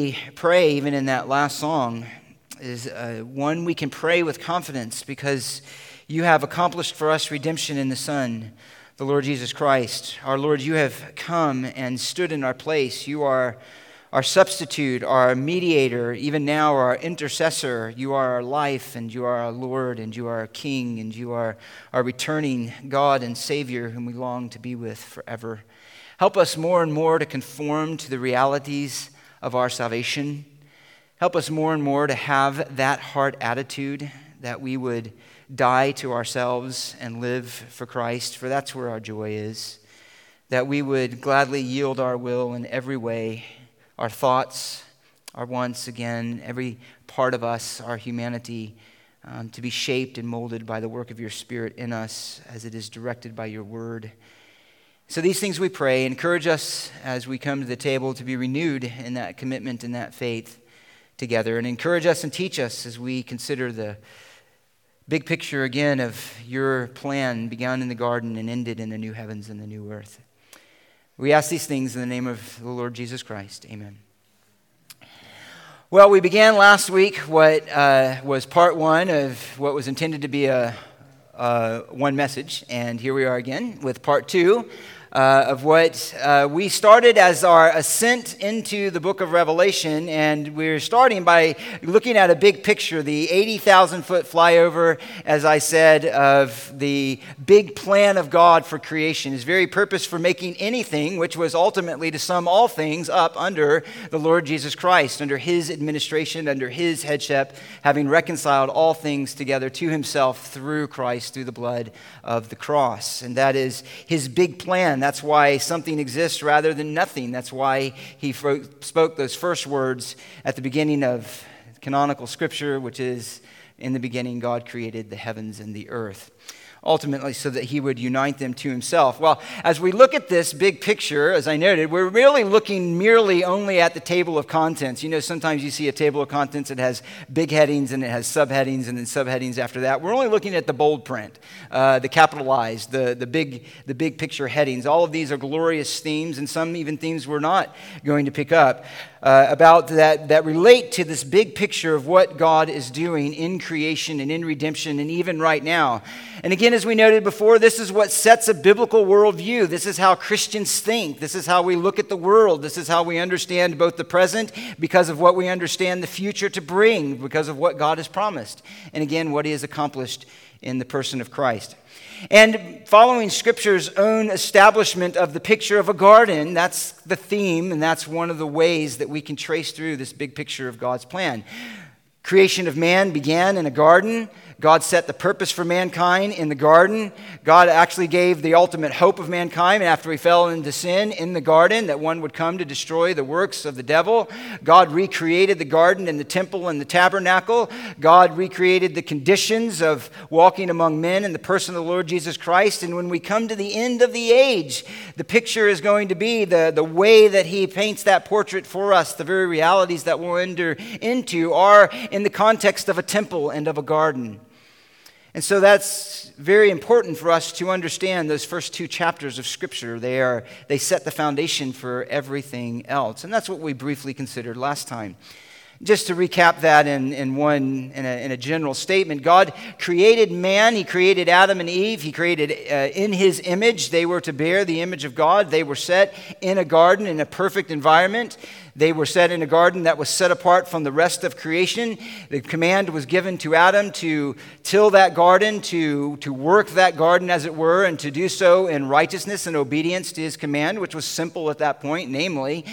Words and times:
Pray, 0.00 0.72
even 0.72 0.94
in 0.94 1.04
that 1.06 1.28
last 1.28 1.58
song, 1.58 2.06
is 2.58 2.86
uh, 2.86 3.22
one 3.22 3.66
we 3.66 3.74
can 3.74 3.90
pray 3.90 4.22
with 4.22 4.40
confidence 4.40 5.02
because 5.02 5.60
you 6.06 6.22
have 6.22 6.42
accomplished 6.42 6.94
for 6.94 7.10
us 7.10 7.30
redemption 7.30 7.76
in 7.76 7.90
the 7.90 7.96
Son, 7.96 8.52
the 8.96 9.04
Lord 9.04 9.24
Jesus 9.24 9.52
Christ. 9.52 10.18
Our 10.24 10.38
Lord, 10.38 10.62
you 10.62 10.72
have 10.74 11.12
come 11.16 11.66
and 11.66 12.00
stood 12.00 12.32
in 12.32 12.44
our 12.44 12.54
place. 12.54 13.06
You 13.06 13.22
are 13.24 13.58
our 14.10 14.22
substitute, 14.22 15.02
our 15.02 15.34
mediator, 15.34 16.14
even 16.14 16.46
now 16.46 16.74
our 16.74 16.96
intercessor. 16.96 17.92
You 17.94 18.14
are 18.14 18.32
our 18.36 18.42
life, 18.42 18.96
and 18.96 19.12
you 19.12 19.24
are 19.24 19.36
our 19.36 19.52
Lord, 19.52 19.98
and 19.98 20.16
you 20.16 20.26
are 20.28 20.38
our 20.38 20.46
King, 20.46 20.98
and 20.98 21.14
you 21.14 21.32
are 21.32 21.58
our 21.92 22.02
returning 22.02 22.72
God 22.88 23.22
and 23.22 23.36
Savior 23.36 23.90
whom 23.90 24.06
we 24.06 24.14
long 24.14 24.48
to 24.48 24.58
be 24.58 24.74
with 24.74 24.98
forever. 24.98 25.60
Help 26.16 26.38
us 26.38 26.56
more 26.56 26.82
and 26.82 26.90
more 26.90 27.18
to 27.18 27.26
conform 27.26 27.98
to 27.98 28.08
the 28.08 28.18
realities 28.18 29.09
of 29.42 29.54
our 29.54 29.68
salvation. 29.68 30.44
Help 31.16 31.36
us 31.36 31.50
more 31.50 31.74
and 31.74 31.82
more 31.82 32.06
to 32.06 32.14
have 32.14 32.76
that 32.76 33.00
heart 33.00 33.36
attitude 33.40 34.10
that 34.40 34.60
we 34.60 34.76
would 34.76 35.12
die 35.54 35.92
to 35.92 36.12
ourselves 36.12 36.94
and 37.00 37.20
live 37.20 37.50
for 37.50 37.86
Christ, 37.86 38.36
for 38.36 38.48
that's 38.48 38.74
where 38.74 38.88
our 38.88 39.00
joy 39.00 39.32
is. 39.32 39.78
That 40.48 40.66
we 40.66 40.82
would 40.82 41.20
gladly 41.20 41.60
yield 41.60 42.00
our 42.00 42.16
will 42.16 42.54
in 42.54 42.66
every 42.66 42.96
way, 42.96 43.44
our 43.98 44.08
thoughts, 44.08 44.84
our 45.34 45.44
wants, 45.44 45.88
again, 45.88 46.40
every 46.44 46.78
part 47.06 47.34
of 47.34 47.44
us, 47.44 47.80
our 47.80 47.96
humanity, 47.96 48.76
um, 49.24 49.50
to 49.50 49.60
be 49.60 49.70
shaped 49.70 50.18
and 50.18 50.26
molded 50.26 50.64
by 50.66 50.80
the 50.80 50.88
work 50.88 51.10
of 51.10 51.20
your 51.20 51.30
Spirit 51.30 51.76
in 51.76 51.92
us 51.92 52.40
as 52.48 52.64
it 52.64 52.74
is 52.74 52.88
directed 52.88 53.36
by 53.36 53.46
your 53.46 53.64
word. 53.64 54.10
So, 55.10 55.20
these 55.20 55.40
things 55.40 55.58
we 55.58 55.68
pray. 55.68 56.06
Encourage 56.06 56.46
us 56.46 56.88
as 57.02 57.26
we 57.26 57.36
come 57.36 57.62
to 57.62 57.66
the 57.66 57.74
table 57.74 58.14
to 58.14 58.22
be 58.22 58.36
renewed 58.36 58.84
in 58.84 59.14
that 59.14 59.36
commitment 59.36 59.82
and 59.82 59.96
that 59.96 60.14
faith 60.14 60.60
together. 61.16 61.58
And 61.58 61.66
encourage 61.66 62.06
us 62.06 62.22
and 62.22 62.32
teach 62.32 62.60
us 62.60 62.86
as 62.86 62.96
we 62.96 63.24
consider 63.24 63.72
the 63.72 63.96
big 65.08 65.26
picture 65.26 65.64
again 65.64 65.98
of 65.98 66.36
your 66.46 66.86
plan 66.86 67.48
begun 67.48 67.82
in 67.82 67.88
the 67.88 67.96
garden 67.96 68.36
and 68.36 68.48
ended 68.48 68.78
in 68.78 68.90
the 68.90 68.98
new 68.98 69.12
heavens 69.12 69.50
and 69.50 69.60
the 69.60 69.66
new 69.66 69.90
earth. 69.90 70.20
We 71.16 71.32
ask 71.32 71.50
these 71.50 71.66
things 71.66 71.96
in 71.96 72.00
the 72.00 72.06
name 72.06 72.28
of 72.28 72.60
the 72.62 72.70
Lord 72.70 72.94
Jesus 72.94 73.24
Christ. 73.24 73.66
Amen. 73.68 73.98
Well, 75.90 76.08
we 76.08 76.20
began 76.20 76.54
last 76.54 76.88
week 76.88 77.16
what 77.16 77.68
uh, 77.68 78.20
was 78.22 78.46
part 78.46 78.76
one 78.76 79.08
of 79.08 79.58
what 79.58 79.74
was 79.74 79.88
intended 79.88 80.22
to 80.22 80.28
be 80.28 80.46
a, 80.46 80.76
uh, 81.34 81.80
one 81.88 82.14
message, 82.14 82.64
and 82.68 83.00
here 83.00 83.12
we 83.12 83.24
are 83.24 83.34
again 83.34 83.80
with 83.80 84.02
part 84.02 84.28
two 84.28 84.70
uh, 85.12 85.44
of 85.48 85.64
what 85.64 86.14
uh, 86.20 86.46
we 86.50 86.68
started 86.68 87.18
as 87.18 87.42
our 87.42 87.70
ascent 87.70 88.36
into 88.40 88.90
the 88.90 89.00
book 89.00 89.20
of 89.20 89.32
Revelation. 89.32 90.08
And 90.08 90.54
we're 90.54 90.78
starting 90.78 91.24
by 91.24 91.56
looking 91.82 92.16
at 92.16 92.30
a 92.30 92.36
big 92.36 92.62
picture, 92.62 93.02
the 93.02 93.28
80,000 93.30 94.02
foot 94.02 94.24
flyover, 94.24 95.00
as 95.24 95.44
I 95.44 95.58
said, 95.58 96.04
of 96.06 96.78
the 96.78 97.20
big 97.44 97.74
plan 97.74 98.16
of 98.16 98.30
God 98.30 98.64
for 98.64 98.78
creation, 98.78 99.32
his 99.32 99.42
very 99.42 99.66
purpose 99.66 100.06
for 100.06 100.18
making 100.18 100.56
anything, 100.56 101.16
which 101.16 101.36
was 101.36 101.54
ultimately 101.54 102.10
to 102.12 102.18
sum 102.18 102.46
all 102.46 102.68
things 102.68 103.08
up 103.08 103.40
under 103.40 103.82
the 104.10 104.18
Lord 104.18 104.46
Jesus 104.46 104.76
Christ, 104.76 105.20
under 105.20 105.38
his 105.38 105.70
administration, 105.70 106.46
under 106.46 106.68
his 106.68 107.02
headship, 107.02 107.56
having 107.82 108.08
reconciled 108.08 108.70
all 108.70 108.94
things 108.94 109.34
together 109.34 109.70
to 109.70 109.88
himself 109.88 110.46
through 110.48 110.86
Christ, 110.86 111.34
through 111.34 111.44
the 111.44 111.52
blood 111.52 111.90
of 112.22 112.48
the 112.48 112.56
cross. 112.56 113.22
And 113.22 113.36
that 113.36 113.56
is 113.56 113.82
his 114.06 114.28
big 114.28 114.60
plan 114.60 114.99
that's 115.02 115.22
why 115.22 115.58
something 115.58 115.98
exists 115.98 116.42
rather 116.42 116.74
than 116.74 116.94
nothing. 116.94 117.32
That's 117.32 117.52
why 117.52 117.94
he 118.18 118.32
spoke 118.32 119.16
those 119.16 119.34
first 119.34 119.66
words 119.66 120.16
at 120.44 120.56
the 120.56 120.62
beginning 120.62 121.02
of 121.04 121.44
canonical 121.80 122.26
scripture, 122.26 122.80
which 122.80 123.00
is 123.00 123.40
In 123.78 123.94
the 123.94 124.00
beginning, 124.00 124.40
God 124.40 124.68
created 124.68 125.08
the 125.08 125.16
heavens 125.16 125.58
and 125.58 125.74
the 125.74 125.88
earth 125.88 126.30
ultimately 126.82 127.32
so 127.32 127.50
that 127.50 127.64
he 127.64 127.80
would 127.80 127.98
unite 127.98 128.38
them 128.38 128.54
to 128.54 128.70
himself. 128.70 129.20
Well, 129.20 129.40
as 129.64 129.80
we 129.80 129.92
look 129.92 130.14
at 130.14 130.28
this 130.28 130.52
big 130.52 130.80
picture, 130.80 131.32
as 131.32 131.46
I 131.46 131.56
noted, 131.56 131.90
we're 131.90 132.08
really 132.08 132.42
looking 132.42 132.96
merely 132.96 133.44
only 133.44 133.80
at 133.80 133.92
the 133.92 134.00
table 134.00 134.38
of 134.38 134.46
contents. 134.46 135.02
You 135.02 135.10
know, 135.10 135.20
sometimes 135.20 135.62
you 135.62 135.70
see 135.70 135.88
a 135.88 135.92
table 135.92 136.22
of 136.22 136.28
contents 136.28 136.70
that 136.70 136.78
has 136.78 137.02
big 137.30 137.50
headings 137.50 137.92
and 137.92 138.02
it 138.02 138.08
has 138.08 138.26
subheadings 138.26 138.88
and 138.88 138.96
then 138.96 139.04
subheadings 139.04 139.58
after 139.58 139.82
that. 139.82 140.00
We're 140.00 140.14
only 140.14 140.28
looking 140.28 140.54
at 140.54 140.66
the 140.66 140.72
bold 140.72 141.04
print, 141.04 141.38
uh, 141.70 141.98
the 141.98 142.08
capitalized, 142.08 142.92
the, 142.92 143.14
the, 143.14 143.26
big, 143.26 143.66
the 143.86 143.94
big 143.94 144.16
picture 144.16 144.48
headings. 144.48 144.86
All 144.86 145.04
of 145.04 145.12
these 145.12 145.30
are 145.30 145.36
glorious 145.36 146.00
themes, 146.00 146.38
and 146.38 146.48
some 146.48 146.76
even 146.76 146.96
themes 146.96 147.26
we're 147.26 147.40
not 147.40 147.74
going 148.04 148.24
to 148.24 148.32
pick 148.32 148.52
up 148.52 148.84
uh, 149.22 149.46
about 149.50 149.88
that, 149.88 150.28
that 150.28 150.46
relate 150.46 150.92
to 150.92 151.04
this 151.04 151.24
big 151.24 151.54
picture 151.54 151.94
of 151.94 152.06
what 152.06 152.38
God 152.38 152.70
is 152.70 152.90
doing 152.90 153.34
in 153.34 153.58
creation 153.58 154.18
and 154.18 154.32
in 154.32 154.44
redemption 154.44 154.98
and 154.98 155.10
even 155.10 155.38
right 155.40 155.62
now. 155.62 156.02
And 156.42 156.54
again, 156.54 156.72
as 156.72 156.86
we 156.86 156.94
noted 156.94 157.22
before, 157.22 157.58
this 157.58 157.78
is 157.78 157.92
what 157.92 158.10
sets 158.10 158.48
a 158.48 158.54
biblical 158.54 159.04
worldview. 159.04 159.68
This 159.68 159.84
is 159.84 159.98
how 159.98 160.14
Christians 160.14 160.80
think. 160.80 161.20
This 161.20 161.34
is 161.34 161.44
how 161.44 161.62
we 161.62 161.76
look 161.76 161.98
at 161.98 162.08
the 162.08 162.16
world. 162.16 162.62
This 162.62 162.78
is 162.78 162.88
how 162.88 163.02
we 163.02 163.18
understand 163.18 163.76
both 163.76 163.96
the 163.96 164.04
present 164.04 164.52
because 164.78 165.10
of 165.10 165.20
what 165.20 165.36
we 165.36 165.48
understand 165.48 166.02
the 166.02 166.06
future 166.06 166.48
to 166.48 166.62
bring, 166.62 167.16
because 167.16 167.48
of 167.48 167.58
what 167.58 167.76
God 167.76 167.98
has 167.98 168.08
promised. 168.08 168.62
And 168.94 169.02
again, 169.02 169.32
what 169.32 169.44
He 169.44 169.52
has 169.52 169.62
accomplished 169.62 170.24
in 170.62 170.78
the 170.78 170.84
person 170.86 171.20
of 171.20 171.30
Christ. 171.30 171.76
And 172.28 172.82
following 172.86 173.30
Scripture's 173.30 173.88
own 173.90 174.30
establishment 174.30 175.16
of 175.16 175.32
the 175.32 175.40
picture 175.40 175.78
of 175.78 175.88
a 175.88 175.94
garden, 175.94 176.52
that's 176.52 176.92
the 177.02 177.16
theme, 177.16 177.72
and 177.72 177.82
that's 177.82 178.06
one 178.06 178.28
of 178.28 178.36
the 178.36 178.46
ways 178.46 178.98
that 178.98 179.08
we 179.08 179.22
can 179.22 179.36
trace 179.36 179.72
through 179.72 179.96
this 179.96 180.12
big 180.12 180.34
picture 180.34 180.68
of 180.68 180.78
God's 180.78 181.06
plan. 181.06 181.44
Creation 182.22 182.68
of 182.68 182.76
man 182.76 183.12
began 183.12 183.56
in 183.56 183.64
a 183.64 183.70
garden. 183.70 184.28
God 184.60 184.82
set 184.82 185.06
the 185.06 185.14
purpose 185.14 185.50
for 185.50 185.64
mankind 185.64 186.34
in 186.34 186.50
the 186.50 186.54
garden. 186.54 187.12
God 187.44 187.70
actually 187.70 188.08
gave 188.08 188.42
the 188.42 188.54
ultimate 188.54 188.92
hope 188.92 189.18
of 189.18 189.26
mankind 189.26 189.82
after 189.82 190.10
we 190.10 190.18
fell 190.18 190.50
into 190.50 190.70
sin 190.70 191.12
in 191.12 191.32
the 191.32 191.40
garden 191.40 191.86
that 191.86 191.98
one 191.98 192.20
would 192.20 192.34
come 192.34 192.58
to 192.58 192.64
destroy 192.66 193.14
the 193.14 193.24
works 193.24 193.64
of 193.64 193.74
the 193.74 193.82
devil. 193.82 194.28
God 194.62 194.92
recreated 194.92 195.58
the 195.58 195.64
garden 195.64 196.08
and 196.08 196.20
the 196.20 196.24
temple 196.24 196.68
and 196.68 196.78
the 196.78 196.84
tabernacle. 196.84 197.70
God 198.00 198.36
recreated 198.36 198.94
the 198.94 199.00
conditions 199.00 199.80
of 199.80 200.10
walking 200.28 200.68
among 200.68 201.00
men 201.00 201.24
in 201.24 201.32
the 201.32 201.38
person 201.38 201.74
of 201.74 201.82
the 201.82 201.88
Lord 201.88 202.06
Jesus 202.06 202.36
Christ. 202.36 202.82
And 202.82 202.94
when 202.94 203.08
we 203.08 203.18
come 203.18 203.48
to 203.48 203.56
the 203.56 203.74
end 203.74 204.02
of 204.02 204.12
the 204.12 204.30
age, 204.30 204.84
the 205.16 205.24
picture 205.24 205.68
is 205.68 205.80
going 205.80 206.08
to 206.08 206.14
be 206.14 206.44
the, 206.44 206.70
the 206.74 206.84
way 206.84 207.28
that 207.28 207.46
he 207.46 207.66
paints 207.66 208.02
that 208.02 208.26
portrait 208.26 208.66
for 208.66 208.92
us. 208.92 209.14
The 209.14 209.24
very 209.24 209.46
realities 209.46 210.04
that 210.04 210.20
we'll 210.20 210.36
enter 210.36 210.76
into 211.00 211.54
are 211.54 211.88
in 212.10 212.24
the 212.24 212.30
context 212.30 212.90
of 212.90 212.98
a 212.98 213.02
temple 213.02 213.48
and 213.48 213.66
of 213.66 213.78
a 213.78 213.82
garden. 213.82 214.38
And 215.32 215.44
so 215.44 215.60
that's 215.60 216.30
very 216.38 216.70
important 216.70 217.16
for 217.16 217.30
us 217.30 217.52
to 217.52 217.70
understand 217.70 218.28
those 218.28 218.44
first 218.44 218.74
two 218.74 218.88
chapters 218.88 219.38
of 219.38 219.46
Scripture. 219.46 220.00
They, 220.00 220.20
are, 220.20 220.44
they 220.66 220.78
set 220.78 221.04
the 221.04 221.12
foundation 221.12 221.72
for 221.72 222.04
everything 222.10 222.84
else. 222.86 223.22
And 223.22 223.32
that's 223.32 223.48
what 223.48 223.60
we 223.60 223.72
briefly 223.72 224.12
considered 224.12 224.56
last 224.56 224.88
time. 224.88 225.16
Just 225.82 226.08
to 226.08 226.14
recap 226.14 226.60
that 226.60 226.86
in, 226.86 227.14
in 227.14 227.36
one, 227.36 227.90
in 227.94 228.04
a, 228.04 228.24
in 228.24 228.32
a 228.32 228.36
general 228.36 228.74
statement, 228.74 229.22
God 229.22 229.54
created 229.78 230.30
man. 230.30 230.74
He 230.74 230.84
created 230.84 231.30
Adam 231.30 231.58
and 231.58 231.70
Eve. 231.70 232.02
He 232.02 232.12
created 232.12 232.50
uh, 232.50 232.92
in 232.92 233.14
his 233.14 233.40
image. 233.40 233.88
They 233.88 234.04
were 234.04 234.20
to 234.20 234.32
bear 234.34 234.66
the 234.66 234.82
image 234.82 235.06
of 235.06 235.14
God. 235.14 235.50
They 235.50 235.62
were 235.62 235.76
set 235.76 236.12
in 236.42 236.58
a 236.58 236.66
garden 236.66 237.06
in 237.06 237.18
a 237.18 237.24
perfect 237.24 237.70
environment. 237.70 238.36
They 238.80 238.94
were 238.94 239.04
set 239.04 239.30
in 239.30 239.42
a 239.42 239.46
garden 239.46 239.82
that 239.82 239.98
was 239.98 240.08
set 240.08 240.30
apart 240.30 240.66
from 240.66 240.84
the 240.84 240.90
rest 240.90 241.22
of 241.22 241.36
creation. 241.36 241.98
The 242.30 242.40
command 242.40 242.88
was 242.88 243.04
given 243.04 243.36
to 243.38 243.54
Adam 243.54 243.92
to 243.92 244.36
till 244.62 244.88
that 244.92 245.12
garden, 245.12 245.60
to, 245.60 246.16
to 246.16 246.32
work 246.32 246.70
that 246.70 246.96
garden, 246.96 247.28
as 247.28 247.44
it 247.44 247.54
were, 247.54 247.84
and 247.84 247.98
to 247.98 248.10
do 248.10 248.26
so 248.26 248.68
in 248.68 248.88
righteousness 248.88 249.46
and 249.46 249.54
obedience 249.54 250.12
to 250.12 250.22
his 250.22 250.38
command, 250.38 250.78
which 250.78 250.94
was 250.94 251.04
simple 251.04 251.50
at 251.50 251.58
that 251.58 251.82
point 251.82 252.10
namely, 252.10 252.64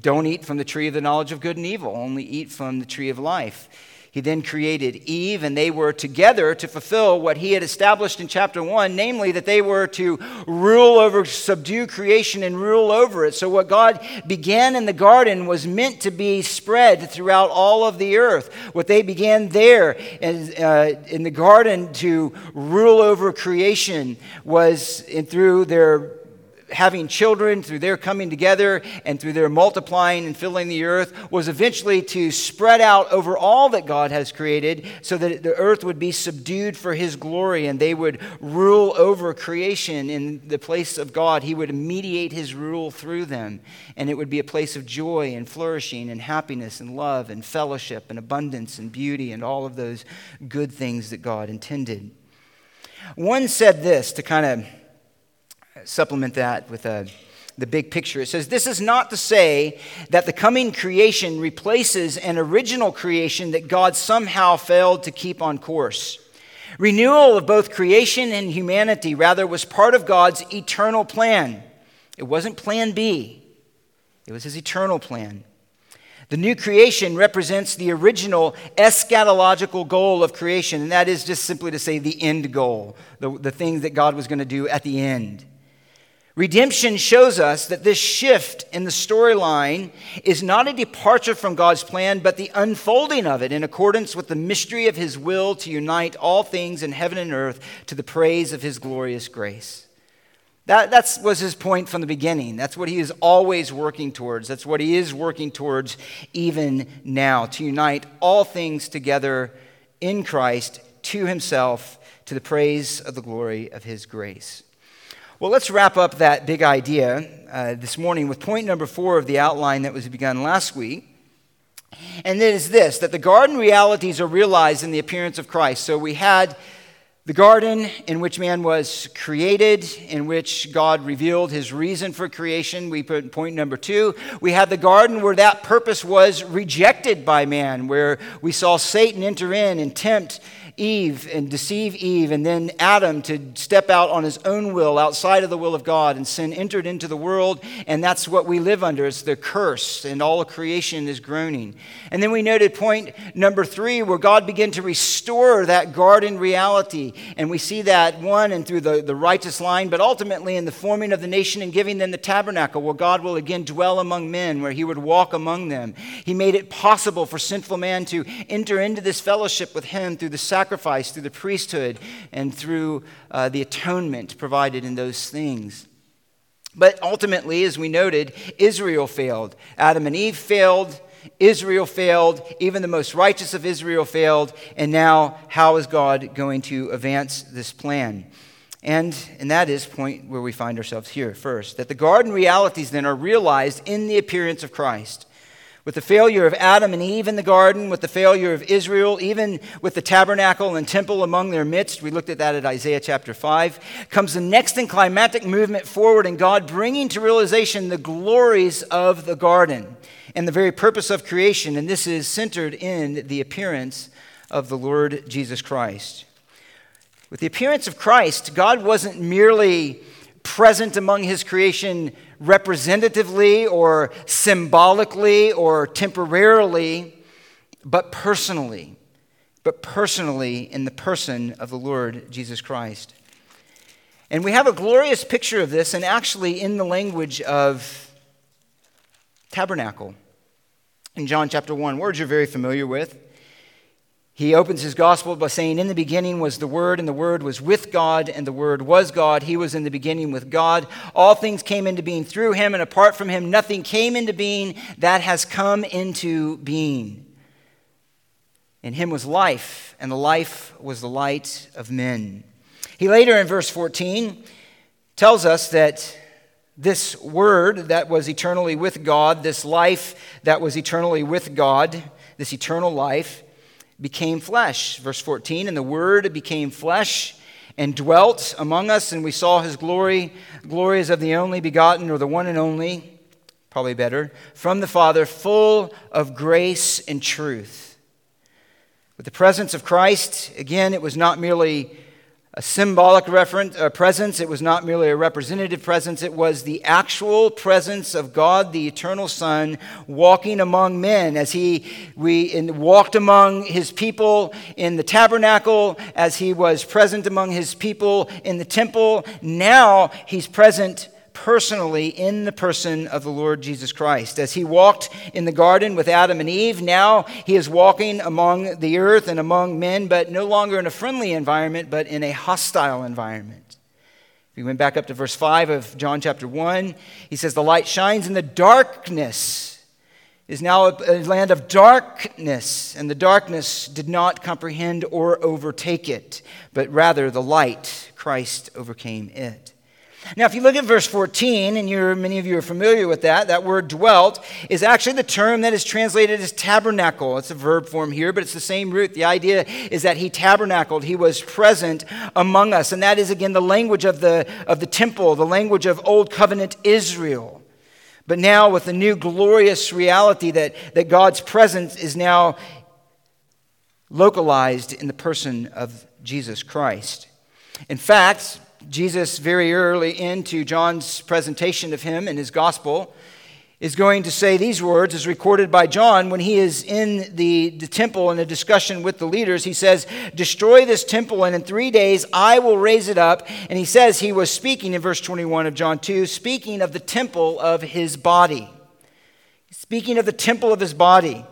don't 0.00 0.26
eat 0.26 0.44
from 0.44 0.56
the 0.56 0.64
tree 0.64 0.86
of 0.86 0.94
the 0.94 1.00
knowledge 1.00 1.32
of 1.32 1.40
good 1.40 1.56
and 1.56 1.66
evil, 1.66 1.96
only 1.96 2.22
eat 2.22 2.48
from 2.48 2.78
the 2.78 2.86
tree 2.86 3.08
of 3.08 3.18
life. 3.18 3.68
He 4.16 4.22
then 4.22 4.40
created 4.40 5.02
Eve, 5.04 5.42
and 5.42 5.54
they 5.54 5.70
were 5.70 5.92
together 5.92 6.54
to 6.54 6.68
fulfill 6.68 7.20
what 7.20 7.36
he 7.36 7.52
had 7.52 7.62
established 7.62 8.18
in 8.18 8.28
chapter 8.28 8.62
one, 8.62 8.96
namely 8.96 9.30
that 9.32 9.44
they 9.44 9.60
were 9.60 9.86
to 9.88 10.18
rule 10.46 10.98
over, 10.98 11.26
subdue 11.26 11.86
creation, 11.86 12.42
and 12.42 12.58
rule 12.58 12.90
over 12.90 13.26
it. 13.26 13.34
So, 13.34 13.50
what 13.50 13.68
God 13.68 14.00
began 14.26 14.74
in 14.74 14.86
the 14.86 14.94
garden 14.94 15.44
was 15.44 15.66
meant 15.66 16.00
to 16.00 16.10
be 16.10 16.40
spread 16.40 17.10
throughout 17.10 17.50
all 17.50 17.84
of 17.84 17.98
the 17.98 18.16
earth. 18.16 18.54
What 18.72 18.86
they 18.86 19.02
began 19.02 19.50
there 19.50 19.90
in, 19.90 20.54
uh, 20.64 21.04
in 21.08 21.22
the 21.22 21.30
garden 21.30 21.92
to 21.94 22.32
rule 22.54 23.02
over 23.02 23.34
creation 23.34 24.16
was 24.44 25.02
in, 25.02 25.26
through 25.26 25.66
their 25.66 26.25
having 26.70 27.08
children, 27.08 27.62
through 27.62 27.78
their 27.78 27.96
coming 27.96 28.30
together, 28.30 28.82
and 29.04 29.20
through 29.20 29.32
their 29.32 29.48
multiplying 29.48 30.26
and 30.26 30.36
filling 30.36 30.68
the 30.68 30.84
earth, 30.84 31.30
was 31.30 31.48
eventually 31.48 32.02
to 32.02 32.30
spread 32.30 32.80
out 32.80 33.10
over 33.12 33.36
all 33.36 33.68
that 33.70 33.86
God 33.86 34.10
has 34.10 34.32
created 34.32 34.86
so 35.02 35.16
that 35.16 35.42
the 35.42 35.54
earth 35.54 35.84
would 35.84 35.98
be 35.98 36.12
subdued 36.12 36.76
for 36.76 36.94
his 36.94 37.16
glory 37.16 37.66
and 37.66 37.78
they 37.78 37.94
would 37.94 38.20
rule 38.40 38.94
over 38.96 39.32
creation 39.34 40.10
in 40.10 40.46
the 40.48 40.58
place 40.58 40.98
of 40.98 41.12
God. 41.12 41.42
He 41.42 41.54
would 41.54 41.74
mediate 41.74 42.32
his 42.32 42.54
rule 42.54 42.90
through 42.90 43.26
them, 43.26 43.60
and 43.96 44.10
it 44.10 44.14
would 44.14 44.30
be 44.30 44.38
a 44.38 44.44
place 44.44 44.76
of 44.76 44.86
joy 44.86 45.34
and 45.34 45.48
flourishing 45.48 46.10
and 46.10 46.20
happiness 46.20 46.80
and 46.80 46.96
love 46.96 47.30
and 47.30 47.44
fellowship 47.44 48.06
and 48.10 48.18
abundance 48.18 48.78
and 48.78 48.90
beauty 48.90 49.32
and 49.32 49.44
all 49.44 49.66
of 49.66 49.76
those 49.76 50.04
good 50.48 50.72
things 50.72 51.10
that 51.10 51.18
God 51.18 51.48
intended. 51.48 52.10
One 53.14 53.46
said 53.46 53.82
this 53.82 54.12
to 54.14 54.22
kind 54.22 54.46
of 54.46 54.66
supplement 55.86 56.34
that 56.34 56.68
with 56.70 56.84
a, 56.84 57.06
the 57.56 57.66
big 57.66 57.90
picture. 57.90 58.20
It 58.20 58.26
says, 58.26 58.48
This 58.48 58.66
is 58.66 58.80
not 58.80 59.10
to 59.10 59.16
say 59.16 59.80
that 60.10 60.26
the 60.26 60.32
coming 60.32 60.72
creation 60.72 61.40
replaces 61.40 62.16
an 62.16 62.38
original 62.38 62.92
creation 62.92 63.52
that 63.52 63.68
God 63.68 63.96
somehow 63.96 64.56
failed 64.56 65.04
to 65.04 65.10
keep 65.10 65.40
on 65.40 65.58
course. 65.58 66.18
Renewal 66.78 67.36
of 67.36 67.46
both 67.46 67.70
creation 67.70 68.32
and 68.32 68.50
humanity, 68.50 69.14
rather, 69.14 69.46
was 69.46 69.64
part 69.64 69.94
of 69.94 70.04
God's 70.04 70.42
eternal 70.52 71.04
plan. 71.04 71.62
It 72.18 72.24
wasn't 72.24 72.56
plan 72.56 72.92
B, 72.92 73.42
it 74.26 74.32
was 74.32 74.44
his 74.44 74.56
eternal 74.56 74.98
plan. 74.98 75.44
The 76.28 76.36
new 76.36 76.56
creation 76.56 77.14
represents 77.14 77.76
the 77.76 77.92
original 77.92 78.56
eschatological 78.76 79.86
goal 79.86 80.24
of 80.24 80.32
creation, 80.32 80.82
and 80.82 80.90
that 80.90 81.08
is 81.08 81.22
just 81.22 81.44
simply 81.44 81.70
to 81.70 81.78
say 81.78 82.00
the 82.00 82.20
end 82.20 82.52
goal, 82.52 82.96
the, 83.20 83.38
the 83.38 83.52
things 83.52 83.82
that 83.82 83.94
God 83.94 84.16
was 84.16 84.26
going 84.26 84.40
to 84.40 84.44
do 84.44 84.66
at 84.66 84.82
the 84.82 85.00
end. 85.00 85.44
Redemption 86.36 86.98
shows 86.98 87.40
us 87.40 87.66
that 87.68 87.82
this 87.82 87.96
shift 87.96 88.66
in 88.70 88.84
the 88.84 88.90
storyline 88.90 89.90
is 90.22 90.42
not 90.42 90.68
a 90.68 90.74
departure 90.74 91.34
from 91.34 91.54
God's 91.54 91.82
plan, 91.82 92.18
but 92.18 92.36
the 92.36 92.50
unfolding 92.54 93.26
of 93.26 93.42
it 93.42 93.52
in 93.52 93.64
accordance 93.64 94.14
with 94.14 94.28
the 94.28 94.36
mystery 94.36 94.86
of 94.86 94.96
His 94.96 95.16
will 95.16 95.54
to 95.56 95.70
unite 95.70 96.14
all 96.16 96.42
things 96.42 96.82
in 96.82 96.92
heaven 96.92 97.16
and 97.16 97.32
earth 97.32 97.60
to 97.86 97.94
the 97.94 98.02
praise 98.02 98.52
of 98.52 98.60
His 98.60 98.78
glorious 98.78 99.28
grace. 99.28 99.86
That 100.66 100.90
that's, 100.90 101.18
was 101.18 101.38
his 101.38 101.54
point 101.54 101.88
from 101.88 102.00
the 102.00 102.08
beginning. 102.08 102.56
That's 102.56 102.76
what 102.76 102.88
he 102.88 102.98
is 102.98 103.12
always 103.20 103.72
working 103.72 104.10
towards. 104.10 104.48
That's 104.48 104.66
what 104.66 104.80
he 104.80 104.96
is 104.96 105.14
working 105.14 105.52
towards 105.52 105.96
even 106.32 106.88
now 107.04 107.46
to 107.46 107.64
unite 107.64 108.04
all 108.18 108.42
things 108.42 108.88
together 108.88 109.52
in 110.00 110.24
Christ 110.24 110.80
to 111.02 111.26
himself 111.26 111.98
to 112.24 112.34
the 112.34 112.40
praise 112.40 113.00
of 113.00 113.14
the 113.14 113.22
glory 113.22 113.70
of 113.72 113.84
his 113.84 114.06
grace. 114.06 114.64
Well, 115.38 115.50
let's 115.50 115.68
wrap 115.68 115.98
up 115.98 116.14
that 116.14 116.46
big 116.46 116.62
idea 116.62 117.28
uh, 117.52 117.74
this 117.74 117.98
morning 117.98 118.26
with 118.26 118.40
point 118.40 118.66
number 118.66 118.86
four 118.86 119.18
of 119.18 119.26
the 119.26 119.38
outline 119.38 119.82
that 119.82 119.92
was 119.92 120.08
begun 120.08 120.42
last 120.42 120.74
week. 120.74 121.06
And 122.24 122.40
it 122.40 122.54
is 122.54 122.70
this 122.70 123.00
that 123.00 123.12
the 123.12 123.18
garden 123.18 123.58
realities 123.58 124.18
are 124.18 124.26
realized 124.26 124.82
in 124.82 124.92
the 124.92 124.98
appearance 124.98 125.38
of 125.38 125.46
Christ. 125.46 125.84
So 125.84 125.98
we 125.98 126.14
had 126.14 126.56
the 127.26 127.34
garden 127.34 127.90
in 128.06 128.20
which 128.20 128.38
man 128.38 128.62
was 128.62 129.08
created, 129.14 129.84
in 130.08 130.24
which 130.24 130.72
God 130.72 131.04
revealed 131.04 131.50
his 131.50 131.70
reason 131.70 132.12
for 132.12 132.30
creation. 132.30 132.88
We 132.88 133.02
put 133.02 133.30
point 133.30 133.56
number 133.56 133.76
two. 133.76 134.14
We 134.40 134.52
had 134.52 134.70
the 134.70 134.78
garden 134.78 135.20
where 135.20 135.36
that 135.36 135.62
purpose 135.62 136.02
was 136.02 136.44
rejected 136.44 137.26
by 137.26 137.44
man, 137.44 137.88
where 137.88 138.18
we 138.40 138.52
saw 138.52 138.78
Satan 138.78 139.22
enter 139.22 139.52
in 139.52 139.80
and 139.80 139.94
tempt 139.94 140.40
Eve 140.78 141.26
and 141.32 141.50
deceive 141.50 141.94
Eve, 141.96 142.30
and 142.30 142.44
then 142.44 142.70
Adam 142.78 143.22
to 143.22 143.40
step 143.54 143.88
out 143.88 144.10
on 144.10 144.24
his 144.24 144.36
own 144.38 144.74
will 144.74 144.98
outside 144.98 145.42
of 145.42 145.48
the 145.48 145.56
will 145.56 145.74
of 145.74 145.84
God, 145.84 146.16
and 146.16 146.26
sin 146.26 146.52
entered 146.52 146.86
into 146.86 147.08
the 147.08 147.16
world, 147.16 147.64
and 147.86 148.04
that's 148.04 148.28
what 148.28 148.44
we 148.44 148.58
live 148.58 148.84
under. 148.84 149.06
It's 149.06 149.22
the 149.22 149.36
curse, 149.36 150.04
and 150.04 150.20
all 150.20 150.44
creation 150.44 151.08
is 151.08 151.18
groaning. 151.18 151.76
And 152.10 152.22
then 152.22 152.30
we 152.30 152.42
noted 152.42 152.74
point 152.74 153.14
number 153.34 153.64
three, 153.64 154.02
where 154.02 154.18
God 154.18 154.44
began 154.44 154.70
to 154.72 154.82
restore 154.82 155.64
that 155.64 155.94
garden 155.94 156.38
reality, 156.38 157.14
and 157.38 157.48
we 157.48 157.56
see 157.56 157.80
that 157.82 158.20
one 158.20 158.52
and 158.52 158.66
through 158.66 158.82
the, 158.82 159.00
the 159.00 159.16
righteous 159.16 159.62
line, 159.62 159.88
but 159.88 160.02
ultimately 160.02 160.56
in 160.56 160.66
the 160.66 160.72
forming 160.72 161.12
of 161.12 161.22
the 161.22 161.26
nation 161.26 161.62
and 161.62 161.72
giving 161.72 161.96
them 161.96 162.10
the 162.10 162.18
tabernacle, 162.18 162.82
where 162.82 162.92
God 162.92 163.22
will 163.22 163.36
again 163.36 163.64
dwell 163.64 163.98
among 163.98 164.30
men, 164.30 164.60
where 164.60 164.72
he 164.72 164.84
would 164.84 164.98
walk 164.98 165.32
among 165.32 165.68
them. 165.68 165.94
He 166.26 166.34
made 166.34 166.54
it 166.54 166.68
possible 166.68 167.24
for 167.24 167.38
sinful 167.38 167.78
man 167.78 168.04
to 168.06 168.26
enter 168.50 168.78
into 168.78 169.00
this 169.00 169.22
fellowship 169.22 169.74
with 169.74 169.86
him 169.86 170.18
through 170.18 170.28
the 170.28 170.36
sacrifice 170.36 170.65
sacrifice, 170.66 171.12
through 171.12 171.22
the 171.22 171.30
priesthood, 171.30 171.96
and 172.32 172.52
through 172.52 173.04
uh, 173.30 173.48
the 173.48 173.62
atonement 173.62 174.36
provided 174.36 174.84
in 174.84 174.96
those 174.96 175.30
things. 175.30 175.86
But 176.74 177.00
ultimately, 177.02 177.62
as 177.62 177.78
we 177.78 177.88
noted, 177.88 178.32
Israel 178.58 179.06
failed. 179.06 179.54
Adam 179.78 180.08
and 180.08 180.16
Eve 180.16 180.36
failed. 180.36 181.00
Israel 181.38 181.86
failed. 181.86 182.42
Even 182.58 182.82
the 182.82 182.88
most 182.88 183.14
righteous 183.14 183.54
of 183.54 183.64
Israel 183.64 184.04
failed. 184.04 184.52
And 184.76 184.90
now, 184.90 185.38
how 185.46 185.76
is 185.76 185.86
God 185.86 186.34
going 186.34 186.62
to 186.62 186.90
advance 186.90 187.42
this 187.42 187.72
plan? 187.72 188.26
And, 188.82 189.16
and 189.38 189.48
that 189.52 189.68
is 189.68 189.86
point 189.86 190.28
where 190.28 190.42
we 190.42 190.50
find 190.50 190.78
ourselves 190.78 191.10
here 191.10 191.32
first. 191.32 191.76
That 191.76 191.86
the 191.86 191.94
garden 191.94 192.32
realities 192.32 192.90
then 192.90 193.06
are 193.06 193.14
realized 193.14 193.82
in 193.86 194.08
the 194.08 194.18
appearance 194.18 194.64
of 194.64 194.72
Christ. 194.72 195.25
With 195.86 195.94
the 195.94 196.00
failure 196.00 196.46
of 196.46 196.54
Adam 196.54 196.92
and 196.92 197.00
Eve 197.00 197.28
in 197.28 197.36
the 197.36 197.44
garden, 197.44 197.90
with 197.90 198.00
the 198.00 198.08
failure 198.08 198.52
of 198.52 198.64
Israel, 198.64 199.20
even 199.22 199.60
with 199.80 199.94
the 199.94 200.02
tabernacle 200.02 200.74
and 200.74 200.86
temple 200.86 201.22
among 201.22 201.50
their 201.50 201.64
midst, 201.64 202.02
we 202.02 202.10
looked 202.10 202.28
at 202.28 202.38
that 202.38 202.56
at 202.56 202.66
Isaiah 202.66 202.98
chapter 202.98 203.32
5, 203.32 204.08
comes 204.10 204.34
the 204.34 204.40
next 204.40 204.78
and 204.78 204.90
climactic 204.90 205.46
movement 205.46 205.86
forward 205.86 206.26
in 206.26 206.36
God 206.36 206.66
bringing 206.66 207.08
to 207.10 207.20
realization 207.20 207.88
the 207.88 207.98
glories 207.98 208.82
of 208.82 209.26
the 209.26 209.36
garden 209.36 209.96
and 210.34 210.48
the 210.48 210.52
very 210.52 210.72
purpose 210.72 211.08
of 211.08 211.24
creation. 211.24 211.76
And 211.76 211.88
this 211.88 212.08
is 212.08 212.26
centered 212.26 212.74
in 212.74 213.28
the 213.28 213.40
appearance 213.40 214.10
of 214.50 214.68
the 214.68 214.76
Lord 214.76 215.22
Jesus 215.28 215.62
Christ. 215.62 216.24
With 217.30 217.38
the 217.38 217.46
appearance 217.46 217.86
of 217.86 217.96
Christ, 217.96 218.56
God 218.56 218.82
wasn't 218.82 219.20
merely 219.20 220.00
present 220.42 220.96
among 220.96 221.22
his 221.22 221.44
creation 221.44 222.10
representatively 222.38 223.66
or 223.66 224.12
symbolically 224.26 225.52
or 225.52 225.86
temporarily, 225.86 227.14
but 227.84 228.12
personally. 228.12 228.96
But 229.62 229.82
personally 229.82 230.72
in 230.72 230.84
the 230.84 230.90
person 230.90 231.52
of 231.58 231.70
the 231.70 231.78
Lord 231.78 232.30
Jesus 232.30 232.60
Christ. 232.60 233.14
And 234.30 234.44
we 234.44 234.52
have 234.52 234.66
a 234.66 234.72
glorious 234.72 235.24
picture 235.24 235.60
of 235.60 235.70
this, 235.70 235.94
and 235.94 236.04
actually 236.04 236.60
in 236.60 236.76
the 236.76 236.84
language 236.84 237.40
of 237.42 238.12
tabernacle. 239.50 240.14
In 241.14 241.26
John 241.26 241.48
chapter 241.48 241.74
1, 241.74 241.98
words 241.98 242.18
you're 242.18 242.28
very 242.28 242.46
familiar 242.46 242.86
with. 242.86 243.18
He 244.36 244.54
opens 244.54 244.82
his 244.82 244.94
gospel 244.94 245.34
by 245.34 245.46
saying, 245.46 245.78
In 245.78 245.88
the 245.88 245.94
beginning 245.94 246.40
was 246.40 246.58
the 246.58 246.66
Word, 246.66 246.98
and 246.98 247.08
the 247.08 247.14
Word 247.14 247.42
was 247.42 247.62
with 247.62 247.90
God, 247.90 248.28
and 248.28 248.46
the 248.46 248.52
Word 248.52 248.82
was 248.82 249.10
God. 249.10 249.44
He 249.44 249.56
was 249.56 249.74
in 249.74 249.82
the 249.82 249.90
beginning 249.90 250.30
with 250.30 250.50
God. 250.50 250.86
All 251.14 251.34
things 251.34 251.62
came 251.62 251.86
into 251.86 252.02
being 252.02 252.22
through 252.22 252.52
him, 252.52 252.74
and 252.74 252.82
apart 252.82 253.16
from 253.16 253.30
him, 253.30 253.50
nothing 253.50 253.82
came 253.82 254.14
into 254.14 254.34
being 254.34 254.74
that 254.98 255.22
has 255.22 255.46
come 255.46 255.84
into 255.84 256.58
being. 256.58 257.24
In 258.82 258.92
him 258.92 259.08
was 259.08 259.24
life, 259.24 259.96
and 259.98 260.12
the 260.12 260.16
life 260.16 260.78
was 260.78 261.00
the 261.00 261.08
light 261.08 261.70
of 261.74 261.90
men. 261.90 262.44
He 262.98 263.08
later, 263.08 263.38
in 263.38 263.46
verse 263.46 263.70
14, 263.70 264.44
tells 265.16 265.46
us 265.46 265.70
that 265.70 266.14
this 266.76 267.18
Word 267.22 267.88
that 267.88 268.10
was 268.10 268.28
eternally 268.28 268.76
with 268.76 269.02
God, 269.02 269.42
this 269.42 269.64
life 269.64 270.38
that 270.42 270.60
was 270.60 270.76
eternally 270.76 271.22
with 271.22 271.54
God, 271.54 272.02
this 272.36 272.52
eternal 272.52 272.92
life, 272.92 273.42
became 274.00 274.40
flesh. 274.40 274.98
Verse 274.98 275.20
14, 275.20 275.68
and 275.68 275.76
the 275.76 275.82
Word 275.82 276.32
became 276.32 276.70
flesh 276.70 277.34
and 277.78 277.94
dwelt 277.94 278.54
among 278.58 278.90
us, 278.90 279.12
and 279.12 279.22
we 279.22 279.30
saw 279.30 279.60
his 279.60 279.76
glory. 279.76 280.32
Glory 280.66 281.00
is 281.00 281.10
of 281.10 281.20
the 281.20 281.34
only 281.34 281.60
begotten, 281.60 282.10
or 282.10 282.18
the 282.18 282.26
one 282.26 282.46
and 282.46 282.58
only, 282.58 283.18
probably 283.70 283.94
better, 283.94 284.32
from 284.54 284.80
the 284.80 284.86
Father, 284.86 285.26
full 285.26 285.92
of 286.10 286.34
grace 286.34 287.00
and 287.00 287.22
truth. 287.22 287.98
With 289.16 289.24
the 289.24 289.32
presence 289.32 289.74
of 289.74 289.84
Christ, 289.84 290.52
again, 290.58 290.94
it 290.94 291.02
was 291.02 291.16
not 291.16 291.38
merely 291.38 291.96
a 292.58 292.62
symbolic 292.62 293.28
reference, 293.28 293.76
a 293.78 293.90
presence. 293.90 294.40
It 294.40 294.48
was 294.48 294.62
not 294.62 294.82
merely 294.82 295.10
a 295.10 295.16
representative 295.16 295.82
presence, 295.82 296.22
it 296.22 296.32
was 296.32 296.62
the 296.62 296.82
actual 296.84 297.50
presence 297.50 298.14
of 298.14 298.32
God, 298.32 298.72
the 298.72 298.86
eternal 298.86 299.28
Son, 299.28 299.76
walking 300.06 300.60
among 300.60 300.98
men 300.98 301.36
as 301.36 301.52
he 301.52 301.84
we, 302.16 302.44
in, 302.44 302.78
walked 302.78 303.14
among 303.14 303.64
his 303.64 303.92
people 303.92 304.54
in 304.76 304.96
the 304.96 305.02
tabernacle, 305.02 305.98
as 306.14 306.36
he 306.36 306.54
was 306.54 306.82
present 306.82 307.26
among 307.26 307.50
his 307.50 307.74
people 307.74 308.30
in 308.42 308.56
the 308.56 308.64
temple. 308.64 309.26
Now 309.42 310.10
he's 310.26 310.46
present 310.46 311.10
personally 311.36 312.08
in 312.08 312.44
the 312.44 312.52
person 312.52 313.06
of 313.08 313.22
the 313.22 313.30
Lord 313.30 313.60
Jesus 313.60 313.92
Christ. 313.92 314.38
As 314.38 314.54
he 314.54 314.64
walked 314.64 315.10
in 315.34 315.44
the 315.44 315.52
garden 315.52 315.94
with 315.94 316.08
Adam 316.08 316.40
and 316.40 316.48
Eve, 316.48 316.80
now 316.80 317.24
he 317.44 317.56
is 317.56 317.68
walking 317.68 318.20
among 318.22 318.80
the 318.80 318.98
earth 318.98 319.28
and 319.28 319.38
among 319.38 319.78
men, 319.78 320.08
but 320.08 320.30
no 320.30 320.46
longer 320.46 320.78
in 320.78 320.86
a 320.86 320.90
friendly 320.90 321.32
environment, 321.32 321.90
but 321.90 322.06
in 322.06 322.22
a 322.22 322.30
hostile 322.30 323.04
environment. 323.04 323.76
We 324.56 324.62
went 324.62 324.78
back 324.78 324.96
up 324.96 325.06
to 325.08 325.14
verse 325.14 325.34
5 325.34 325.68
of 325.68 325.96
John 325.98 326.22
chapter 326.22 326.48
1. 326.48 326.94
He 327.28 327.36
says, 327.36 327.52
The 327.52 327.62
light 327.62 327.86
shines 327.86 328.26
in 328.26 328.32
the 328.32 328.40
darkness, 328.40 329.84
is 330.48 330.62
now 330.62 330.88
a 330.88 331.22
land 331.22 331.50
of 331.50 331.68
darkness, 331.68 332.96
and 332.96 333.10
the 333.10 333.14
darkness 333.14 333.86
did 333.88 334.08
not 334.08 334.42
comprehend 334.42 335.04
or 335.10 335.44
overtake 335.44 336.08
it, 336.08 336.40
but 336.72 336.88
rather 336.88 337.30
the 337.30 337.42
light, 337.42 338.10
Christ, 338.16 338.70
overcame 338.74 339.28
it. 339.34 339.74
Now, 340.34 340.46
if 340.46 340.54
you 340.54 340.62
look 340.62 340.74
at 340.74 340.84
verse 340.84 341.06
14, 341.06 341.76
and 341.76 342.20
many 342.20 342.38
of 342.38 342.46
you 342.46 342.58
are 342.58 342.62
familiar 342.62 343.06
with 343.06 343.22
that, 343.22 343.48
that 343.48 343.62
word 343.62 343.88
dwelt 343.88 344.44
is 344.68 344.82
actually 344.82 345.12
the 345.12 345.22
term 345.22 345.60
that 345.60 345.72
is 345.72 345.84
translated 345.84 346.40
as 346.40 346.52
tabernacle. 346.52 347.38
It's 347.38 347.50
a 347.50 347.54
verb 347.54 347.86
form 347.86 348.10
here, 348.10 348.32
but 348.32 348.42
it's 348.42 348.54
the 348.54 348.60
same 348.60 348.90
root. 348.90 349.14
The 349.14 349.24
idea 349.24 349.64
is 349.64 350.02
that 350.02 350.16
he 350.16 350.30
tabernacled, 350.30 351.04
he 351.04 351.16
was 351.16 351.42
present 351.42 352.04
among 352.34 352.72
us. 352.72 352.92
And 352.92 353.02
that 353.02 353.18
is, 353.18 353.30
again, 353.30 353.52
the 353.52 353.62
language 353.62 354.04
of 354.04 354.20
the, 354.20 354.46
of 354.66 354.80
the 354.80 354.86
temple, 354.86 355.36
the 355.36 355.46
language 355.46 355.86
of 355.86 356.00
Old 356.04 356.30
Covenant 356.30 356.76
Israel. 356.82 357.62
But 358.26 358.38
now, 358.40 358.70
with 358.70 358.86
the 358.86 358.92
new 358.92 359.14
glorious 359.14 359.92
reality 359.92 360.50
that, 360.52 360.74
that 360.94 361.08
God's 361.08 361.40
presence 361.40 361.96
is 361.96 362.16
now 362.16 362.56
localized 364.10 364.92
in 364.92 365.06
the 365.06 365.12
person 365.12 365.66
of 365.68 366.06
Jesus 366.22 366.62
Christ. 366.62 367.28
In 367.88 367.96
fact, 367.96 368.60
Jesus, 368.88 369.38
very 369.38 369.74
early 369.74 370.20
into 370.20 370.64
John's 370.64 371.20
presentation 371.20 371.92
of 371.92 372.02
him 372.02 372.28
in 372.28 372.36
his 372.36 372.50
gospel, 372.50 373.14
is 373.78 373.94
going 373.94 374.22
to 374.22 374.30
say 374.30 374.56
these 374.56 374.82
words, 374.82 375.14
as 375.14 375.26
recorded 375.26 375.70
by 375.70 375.86
John 375.86 376.30
when 376.30 376.40
he 376.40 376.54
is 376.54 376.82
in 376.82 377.34
the, 377.36 377.70
the 377.70 377.86
temple 377.86 378.30
in 378.30 378.38
a 378.38 378.46
discussion 378.46 379.02
with 379.02 379.18
the 379.18 379.26
leaders. 379.26 379.64
He 379.64 379.74
says, 379.74 380.06
Destroy 380.34 380.86
this 380.86 381.04
temple, 381.04 381.44
and 381.44 381.54
in 381.54 381.62
three 381.62 381.90
days 381.90 382.24
I 382.32 382.58
will 382.60 382.78
raise 382.78 383.08
it 383.08 383.18
up. 383.18 383.46
And 383.68 383.78
he 383.78 383.84
says 383.84 384.18
he 384.18 384.32
was 384.32 384.50
speaking 384.50 384.94
in 384.94 385.02
verse 385.02 385.20
21 385.20 385.66
of 385.66 385.74
John 385.74 385.98
2, 385.98 386.24
speaking 386.26 386.80
of 386.80 386.92
the 386.92 387.00
temple 387.00 387.60
of 387.60 387.82
his 387.82 388.16
body. 388.16 388.70
Speaking 389.72 390.16
of 390.16 390.24
the 390.24 390.32
temple 390.32 390.72
of 390.72 390.80
his 390.80 390.94
body. 390.94 391.44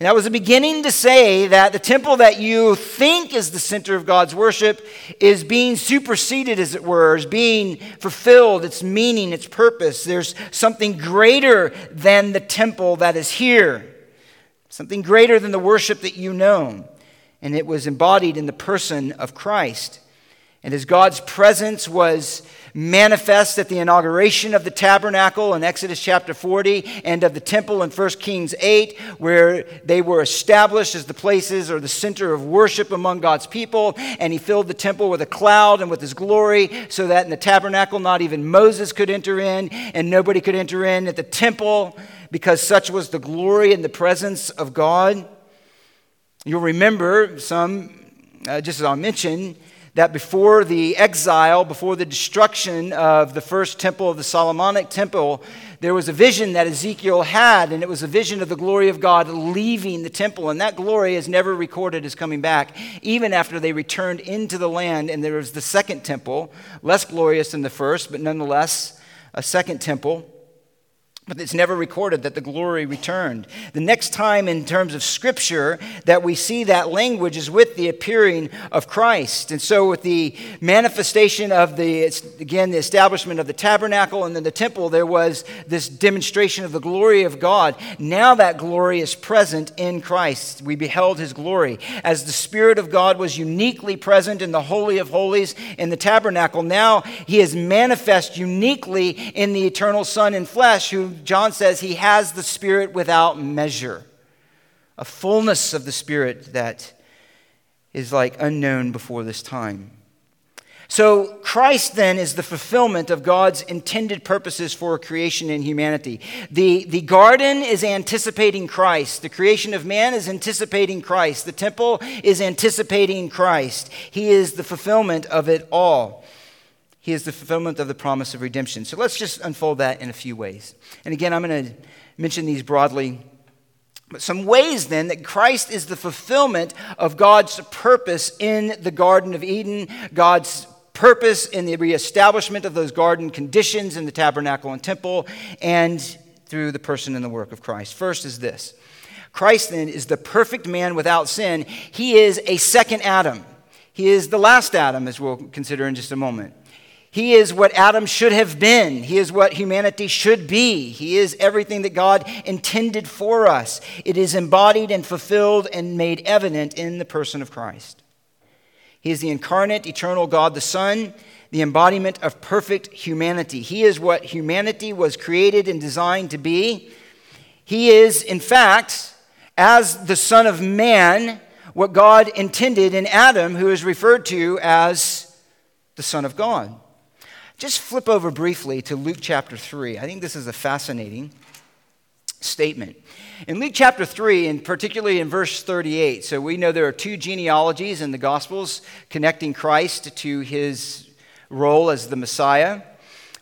And 0.00 0.06
that 0.06 0.14
was 0.14 0.26
beginning 0.30 0.84
to 0.84 0.90
say 0.90 1.48
that 1.48 1.74
the 1.74 1.78
temple 1.78 2.16
that 2.16 2.40
you 2.40 2.74
think 2.74 3.34
is 3.34 3.50
the 3.50 3.58
center 3.58 3.96
of 3.96 4.06
God's 4.06 4.34
worship 4.34 4.80
is 5.20 5.44
being 5.44 5.76
superseded, 5.76 6.58
as 6.58 6.74
it 6.74 6.82
were, 6.82 7.16
is 7.16 7.26
being 7.26 7.76
fulfilled, 7.76 8.64
its 8.64 8.82
meaning, 8.82 9.34
its 9.34 9.46
purpose. 9.46 10.02
There's 10.02 10.34
something 10.52 10.96
greater 10.96 11.68
than 11.90 12.32
the 12.32 12.40
temple 12.40 12.96
that 12.96 13.14
is 13.14 13.30
here, 13.30 13.94
something 14.70 15.02
greater 15.02 15.38
than 15.38 15.50
the 15.50 15.58
worship 15.58 16.00
that 16.00 16.16
you 16.16 16.32
know. 16.32 16.88
And 17.42 17.54
it 17.54 17.66
was 17.66 17.86
embodied 17.86 18.38
in 18.38 18.46
the 18.46 18.54
person 18.54 19.12
of 19.12 19.34
Christ. 19.34 20.00
And 20.62 20.74
as 20.74 20.84
God's 20.84 21.20
presence 21.20 21.88
was 21.88 22.42
manifest 22.74 23.58
at 23.58 23.68
the 23.68 23.78
inauguration 23.78 24.54
of 24.54 24.62
the 24.62 24.70
tabernacle 24.70 25.54
in 25.54 25.64
Exodus 25.64 26.00
chapter 26.00 26.34
40 26.34 27.02
and 27.04 27.24
of 27.24 27.32
the 27.32 27.40
temple 27.40 27.82
in 27.82 27.90
1 27.90 28.08
Kings 28.20 28.54
8, 28.60 28.98
where 29.18 29.62
they 29.84 30.02
were 30.02 30.20
established 30.20 30.94
as 30.94 31.06
the 31.06 31.14
places 31.14 31.70
or 31.70 31.80
the 31.80 31.88
center 31.88 32.34
of 32.34 32.44
worship 32.44 32.92
among 32.92 33.20
God's 33.20 33.46
people. 33.46 33.94
And 33.96 34.34
he 34.34 34.38
filled 34.38 34.68
the 34.68 34.74
temple 34.74 35.08
with 35.08 35.22
a 35.22 35.26
cloud 35.26 35.80
and 35.80 35.90
with 35.90 36.02
his 36.02 36.12
glory, 36.12 36.70
so 36.90 37.08
that 37.08 37.24
in 37.24 37.30
the 37.30 37.36
tabernacle, 37.38 37.98
not 37.98 38.20
even 38.20 38.46
Moses 38.46 38.92
could 38.92 39.08
enter 39.08 39.40
in, 39.40 39.70
and 39.70 40.10
nobody 40.10 40.42
could 40.42 40.54
enter 40.54 40.84
in 40.84 41.08
at 41.08 41.16
the 41.16 41.22
temple 41.22 41.98
because 42.30 42.60
such 42.60 42.90
was 42.90 43.08
the 43.08 43.18
glory 43.18 43.72
and 43.72 43.82
the 43.82 43.88
presence 43.88 44.50
of 44.50 44.74
God. 44.74 45.26
You'll 46.44 46.60
remember 46.60 47.38
some, 47.38 47.90
uh, 48.46 48.60
just 48.60 48.78
as 48.80 48.84
I'll 48.84 48.96
mention, 48.96 49.56
that 49.94 50.12
before 50.12 50.64
the 50.64 50.96
exile, 50.96 51.64
before 51.64 51.96
the 51.96 52.06
destruction 52.06 52.92
of 52.92 53.34
the 53.34 53.40
first 53.40 53.80
temple, 53.80 54.10
of 54.10 54.16
the 54.16 54.22
Solomonic 54.22 54.88
temple, 54.88 55.42
there 55.80 55.94
was 55.94 56.08
a 56.08 56.12
vision 56.12 56.52
that 56.52 56.66
Ezekiel 56.66 57.22
had, 57.22 57.72
and 57.72 57.82
it 57.82 57.88
was 57.88 58.02
a 58.02 58.06
vision 58.06 58.40
of 58.40 58.48
the 58.48 58.56
glory 58.56 58.88
of 58.88 59.00
God 59.00 59.28
leaving 59.28 60.02
the 60.02 60.10
temple. 60.10 60.50
And 60.50 60.60
that 60.60 60.76
glory 60.76 61.16
is 61.16 61.28
never 61.28 61.54
recorded 61.54 62.04
as 62.04 62.14
coming 62.14 62.40
back, 62.40 62.76
even 63.02 63.32
after 63.32 63.58
they 63.58 63.72
returned 63.72 64.20
into 64.20 64.58
the 64.58 64.68
land. 64.68 65.10
And 65.10 65.24
there 65.24 65.36
was 65.36 65.52
the 65.52 65.60
second 65.60 66.04
temple, 66.04 66.52
less 66.82 67.04
glorious 67.04 67.50
than 67.50 67.62
the 67.62 67.70
first, 67.70 68.10
but 68.12 68.20
nonetheless 68.20 69.00
a 69.34 69.42
second 69.42 69.80
temple. 69.80 70.26
But 71.30 71.40
it's 71.40 71.54
never 71.54 71.76
recorded 71.76 72.24
that 72.24 72.34
the 72.34 72.40
glory 72.40 72.86
returned. 72.86 73.46
The 73.72 73.80
next 73.80 74.12
time, 74.12 74.48
in 74.48 74.64
terms 74.64 74.96
of 74.96 75.02
scripture, 75.04 75.78
that 76.04 76.24
we 76.24 76.34
see 76.34 76.64
that 76.64 76.88
language 76.88 77.36
is 77.36 77.48
with 77.48 77.76
the 77.76 77.88
appearing 77.88 78.50
of 78.72 78.88
Christ. 78.88 79.52
And 79.52 79.62
so, 79.62 79.88
with 79.88 80.02
the 80.02 80.34
manifestation 80.60 81.52
of 81.52 81.76
the, 81.76 82.02
again, 82.40 82.72
the 82.72 82.78
establishment 82.78 83.38
of 83.38 83.46
the 83.46 83.52
tabernacle 83.52 84.24
and 84.24 84.34
then 84.34 84.42
the 84.42 84.50
temple, 84.50 84.88
there 84.88 85.06
was 85.06 85.44
this 85.68 85.88
demonstration 85.88 86.64
of 86.64 86.72
the 86.72 86.80
glory 86.80 87.22
of 87.22 87.38
God. 87.38 87.76
Now 88.00 88.34
that 88.34 88.58
glory 88.58 88.98
is 88.98 89.14
present 89.14 89.70
in 89.76 90.00
Christ. 90.00 90.62
We 90.62 90.74
beheld 90.74 91.20
his 91.20 91.32
glory. 91.32 91.78
As 92.02 92.24
the 92.24 92.32
Spirit 92.32 92.76
of 92.76 92.90
God 92.90 93.18
was 93.20 93.38
uniquely 93.38 93.96
present 93.96 94.42
in 94.42 94.50
the 94.50 94.62
Holy 94.62 94.98
of 94.98 95.10
Holies 95.10 95.54
in 95.78 95.90
the 95.90 95.96
tabernacle, 95.96 96.64
now 96.64 97.02
he 97.02 97.38
is 97.38 97.54
manifest 97.54 98.36
uniquely 98.36 99.10
in 99.10 99.52
the 99.52 99.64
eternal 99.64 100.02
Son 100.04 100.34
in 100.34 100.44
flesh, 100.44 100.90
who 100.90 101.19
John 101.24 101.52
says 101.52 101.80
he 101.80 101.94
has 101.94 102.32
the 102.32 102.42
Spirit 102.42 102.92
without 102.92 103.40
measure, 103.40 104.04
a 104.98 105.04
fullness 105.04 105.74
of 105.74 105.84
the 105.84 105.92
Spirit 105.92 106.52
that 106.52 106.92
is 107.92 108.12
like 108.12 108.36
unknown 108.40 108.92
before 108.92 109.24
this 109.24 109.42
time. 109.42 109.90
So, 110.90 111.38
Christ 111.44 111.94
then 111.94 112.18
is 112.18 112.34
the 112.34 112.42
fulfillment 112.42 113.10
of 113.10 113.22
God's 113.22 113.62
intended 113.62 114.24
purposes 114.24 114.74
for 114.74 114.98
creation 114.98 115.48
and 115.48 115.62
humanity. 115.62 116.20
The, 116.50 116.84
the 116.84 117.00
garden 117.00 117.58
is 117.58 117.84
anticipating 117.84 118.66
Christ. 118.66 119.22
The 119.22 119.28
creation 119.28 119.72
of 119.72 119.86
man 119.86 120.14
is 120.14 120.28
anticipating 120.28 121.00
Christ. 121.00 121.44
The 121.44 121.52
temple 121.52 122.00
is 122.24 122.40
anticipating 122.40 123.28
Christ. 123.28 123.92
He 123.92 124.30
is 124.30 124.54
the 124.54 124.64
fulfillment 124.64 125.26
of 125.26 125.48
it 125.48 125.68
all. 125.70 126.24
He 127.00 127.12
is 127.12 127.24
the 127.24 127.32
fulfillment 127.32 127.80
of 127.80 127.88
the 127.88 127.94
promise 127.94 128.34
of 128.34 128.42
redemption. 128.42 128.84
So 128.84 128.96
let's 128.96 129.16
just 129.16 129.40
unfold 129.40 129.78
that 129.78 130.02
in 130.02 130.10
a 130.10 130.12
few 130.12 130.36
ways. 130.36 130.74
And 131.04 131.14
again, 131.14 131.32
I'm 131.32 131.42
going 131.42 131.66
to 131.66 131.72
mention 132.18 132.44
these 132.44 132.62
broadly. 132.62 133.20
But 134.10 134.20
some 134.20 134.44
ways 134.44 134.88
then 134.88 135.08
that 135.08 135.24
Christ 135.24 135.70
is 135.70 135.86
the 135.86 135.96
fulfillment 135.96 136.74
of 136.98 137.16
God's 137.16 137.58
purpose 137.70 138.36
in 138.38 138.76
the 138.82 138.90
Garden 138.90 139.34
of 139.34 139.42
Eden, 139.42 139.88
God's 140.12 140.66
purpose 140.92 141.46
in 141.46 141.64
the 141.64 141.76
reestablishment 141.76 142.66
of 142.66 142.74
those 142.74 142.92
garden 142.92 143.30
conditions 143.30 143.96
in 143.96 144.04
the 144.04 144.12
tabernacle 144.12 144.72
and 144.72 144.82
temple, 144.82 145.26
and 145.62 146.18
through 146.44 146.72
the 146.72 146.78
person 146.78 147.16
and 147.16 147.24
the 147.24 147.28
work 147.30 147.52
of 147.52 147.62
Christ. 147.62 147.94
First 147.94 148.26
is 148.26 148.40
this 148.40 148.74
Christ 149.32 149.70
then 149.70 149.88
is 149.88 150.06
the 150.06 150.18
perfect 150.18 150.66
man 150.66 150.94
without 150.94 151.28
sin. 151.28 151.64
He 151.64 152.18
is 152.18 152.38
a 152.44 152.58
second 152.58 153.02
Adam. 153.02 153.46
He 153.92 154.08
is 154.08 154.28
the 154.28 154.38
last 154.38 154.74
Adam, 154.74 155.08
as 155.08 155.18
we'll 155.18 155.36
consider 155.36 155.86
in 155.86 155.94
just 155.94 156.12
a 156.12 156.16
moment. 156.16 156.54
He 157.12 157.34
is 157.34 157.52
what 157.52 157.74
Adam 157.74 158.06
should 158.06 158.30
have 158.30 158.60
been. 158.60 159.02
He 159.02 159.18
is 159.18 159.32
what 159.32 159.54
humanity 159.54 160.06
should 160.06 160.46
be. 160.46 160.90
He 160.90 161.16
is 161.16 161.36
everything 161.40 161.82
that 161.82 161.94
God 161.94 162.24
intended 162.44 163.08
for 163.08 163.48
us. 163.48 163.80
It 164.04 164.16
is 164.16 164.36
embodied 164.36 164.92
and 164.92 165.04
fulfilled 165.04 165.66
and 165.72 165.96
made 165.96 166.22
evident 166.24 166.74
in 166.74 166.98
the 166.98 167.04
person 167.04 167.42
of 167.42 167.50
Christ. 167.50 168.02
He 169.00 169.10
is 169.10 169.20
the 169.20 169.30
incarnate, 169.30 169.86
eternal 169.86 170.28
God 170.28 170.54
the 170.54 170.60
Son, 170.60 171.12
the 171.50 171.62
embodiment 171.62 172.22
of 172.22 172.40
perfect 172.40 172.92
humanity. 172.92 173.60
He 173.60 173.82
is 173.82 173.98
what 173.98 174.24
humanity 174.24 174.92
was 174.92 175.16
created 175.16 175.66
and 175.66 175.80
designed 175.80 176.30
to 176.30 176.38
be. 176.38 176.90
He 177.64 177.90
is, 177.90 178.22
in 178.22 178.38
fact, 178.38 179.14
as 179.58 180.04
the 180.06 180.16
Son 180.16 180.46
of 180.46 180.62
Man, 180.62 181.40
what 181.74 181.92
God 181.92 182.28
intended 182.28 182.94
in 182.94 183.06
Adam, 183.06 183.56
who 183.56 183.68
is 183.68 183.84
referred 183.84 184.26
to 184.26 184.60
as 184.62 185.36
the 185.96 186.04
Son 186.04 186.24
of 186.24 186.36
God. 186.36 186.78
Just 187.60 187.80
flip 187.80 188.08
over 188.08 188.30
briefly 188.30 188.80
to 188.80 188.96
Luke 188.96 189.18
chapter 189.20 189.54
3. 189.54 189.98
I 189.98 190.06
think 190.06 190.22
this 190.22 190.34
is 190.34 190.46
a 190.46 190.52
fascinating 190.52 191.30
statement. 192.40 192.96
In 193.46 193.60
Luke 193.60 193.72
chapter 193.74 194.06
3, 194.06 194.46
and 194.46 194.64
particularly 194.64 195.20
in 195.20 195.28
verse 195.28 195.62
38, 195.62 196.24
so 196.24 196.40
we 196.40 196.56
know 196.56 196.72
there 196.72 196.86
are 196.86 196.92
two 196.92 197.18
genealogies 197.18 198.00
in 198.00 198.12
the 198.12 198.16
Gospels 198.16 198.80
connecting 199.10 199.52
Christ 199.52 200.16
to 200.16 200.40
his 200.40 201.10
role 201.50 201.90
as 201.90 202.08
the 202.08 202.16
Messiah. 202.16 202.80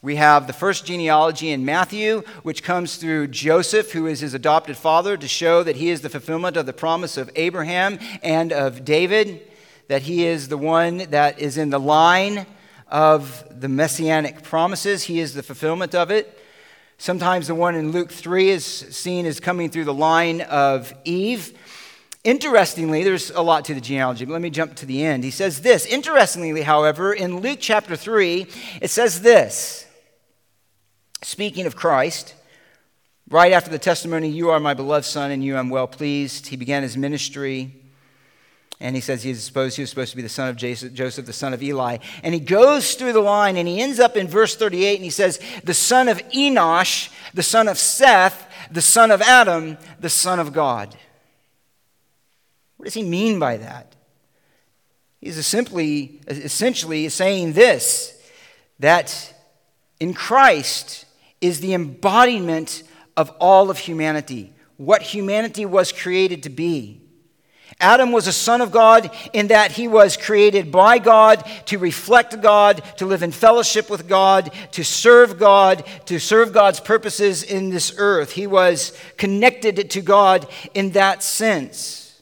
We 0.03 0.17
have 0.17 0.49
the 0.49 0.53
first 0.53 0.85
genealogy 0.85 1.53
in 1.53 1.65
Matthew, 1.65 2.25
which 2.43 2.65
comes 2.65 2.97
through 2.97 3.29
Joseph, 3.29 3.93
who 3.93 4.09
is 4.09 4.19
his 4.19 4.35
adopted 4.35 4.77
father, 4.77 5.17
to 5.17 5.29
show 5.29 5.63
that 5.63 5.77
he 5.77 5.91
is 5.91 6.01
the 6.01 6.11
fulfillment 6.11 6.57
of 6.57 6.67
the 6.67 6.73
promise 6.73 7.17
of 7.19 7.31
Abraham 7.37 8.01
and 8.25 8.53
of 8.53 8.85
David, 8.85 9.43
that 9.87 10.03
he 10.03 10.27
is 10.27 10.49
the 10.49 10.59
one 10.59 10.99
that 11.11 11.39
is 11.39 11.57
in 11.57 11.71
the 11.71 11.79
line 11.79 12.47
of 12.89 13.45
the 13.61 13.69
messianic 13.69 14.43
promises. 14.43 15.05
He 15.05 15.21
is 15.21 15.35
the 15.35 15.43
fulfillment 15.43 15.95
of 15.95 16.11
it. 16.11 16.39
Sometimes 16.99 17.47
the 17.47 17.55
one 17.55 17.75
in 17.75 17.93
Luke 17.93 18.11
3 18.11 18.51
is 18.51 18.65
seen 18.65 19.25
as 19.25 19.39
coming 19.39 19.71
through 19.71 19.85
the 19.85 19.95
line 19.95 20.41
of 20.41 20.93
Eve. 21.05 21.57
Interestingly, 22.25 23.05
there's 23.05 23.31
a 23.31 23.41
lot 23.41 23.65
to 23.67 23.75
the 23.75 23.81
genealogy, 23.81 24.25
but 24.25 24.33
let 24.33 24.43
me 24.43 24.51
jump 24.51 24.75
to 24.77 24.87
the 24.87 25.05
end. 25.05 25.23
He 25.23 25.31
says 25.31 25.61
this. 25.61 25.87
Interestingly, 25.87 26.63
however, 26.63 27.13
in 27.13 27.41
Luke 27.41 27.59
chapter 27.61 27.95
3, 27.95 28.47
it 28.83 28.91
says 28.91 29.23
this. 29.23 29.87
Speaking 31.23 31.67
of 31.67 31.77
Christ, 31.77 32.35
right 33.31 33.53
after 33.53 33.71
the 33.71 33.79
testimony, 33.79 34.29
You 34.29 34.51
are 34.51 34.61
my 34.61 34.75
beloved 34.75 35.05
Son, 35.05 35.31
and 35.31 35.45
you 35.45 35.57
I'm 35.57 35.71
well 35.71 35.87
pleased, 35.87 36.49
he 36.49 36.57
began 36.57 36.83
his 36.83 36.97
ministry. 36.97 37.75
And 38.81 38.95
he 38.95 39.01
says 39.01 39.23
he's 39.23 39.43
supposed, 39.43 39.77
he 39.77 39.83
was 39.83 39.91
supposed 39.91 40.11
to 40.11 40.17
be 40.17 40.23
the 40.23 40.29
son 40.29 40.49
of 40.49 40.57
Joseph, 40.57 41.27
the 41.27 41.33
son 41.33 41.53
of 41.53 41.63
Eli. 41.63 41.99
And 42.23 42.33
he 42.33 42.41
goes 42.41 42.95
through 42.95 43.13
the 43.13 43.21
line 43.21 43.57
and 43.57 43.67
he 43.67 43.81
ends 43.81 43.99
up 43.99 44.17
in 44.17 44.29
verse 44.29 44.55
38 44.55 44.95
and 44.95 45.05
he 45.05 45.11
says, 45.11 45.41
The 45.65 45.75
son 45.75 46.09
of 46.09 46.19
Enosh, 46.29 47.11
the 47.35 47.43
son 47.43 47.67
of 47.67 47.77
Seth, 47.77 48.49
the 48.71 48.81
son 48.81 49.11
of 49.11 49.21
Adam, 49.21 49.79
the 49.99 50.09
son 50.09 50.39
of 50.39 50.53
God. 50.53 50.97
What 52.77 52.85
does 52.85 52.95
he 52.95 53.03
mean 53.03 53.41
by 53.41 53.57
that? 53.57 53.97
He's 55.21 55.45
simply, 55.45 56.21
essentially 56.29 57.09
saying 57.09 57.55
this 57.55 58.15
that 58.79 59.35
in 59.99 60.15
Christ 60.15 61.05
is 61.41 61.59
the 61.59 61.75
embodiment 61.75 62.85
of 63.17 63.31
all 63.41 63.71
of 63.71 63.79
humanity, 63.79 64.53
what 64.77 65.03
humanity 65.03 65.67
was 65.67 65.91
created 65.91 66.45
to 66.45 66.51
be. 66.51 66.98
Adam 67.81 68.11
was 68.11 68.27
a 68.27 68.33
son 68.33 68.61
of 68.61 68.73
God 68.73 69.09
in 69.33 69.49
that 69.49 69.71
he 69.73 69.87
was 69.87 70.17
created 70.17 70.73
by 70.73 70.99
God 70.99 71.45
to 71.67 71.79
reflect 71.79 72.41
God, 72.41 72.83
to 72.97 73.07
live 73.07 73.23
in 73.23 73.31
fellowship 73.31 73.89
with 73.89 74.09
God, 74.09 74.51
to 74.73 74.85
serve 74.85 75.39
God, 75.39 75.85
to 76.07 76.19
serve 76.19 76.53
God's 76.53 76.81
purposes 76.81 77.45
in 77.45 77.71
this 77.71 77.95
earth. 77.97 78.33
He 78.33 78.49
was 78.49 78.99
connected 79.17 79.91
to 79.91 80.01
God 80.01 80.49
in 80.75 80.91
that 80.91 81.23
sense. 81.23 82.21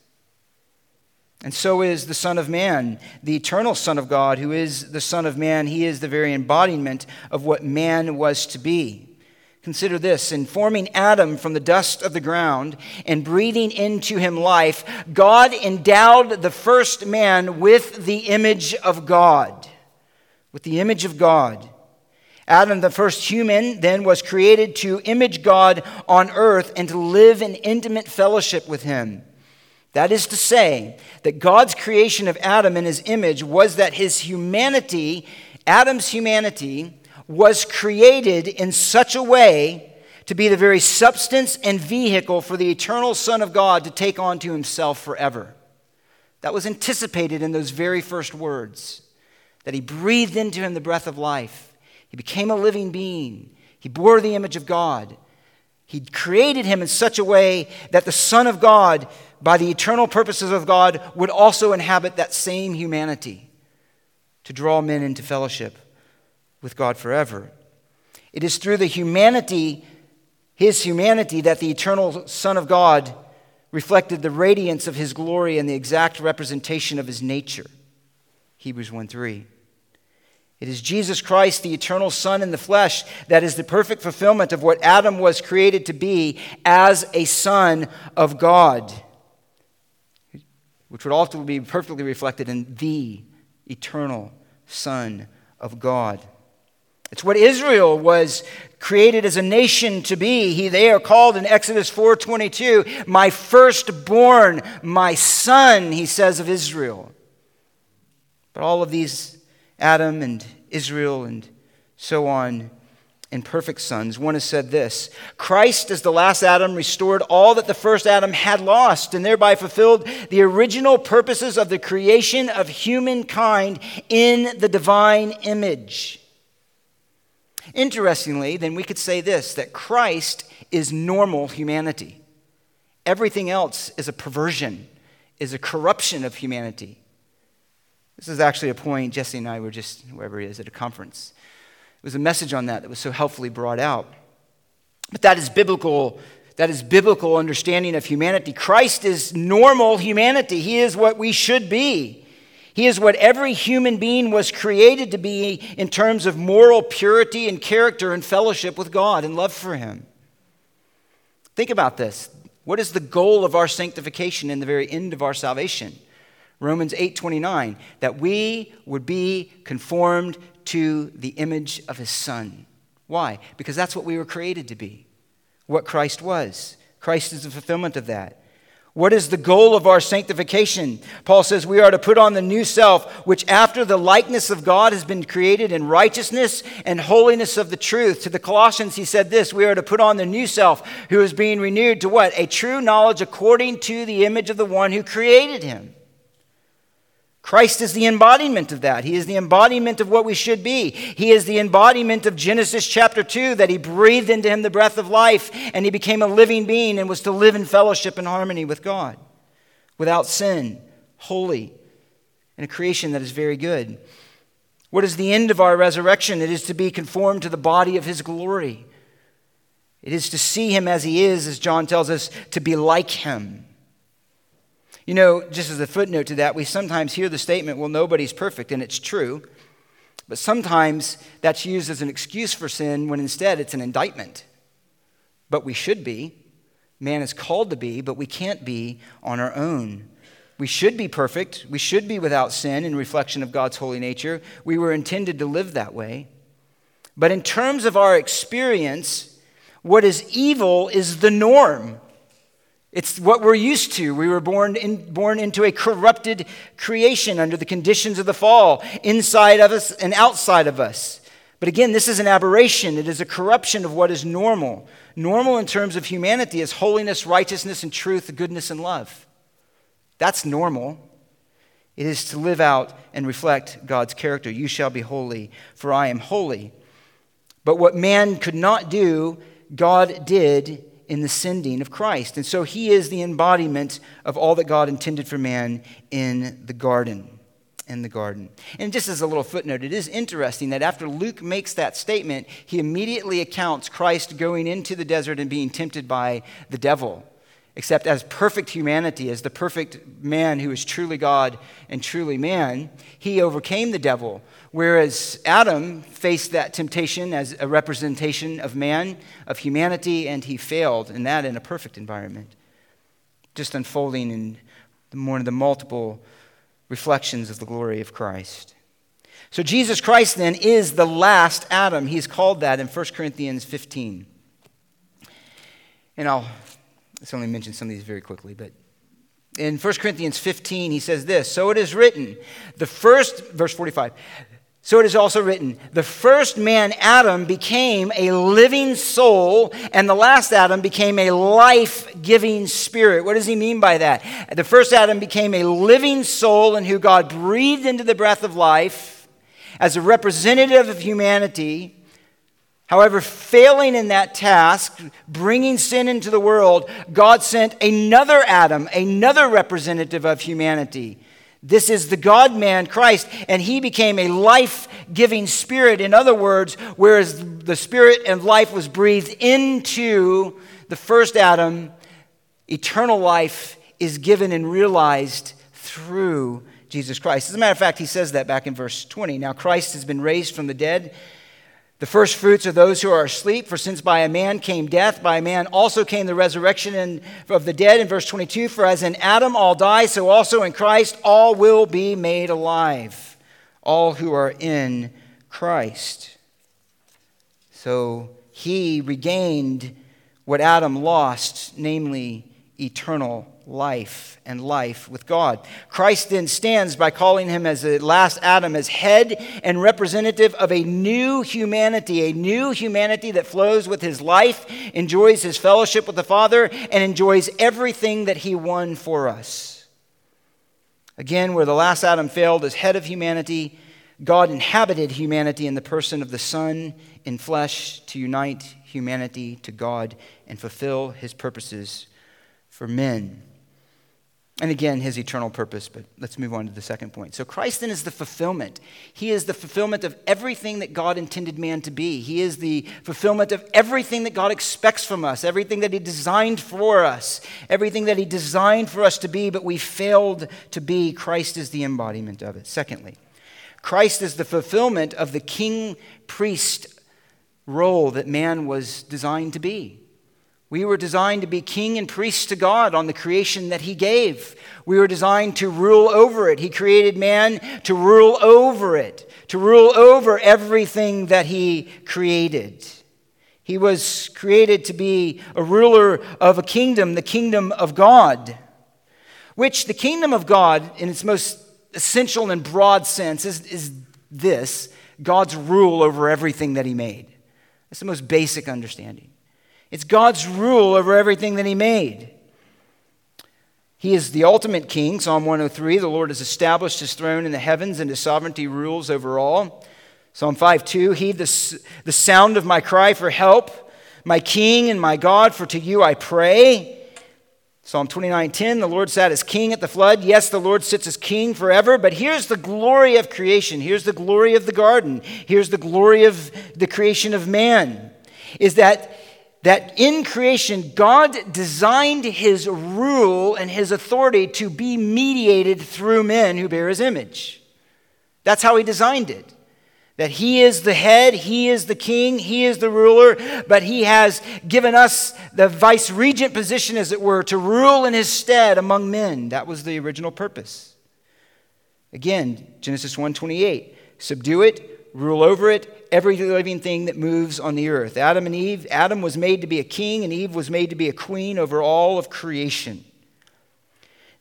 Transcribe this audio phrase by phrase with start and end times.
[1.42, 5.00] And so is the Son of Man, the eternal Son of God, who is the
[5.00, 5.68] Son of Man.
[5.68, 9.05] He is the very embodiment of what man was to be.
[9.66, 14.36] Consider this in forming Adam from the dust of the ground and breathing into him
[14.36, 19.66] life, God endowed the first man with the image of God.
[20.52, 21.68] With the image of God.
[22.46, 27.42] Adam, the first human, then was created to image God on earth and to live
[27.42, 29.22] in intimate fellowship with him.
[29.94, 34.20] That is to say, that God's creation of Adam in his image was that his
[34.20, 35.26] humanity,
[35.66, 39.92] Adam's humanity, was created in such a way
[40.26, 44.18] to be the very substance and vehicle for the eternal Son of God to take
[44.18, 45.54] on to himself forever.
[46.40, 49.02] That was anticipated in those very first words
[49.64, 51.72] that he breathed into him the breath of life.
[52.08, 53.50] He became a living being.
[53.78, 55.16] He bore the image of God.
[55.86, 59.08] He created him in such a way that the Son of God
[59.40, 63.50] by the eternal purposes of God, would also inhabit that same humanity
[64.44, 65.76] to draw men into fellowship
[66.62, 67.50] with God forever.
[68.32, 69.84] It is through the humanity,
[70.54, 73.14] his humanity, that the eternal Son of God
[73.70, 77.66] reflected the radiance of his glory and the exact representation of his nature.
[78.58, 79.46] Hebrews 1 3.
[80.58, 84.52] It is Jesus Christ, the eternal Son in the flesh, that is the perfect fulfillment
[84.52, 88.92] of what Adam was created to be as a son of God
[90.88, 93.22] which would ultimately be perfectly reflected in the
[93.66, 94.32] eternal
[94.66, 95.28] Son
[95.60, 96.20] of God.
[97.12, 98.42] It's what Israel was
[98.78, 100.52] created as a nation to be.
[100.54, 107.12] He, they are called in Exodus 4:22, "My firstborn, my son," he says of Israel.
[108.52, 109.38] But all of these
[109.78, 111.48] Adam and Israel and
[111.96, 112.70] so on
[113.32, 114.18] and perfect sons.
[114.18, 118.32] One has said this Christ, as the last Adam, restored all that the first Adam
[118.32, 124.68] had lost and thereby fulfilled the original purposes of the creation of humankind in the
[124.68, 126.20] divine image.
[127.74, 132.20] Interestingly, then we could say this that Christ is normal humanity.
[133.04, 134.88] Everything else is a perversion,
[135.38, 136.98] is a corruption of humanity.
[138.16, 140.70] This is actually a point Jesse and I were just, wherever he is, at a
[140.70, 141.32] conference
[142.02, 144.12] It was a message on that that was so helpfully brought out.
[145.12, 146.18] But that is biblical.
[146.56, 148.52] That is biblical understanding of humanity.
[148.52, 150.60] Christ is normal humanity.
[150.60, 152.25] He is what we should be.
[152.76, 157.48] He is what every human being was created to be in terms of moral purity
[157.48, 160.04] and character and fellowship with God and love for Him.
[161.54, 162.28] Think about this.
[162.64, 165.98] What is the goal of our sanctification in the very end of our salvation?
[166.60, 170.36] Romans 8:29 that we would be conformed
[170.66, 172.66] to the image of his son.
[173.06, 173.38] Why?
[173.56, 175.06] Because that's what we were created to be.
[175.64, 176.76] What Christ was.
[177.00, 178.42] Christ is the fulfillment of that.
[178.96, 181.00] What is the goal of our sanctification?
[181.26, 184.64] Paul says we are to put on the new self, which after the likeness of
[184.64, 188.22] God has been created in righteousness and holiness of the truth.
[188.22, 191.20] To the Colossians, he said this we are to put on the new self, who
[191.20, 192.32] is being renewed to what?
[192.38, 195.94] A true knowledge according to the image of the one who created him.
[197.46, 199.04] Christ is the embodiment of that.
[199.04, 200.90] He is the embodiment of what we should be.
[200.90, 204.98] He is the embodiment of Genesis chapter 2 that he breathed into him the breath
[204.98, 208.26] of life and he became a living being and was to live in fellowship and
[208.26, 209.16] harmony with God
[209.96, 210.80] without sin,
[211.18, 211.72] holy,
[212.58, 213.96] in a creation that is very good.
[214.90, 216.42] What is the end of our resurrection?
[216.42, 218.86] It is to be conformed to the body of his glory.
[220.02, 223.12] It is to see him as he is, as John tells us, to be like
[223.12, 223.66] him.
[225.06, 228.32] You know, just as a footnote to that, we sometimes hear the statement, well, nobody's
[228.32, 229.42] perfect, and it's true.
[230.28, 234.44] But sometimes that's used as an excuse for sin when instead it's an indictment.
[235.48, 236.34] But we should be.
[236.98, 240.08] man is called to be, but we can't be on our own.
[240.58, 241.66] We should be perfect.
[241.68, 244.40] We should be without sin in reflection of God's holy nature.
[244.64, 246.28] We were intended to live that way.
[247.16, 249.38] But in terms of our experience,
[249.82, 252.00] what is evil is the norm.
[252.96, 254.14] It's what we're used to.
[254.14, 256.46] We were born, in, born into a corrupted
[256.78, 261.20] creation under the conditions of the fall, inside of us and outside of us.
[261.60, 262.96] But again, this is an aberration.
[262.96, 264.88] It is a corruption of what is normal.
[265.14, 269.26] Normal in terms of humanity is holiness, righteousness, and truth, goodness, and love.
[270.16, 270.98] That's normal.
[271.98, 274.50] It is to live out and reflect God's character.
[274.50, 276.72] You shall be holy, for I am holy.
[277.62, 279.36] But what man could not do,
[279.74, 282.36] God did in the sending of Christ.
[282.36, 286.72] And so he is the embodiment of all that God intended for man in the
[286.72, 287.38] garden.
[287.88, 288.48] In the garden.
[288.78, 292.48] And just as a little footnote, it is interesting that after Luke makes that statement,
[292.48, 297.24] he immediately accounts Christ going into the desert and being tempted by the devil
[297.76, 301.58] except as perfect humanity, as the perfect man who is truly God
[301.90, 304.42] and truly man, he overcame the devil.
[304.72, 311.10] Whereas Adam faced that temptation as a representation of man, of humanity, and he failed,
[311.10, 312.56] and that in a perfect environment.
[313.54, 316.24] Just unfolding in one of the multiple
[316.88, 318.74] reflections of the glory of Christ.
[319.50, 322.06] So Jesus Christ then is the last Adam.
[322.06, 324.26] He's called that in 1 Corinthians 15.
[326.16, 326.48] And I'll
[327.26, 328.70] Let's only mention some of these very quickly, but
[329.58, 332.36] in 1 Corinthians 15, he says this So it is written,
[332.76, 334.12] the first, verse 45,
[334.80, 340.14] so it is also written, the first man, Adam, became a living soul, and the
[340.14, 343.24] last Adam became a life giving spirit.
[343.24, 344.54] What does he mean by that?
[344.54, 348.54] The first Adam became a living soul in who God breathed into the breath of
[348.54, 349.26] life
[349.80, 352.05] as a representative of humanity.
[352.86, 359.48] However, failing in that task, bringing sin into the world, God sent another Adam, another
[359.48, 361.18] representative of humanity.
[361.64, 366.00] This is the God man, Christ, and he became a life giving spirit.
[366.00, 371.90] In other words, whereas the spirit and life was breathed into the first Adam,
[372.68, 377.48] eternal life is given and realized through Jesus Christ.
[377.48, 379.38] As a matter of fact, he says that back in verse 20.
[379.38, 381.16] Now, Christ has been raised from the dead
[381.98, 385.22] the first fruits are those who are asleep, for since by a man came death,
[385.22, 388.00] by a man also came the resurrection of the dead.
[388.00, 391.86] In verse 22, for as in Adam all die, so also in Christ all will
[391.86, 393.38] be made alive,
[393.82, 395.10] all who are in
[395.48, 396.36] Christ.
[397.72, 399.96] So he regained
[400.44, 402.44] what Adam lost, namely
[402.78, 405.66] eternal life and life with God.
[405.88, 410.70] Christ then stands by calling him as the last Adam, as head and representative of
[410.70, 416.16] a new humanity, a new humanity that flows with his life, enjoys his fellowship with
[416.16, 419.86] the Father, and enjoys everything that he won for us.
[421.18, 423.78] Again, where the last Adam failed as head of humanity,
[424.22, 429.72] God inhabited humanity in the person of the Son in flesh to unite humanity to
[429.72, 430.14] God
[430.46, 432.06] and fulfill his purposes
[432.68, 433.42] for men.
[434.62, 437.34] And again, his eternal purpose, but let's move on to the second point.
[437.34, 438.80] So, Christ then is the fulfillment.
[439.12, 442.22] He is the fulfillment of everything that God intended man to be.
[442.22, 446.58] He is the fulfillment of everything that God expects from us, everything that He designed
[446.58, 451.12] for us, everything that He designed for us to be, but we failed to be.
[451.12, 452.66] Christ is the embodiment of it.
[452.66, 453.16] Secondly,
[453.82, 456.98] Christ is the fulfillment of the king priest
[457.66, 460.00] role that man was designed to be.
[460.68, 463.94] We were designed to be king and priest to God on the creation that He
[463.94, 464.56] gave.
[464.84, 466.58] We were designed to rule over it.
[466.58, 472.84] He created man to rule over it, to rule over everything that He created.
[473.62, 478.56] He was created to be a ruler of a kingdom, the kingdom of God,
[479.54, 481.58] which the kingdom of God, in its most
[481.94, 483.92] essential and broad sense, is, is
[484.30, 484.88] this
[485.22, 487.26] God's rule over everything that He made.
[487.88, 489.30] That's the most basic understanding.
[489.90, 492.30] It's God's rule over everything that He made.
[493.98, 495.98] He is the ultimate king, Psalm 103.
[495.98, 499.84] The Lord has established his throne in the heavens, and his sovereignty rules over all.
[500.32, 503.90] Psalm 5 2 Heed the, the sound of my cry for help,
[504.24, 507.02] my king and my God, for to you I pray.
[507.82, 510.22] Psalm 29:10 The Lord sat as king at the flood.
[510.22, 513.80] Yes, the Lord sits as king forever, but here's the glory of creation.
[513.80, 515.22] Here's the glory of the garden.
[515.46, 518.10] Here's the glory of the creation of man.
[518.60, 519.10] Is that
[519.66, 526.56] that in creation, God designed his rule and his authority to be mediated through men
[526.56, 527.60] who bear his image.
[528.44, 529.52] That's how he designed it.
[530.18, 534.04] That he is the head, he is the king, he is the ruler, but he
[534.04, 538.78] has given us the vice regent position, as it were, to rule in his stead
[538.78, 539.48] among men.
[539.48, 540.94] That was the original purpose.
[542.12, 547.88] Again, Genesis 1:28, subdue it, rule over it, every living thing that moves on the
[547.88, 548.18] earth.
[548.18, 550.96] Adam and Eve, Adam was made to be a king, and Eve was made to
[550.96, 553.02] be a queen over all of creation.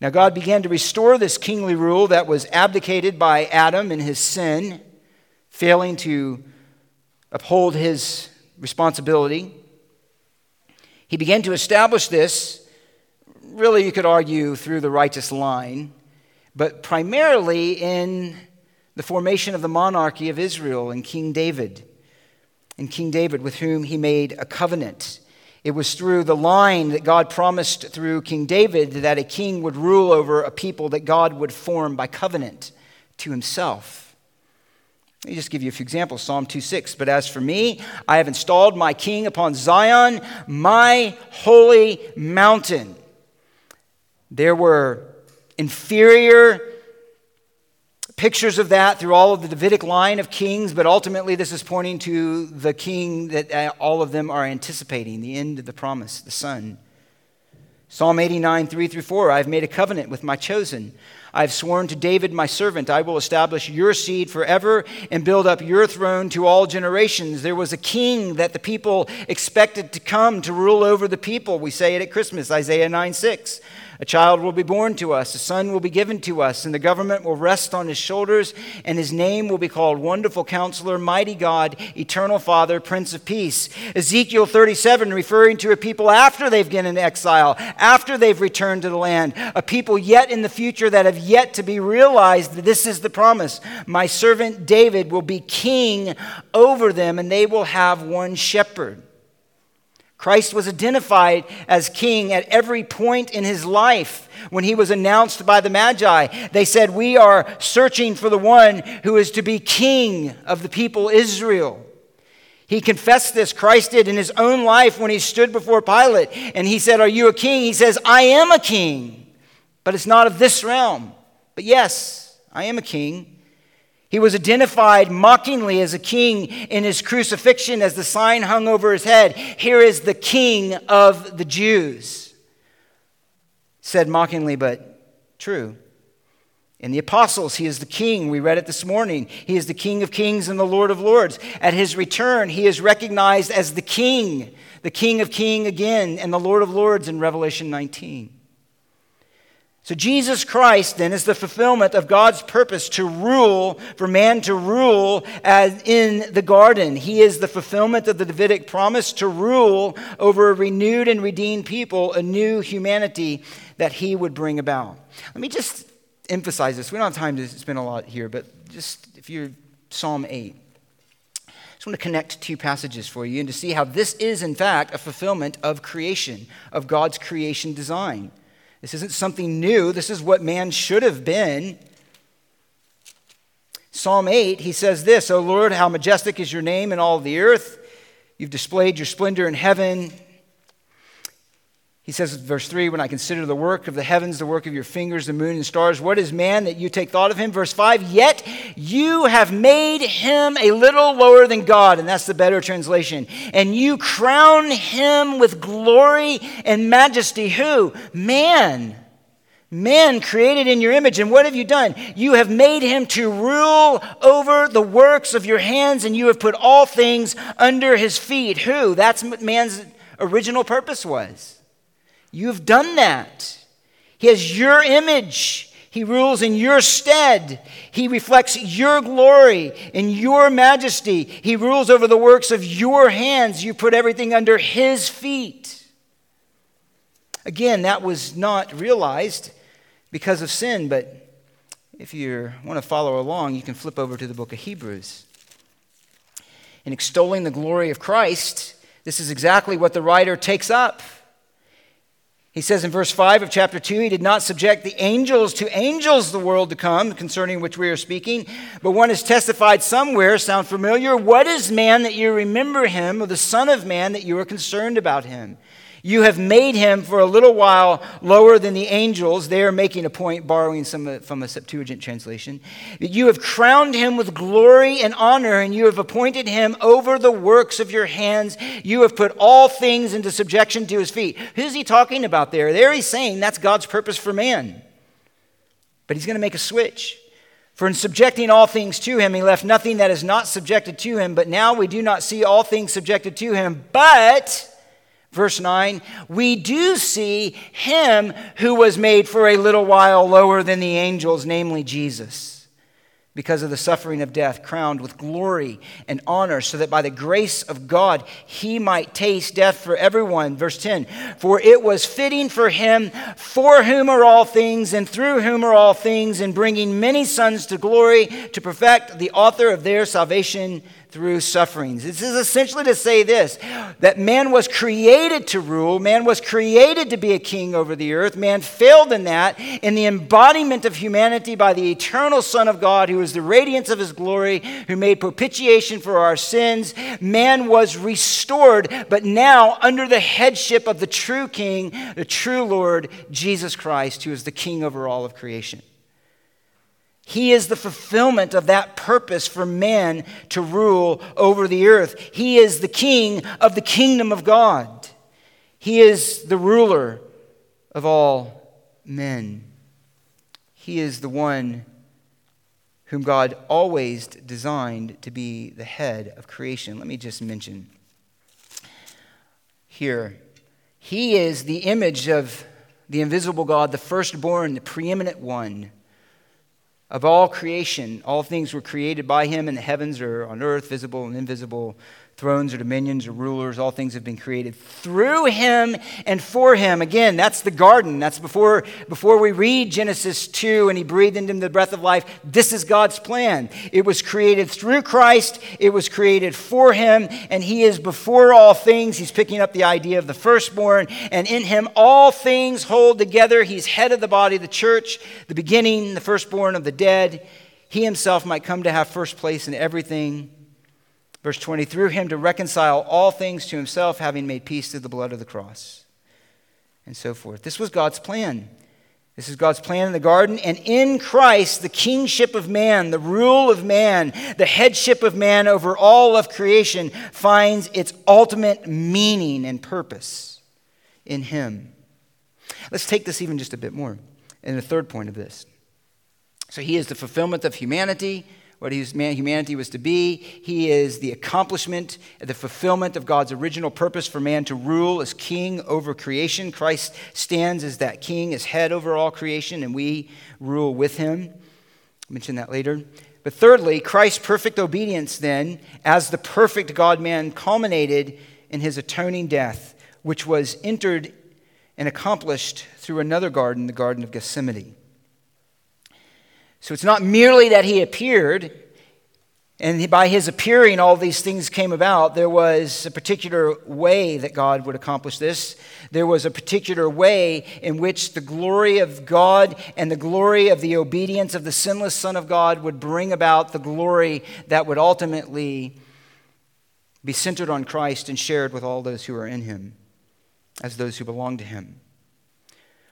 [0.01, 4.19] Now, God began to restore this kingly rule that was abdicated by Adam in his
[4.19, 4.81] sin
[5.49, 6.43] failing to
[7.31, 8.27] uphold his
[8.59, 9.55] responsibility.
[11.07, 12.67] He began to establish this,
[13.45, 15.93] really, you could argue, through the righteous line,
[16.53, 18.35] but primarily in
[18.95, 21.83] the formation of the monarchy of Israel and King David.
[22.77, 25.19] And King David, with whom he made a covenant.
[25.63, 29.75] It was through the line that God promised through King David that a king would
[29.75, 32.71] rule over a people that God would form by covenant
[33.17, 34.15] to himself.
[35.23, 36.21] Let me just give you a few examples.
[36.21, 36.93] Psalm 2:6.
[36.93, 42.95] But as for me, I have installed my king upon Zion, my holy mountain.
[44.29, 45.15] There were
[45.57, 46.61] inferior
[48.15, 51.63] pictures of that through all of the Davidic line of kings, but ultimately this is
[51.63, 55.73] pointing to the king that uh, all of them are anticipating, the end of the
[55.73, 56.77] promise, the Son.
[57.87, 60.93] Psalm 89, 3 through 4 I have made a covenant with my chosen.
[61.33, 65.45] I have sworn to David, my servant, I will establish your seed forever and build
[65.45, 67.41] up your throne to all generations.
[67.41, 71.59] There was a king that the people expected to come to rule over the people.
[71.59, 73.61] We say it at Christmas, Isaiah 9 6.
[73.99, 76.73] A child will be born to us, a son will be given to us, and
[76.73, 78.53] the government will rest on his shoulders,
[78.83, 83.69] and his name will be called Wonderful Counselor, Mighty God, Eternal Father, Prince of Peace.
[83.95, 88.89] Ezekiel 37, referring to a people after they've been in exile, after they've returned to
[88.89, 92.53] the land, a people yet in the future that have yet to be realized.
[92.53, 93.61] This is the promise.
[93.85, 96.15] My servant David will be king
[96.53, 99.01] over them, and they will have one shepherd.
[100.17, 105.45] Christ was identified as king at every point in his life when he was announced
[105.45, 106.47] by the Magi.
[106.47, 110.69] They said, We are searching for the one who is to be king of the
[110.69, 111.85] people Israel.
[112.67, 116.29] He confessed this, Christ did, in his own life when he stood before Pilate.
[116.55, 117.61] And he said, Are you a king?
[117.61, 119.33] He says, I am a king,
[119.83, 121.13] but it's not of this realm.
[121.53, 123.34] But yes, I am a king.
[124.09, 128.93] He was identified mockingly as a king in his crucifixion as the sign hung over
[128.93, 129.35] his head.
[129.35, 132.33] Here is the king of the Jews.
[133.81, 135.75] Said mockingly, but true.
[136.79, 138.29] In the apostles, he is the king.
[138.29, 139.27] We read it this morning.
[139.27, 141.39] He is the king of kings and the lord of lords.
[141.61, 146.31] At his return, he is recognized as the king, the king of king again, and
[146.31, 148.34] the lord of lords in Revelation 19.
[149.85, 154.55] So, Jesus Christ then is the fulfillment of God's purpose to rule, for man to
[154.55, 156.95] rule as in the garden.
[156.95, 161.67] He is the fulfillment of the Davidic promise to rule over a renewed and redeemed
[161.67, 163.43] people, a new humanity
[163.77, 164.97] that he would bring about.
[165.35, 165.87] Let me just
[166.29, 166.91] emphasize this.
[166.91, 169.51] We don't have time to spend a lot here, but just if you're
[169.91, 170.55] Psalm 8.
[171.47, 174.41] I just want to connect two passages for you and to see how this is,
[174.41, 178.31] in fact, a fulfillment of creation, of God's creation design.
[178.85, 179.91] This isn't something new.
[179.91, 181.79] This is what man should have been.
[183.89, 187.39] Psalm 8, he says this O Lord, how majestic is your name in all the
[187.39, 187.79] earth.
[188.37, 190.13] You've displayed your splendor in heaven.
[192.05, 194.75] He says, verse 3, when I consider the work of the heavens, the work of
[194.75, 197.51] your fingers, the moon and stars, what is man that you take thought of him?
[197.51, 202.35] Verse 5, yet you have made him a little lower than God, and that's the
[202.35, 203.25] better translation.
[203.53, 207.49] And you crown him with glory and majesty.
[207.49, 207.91] Who?
[208.13, 208.95] Man.
[209.71, 211.17] Man created in your image.
[211.17, 211.95] And what have you done?
[212.15, 216.39] You have made him to rule over the works of your hands, and you have
[216.39, 218.59] put all things under his feet.
[218.59, 218.93] Who?
[218.93, 219.83] That's what man's
[220.19, 221.63] original purpose was.
[222.35, 223.65] You've done that.
[224.17, 225.71] He has your image.
[225.89, 227.61] He rules in your stead.
[227.91, 231.23] He reflects your glory and your majesty.
[231.23, 233.63] He rules over the works of your hands.
[233.63, 235.87] You put everything under His feet.
[237.45, 239.51] Again, that was not realized
[240.11, 241.39] because of sin, but
[241.97, 245.25] if you want to follow along, you can flip over to the book of Hebrews.
[246.83, 251.01] In extolling the glory of Christ, this is exactly what the writer takes up.
[252.55, 255.77] He says in verse 5 of chapter 2, He did not subject the angels to
[255.77, 258.45] angels the world to come, concerning which we are speaking,
[258.81, 261.17] but one has testified somewhere, sound familiar?
[261.17, 264.45] What is man that you remember him, or the Son of Man that you are
[264.45, 265.57] concerned about him?
[266.05, 269.49] You have made him for a little while lower than the angels.
[269.49, 272.61] They are making a point, borrowing some uh, from a Septuagint translation.
[272.99, 277.31] You have crowned him with glory and honor, and you have appointed him over the
[277.31, 278.55] works of your hands.
[278.83, 281.39] You have put all things into subjection to his feet.
[281.55, 282.71] Who's he talking about there?
[282.71, 284.83] There he's saying that's God's purpose for man.
[286.05, 287.17] But he's going to make a switch.
[287.73, 291.17] For in subjecting all things to him, he left nothing that is not subjected to
[291.17, 291.33] him.
[291.33, 293.85] But now we do not see all things subjected to him.
[293.91, 294.71] But
[295.35, 300.79] Verse 9, we do see him who was made for a little while lower than
[300.79, 302.69] the angels, namely Jesus,
[303.33, 307.09] because of the suffering of death, crowned with glory and honor, so that by the
[307.09, 310.55] grace of God he might taste death for everyone.
[310.55, 311.05] Verse 10,
[311.37, 315.73] for it was fitting for him, for whom are all things, and through whom are
[315.73, 320.81] all things, in bringing many sons to glory, to perfect the author of their salvation
[321.15, 322.03] through sufferings.
[322.03, 323.57] This is essentially to say this
[324.01, 328.13] that man was created to rule, man was created to be a king over the
[328.13, 328.35] earth.
[328.35, 329.57] Man failed in that.
[329.57, 333.89] In the embodiment of humanity by the eternal Son of God, who is the radiance
[333.89, 340.09] of his glory, who made propitiation for our sins, man was restored, but now under
[340.09, 344.83] the headship of the true king, the true Lord, Jesus Christ, who is the king
[344.83, 345.81] over all of creation.
[347.27, 352.19] He is the fulfillment of that purpose for men to rule over the earth.
[352.31, 355.09] He is the king of the kingdom of God.
[355.79, 357.19] He is the ruler
[357.93, 358.61] of all
[359.03, 359.63] men.
[360.75, 361.85] He is the one
[363.05, 366.99] whom God always designed to be the head of creation.
[366.99, 367.89] Let me just mention
[369.87, 370.39] here.
[370.99, 372.65] He is the image of
[373.09, 375.91] the invisible God, the firstborn, the preeminent one
[377.09, 378.21] of all creation.
[378.25, 381.95] All things were created by him in the heavens or on earth, visible and invisible,
[382.37, 385.95] thrones or dominions or rulers, all things have been created through him
[386.25, 387.01] and for him.
[387.01, 388.19] Again, that's the garden.
[388.19, 392.01] That's before, before we read Genesis 2 and he breathed into him the breath of
[392.01, 392.25] life.
[392.43, 393.69] This is God's plan.
[393.93, 398.73] It was created through Christ, it was created for him, and he is before all
[398.73, 399.17] things.
[399.17, 403.63] He's picking up the idea of the firstborn, and in him all things hold together.
[403.63, 407.47] He's head of the body, the church, the beginning, the firstborn of the dead.
[407.87, 410.49] He himself might come to have first place in everything
[411.45, 415.09] Verse 20, through him to reconcile all things to himself, having made peace through the
[415.09, 416.03] blood of the cross,
[417.05, 417.61] and so forth.
[417.61, 418.67] This was God's plan.
[419.35, 420.57] This is God's plan in the garden.
[420.57, 425.67] And in Christ, the kingship of man, the rule of man, the headship of man
[425.67, 430.63] over all of creation finds its ultimate meaning and purpose
[431.27, 431.93] in him.
[432.89, 434.17] Let's take this even just a bit more
[434.63, 435.67] in the third point of this.
[436.71, 438.47] So, he is the fulfillment of humanity
[438.79, 440.35] what humanity was to be.
[440.35, 445.33] He is the accomplishment, the fulfillment of God's original purpose for man to rule as
[445.33, 446.71] king over creation.
[446.71, 451.49] Christ stands as that king, as head over all creation, and we rule with him.
[451.51, 453.03] I'll mention that later.
[453.43, 458.39] But thirdly, Christ's perfect obedience, then, as the perfect God man, culminated
[458.71, 461.31] in his atoning death, which was entered
[461.97, 464.94] and accomplished through another garden, the Garden of Gethsemane.
[466.85, 468.71] So it's not merely that he appeared,
[469.79, 472.35] and by his appearing, all these things came about.
[472.35, 475.77] There was a particular way that God would accomplish this.
[476.11, 480.79] There was a particular way in which the glory of God and the glory of
[480.79, 484.99] the obedience of the sinless Son of God would bring about the glory that would
[484.99, 485.97] ultimately
[487.23, 489.95] be centered on Christ and shared with all those who are in him
[490.83, 491.99] as those who belong to him.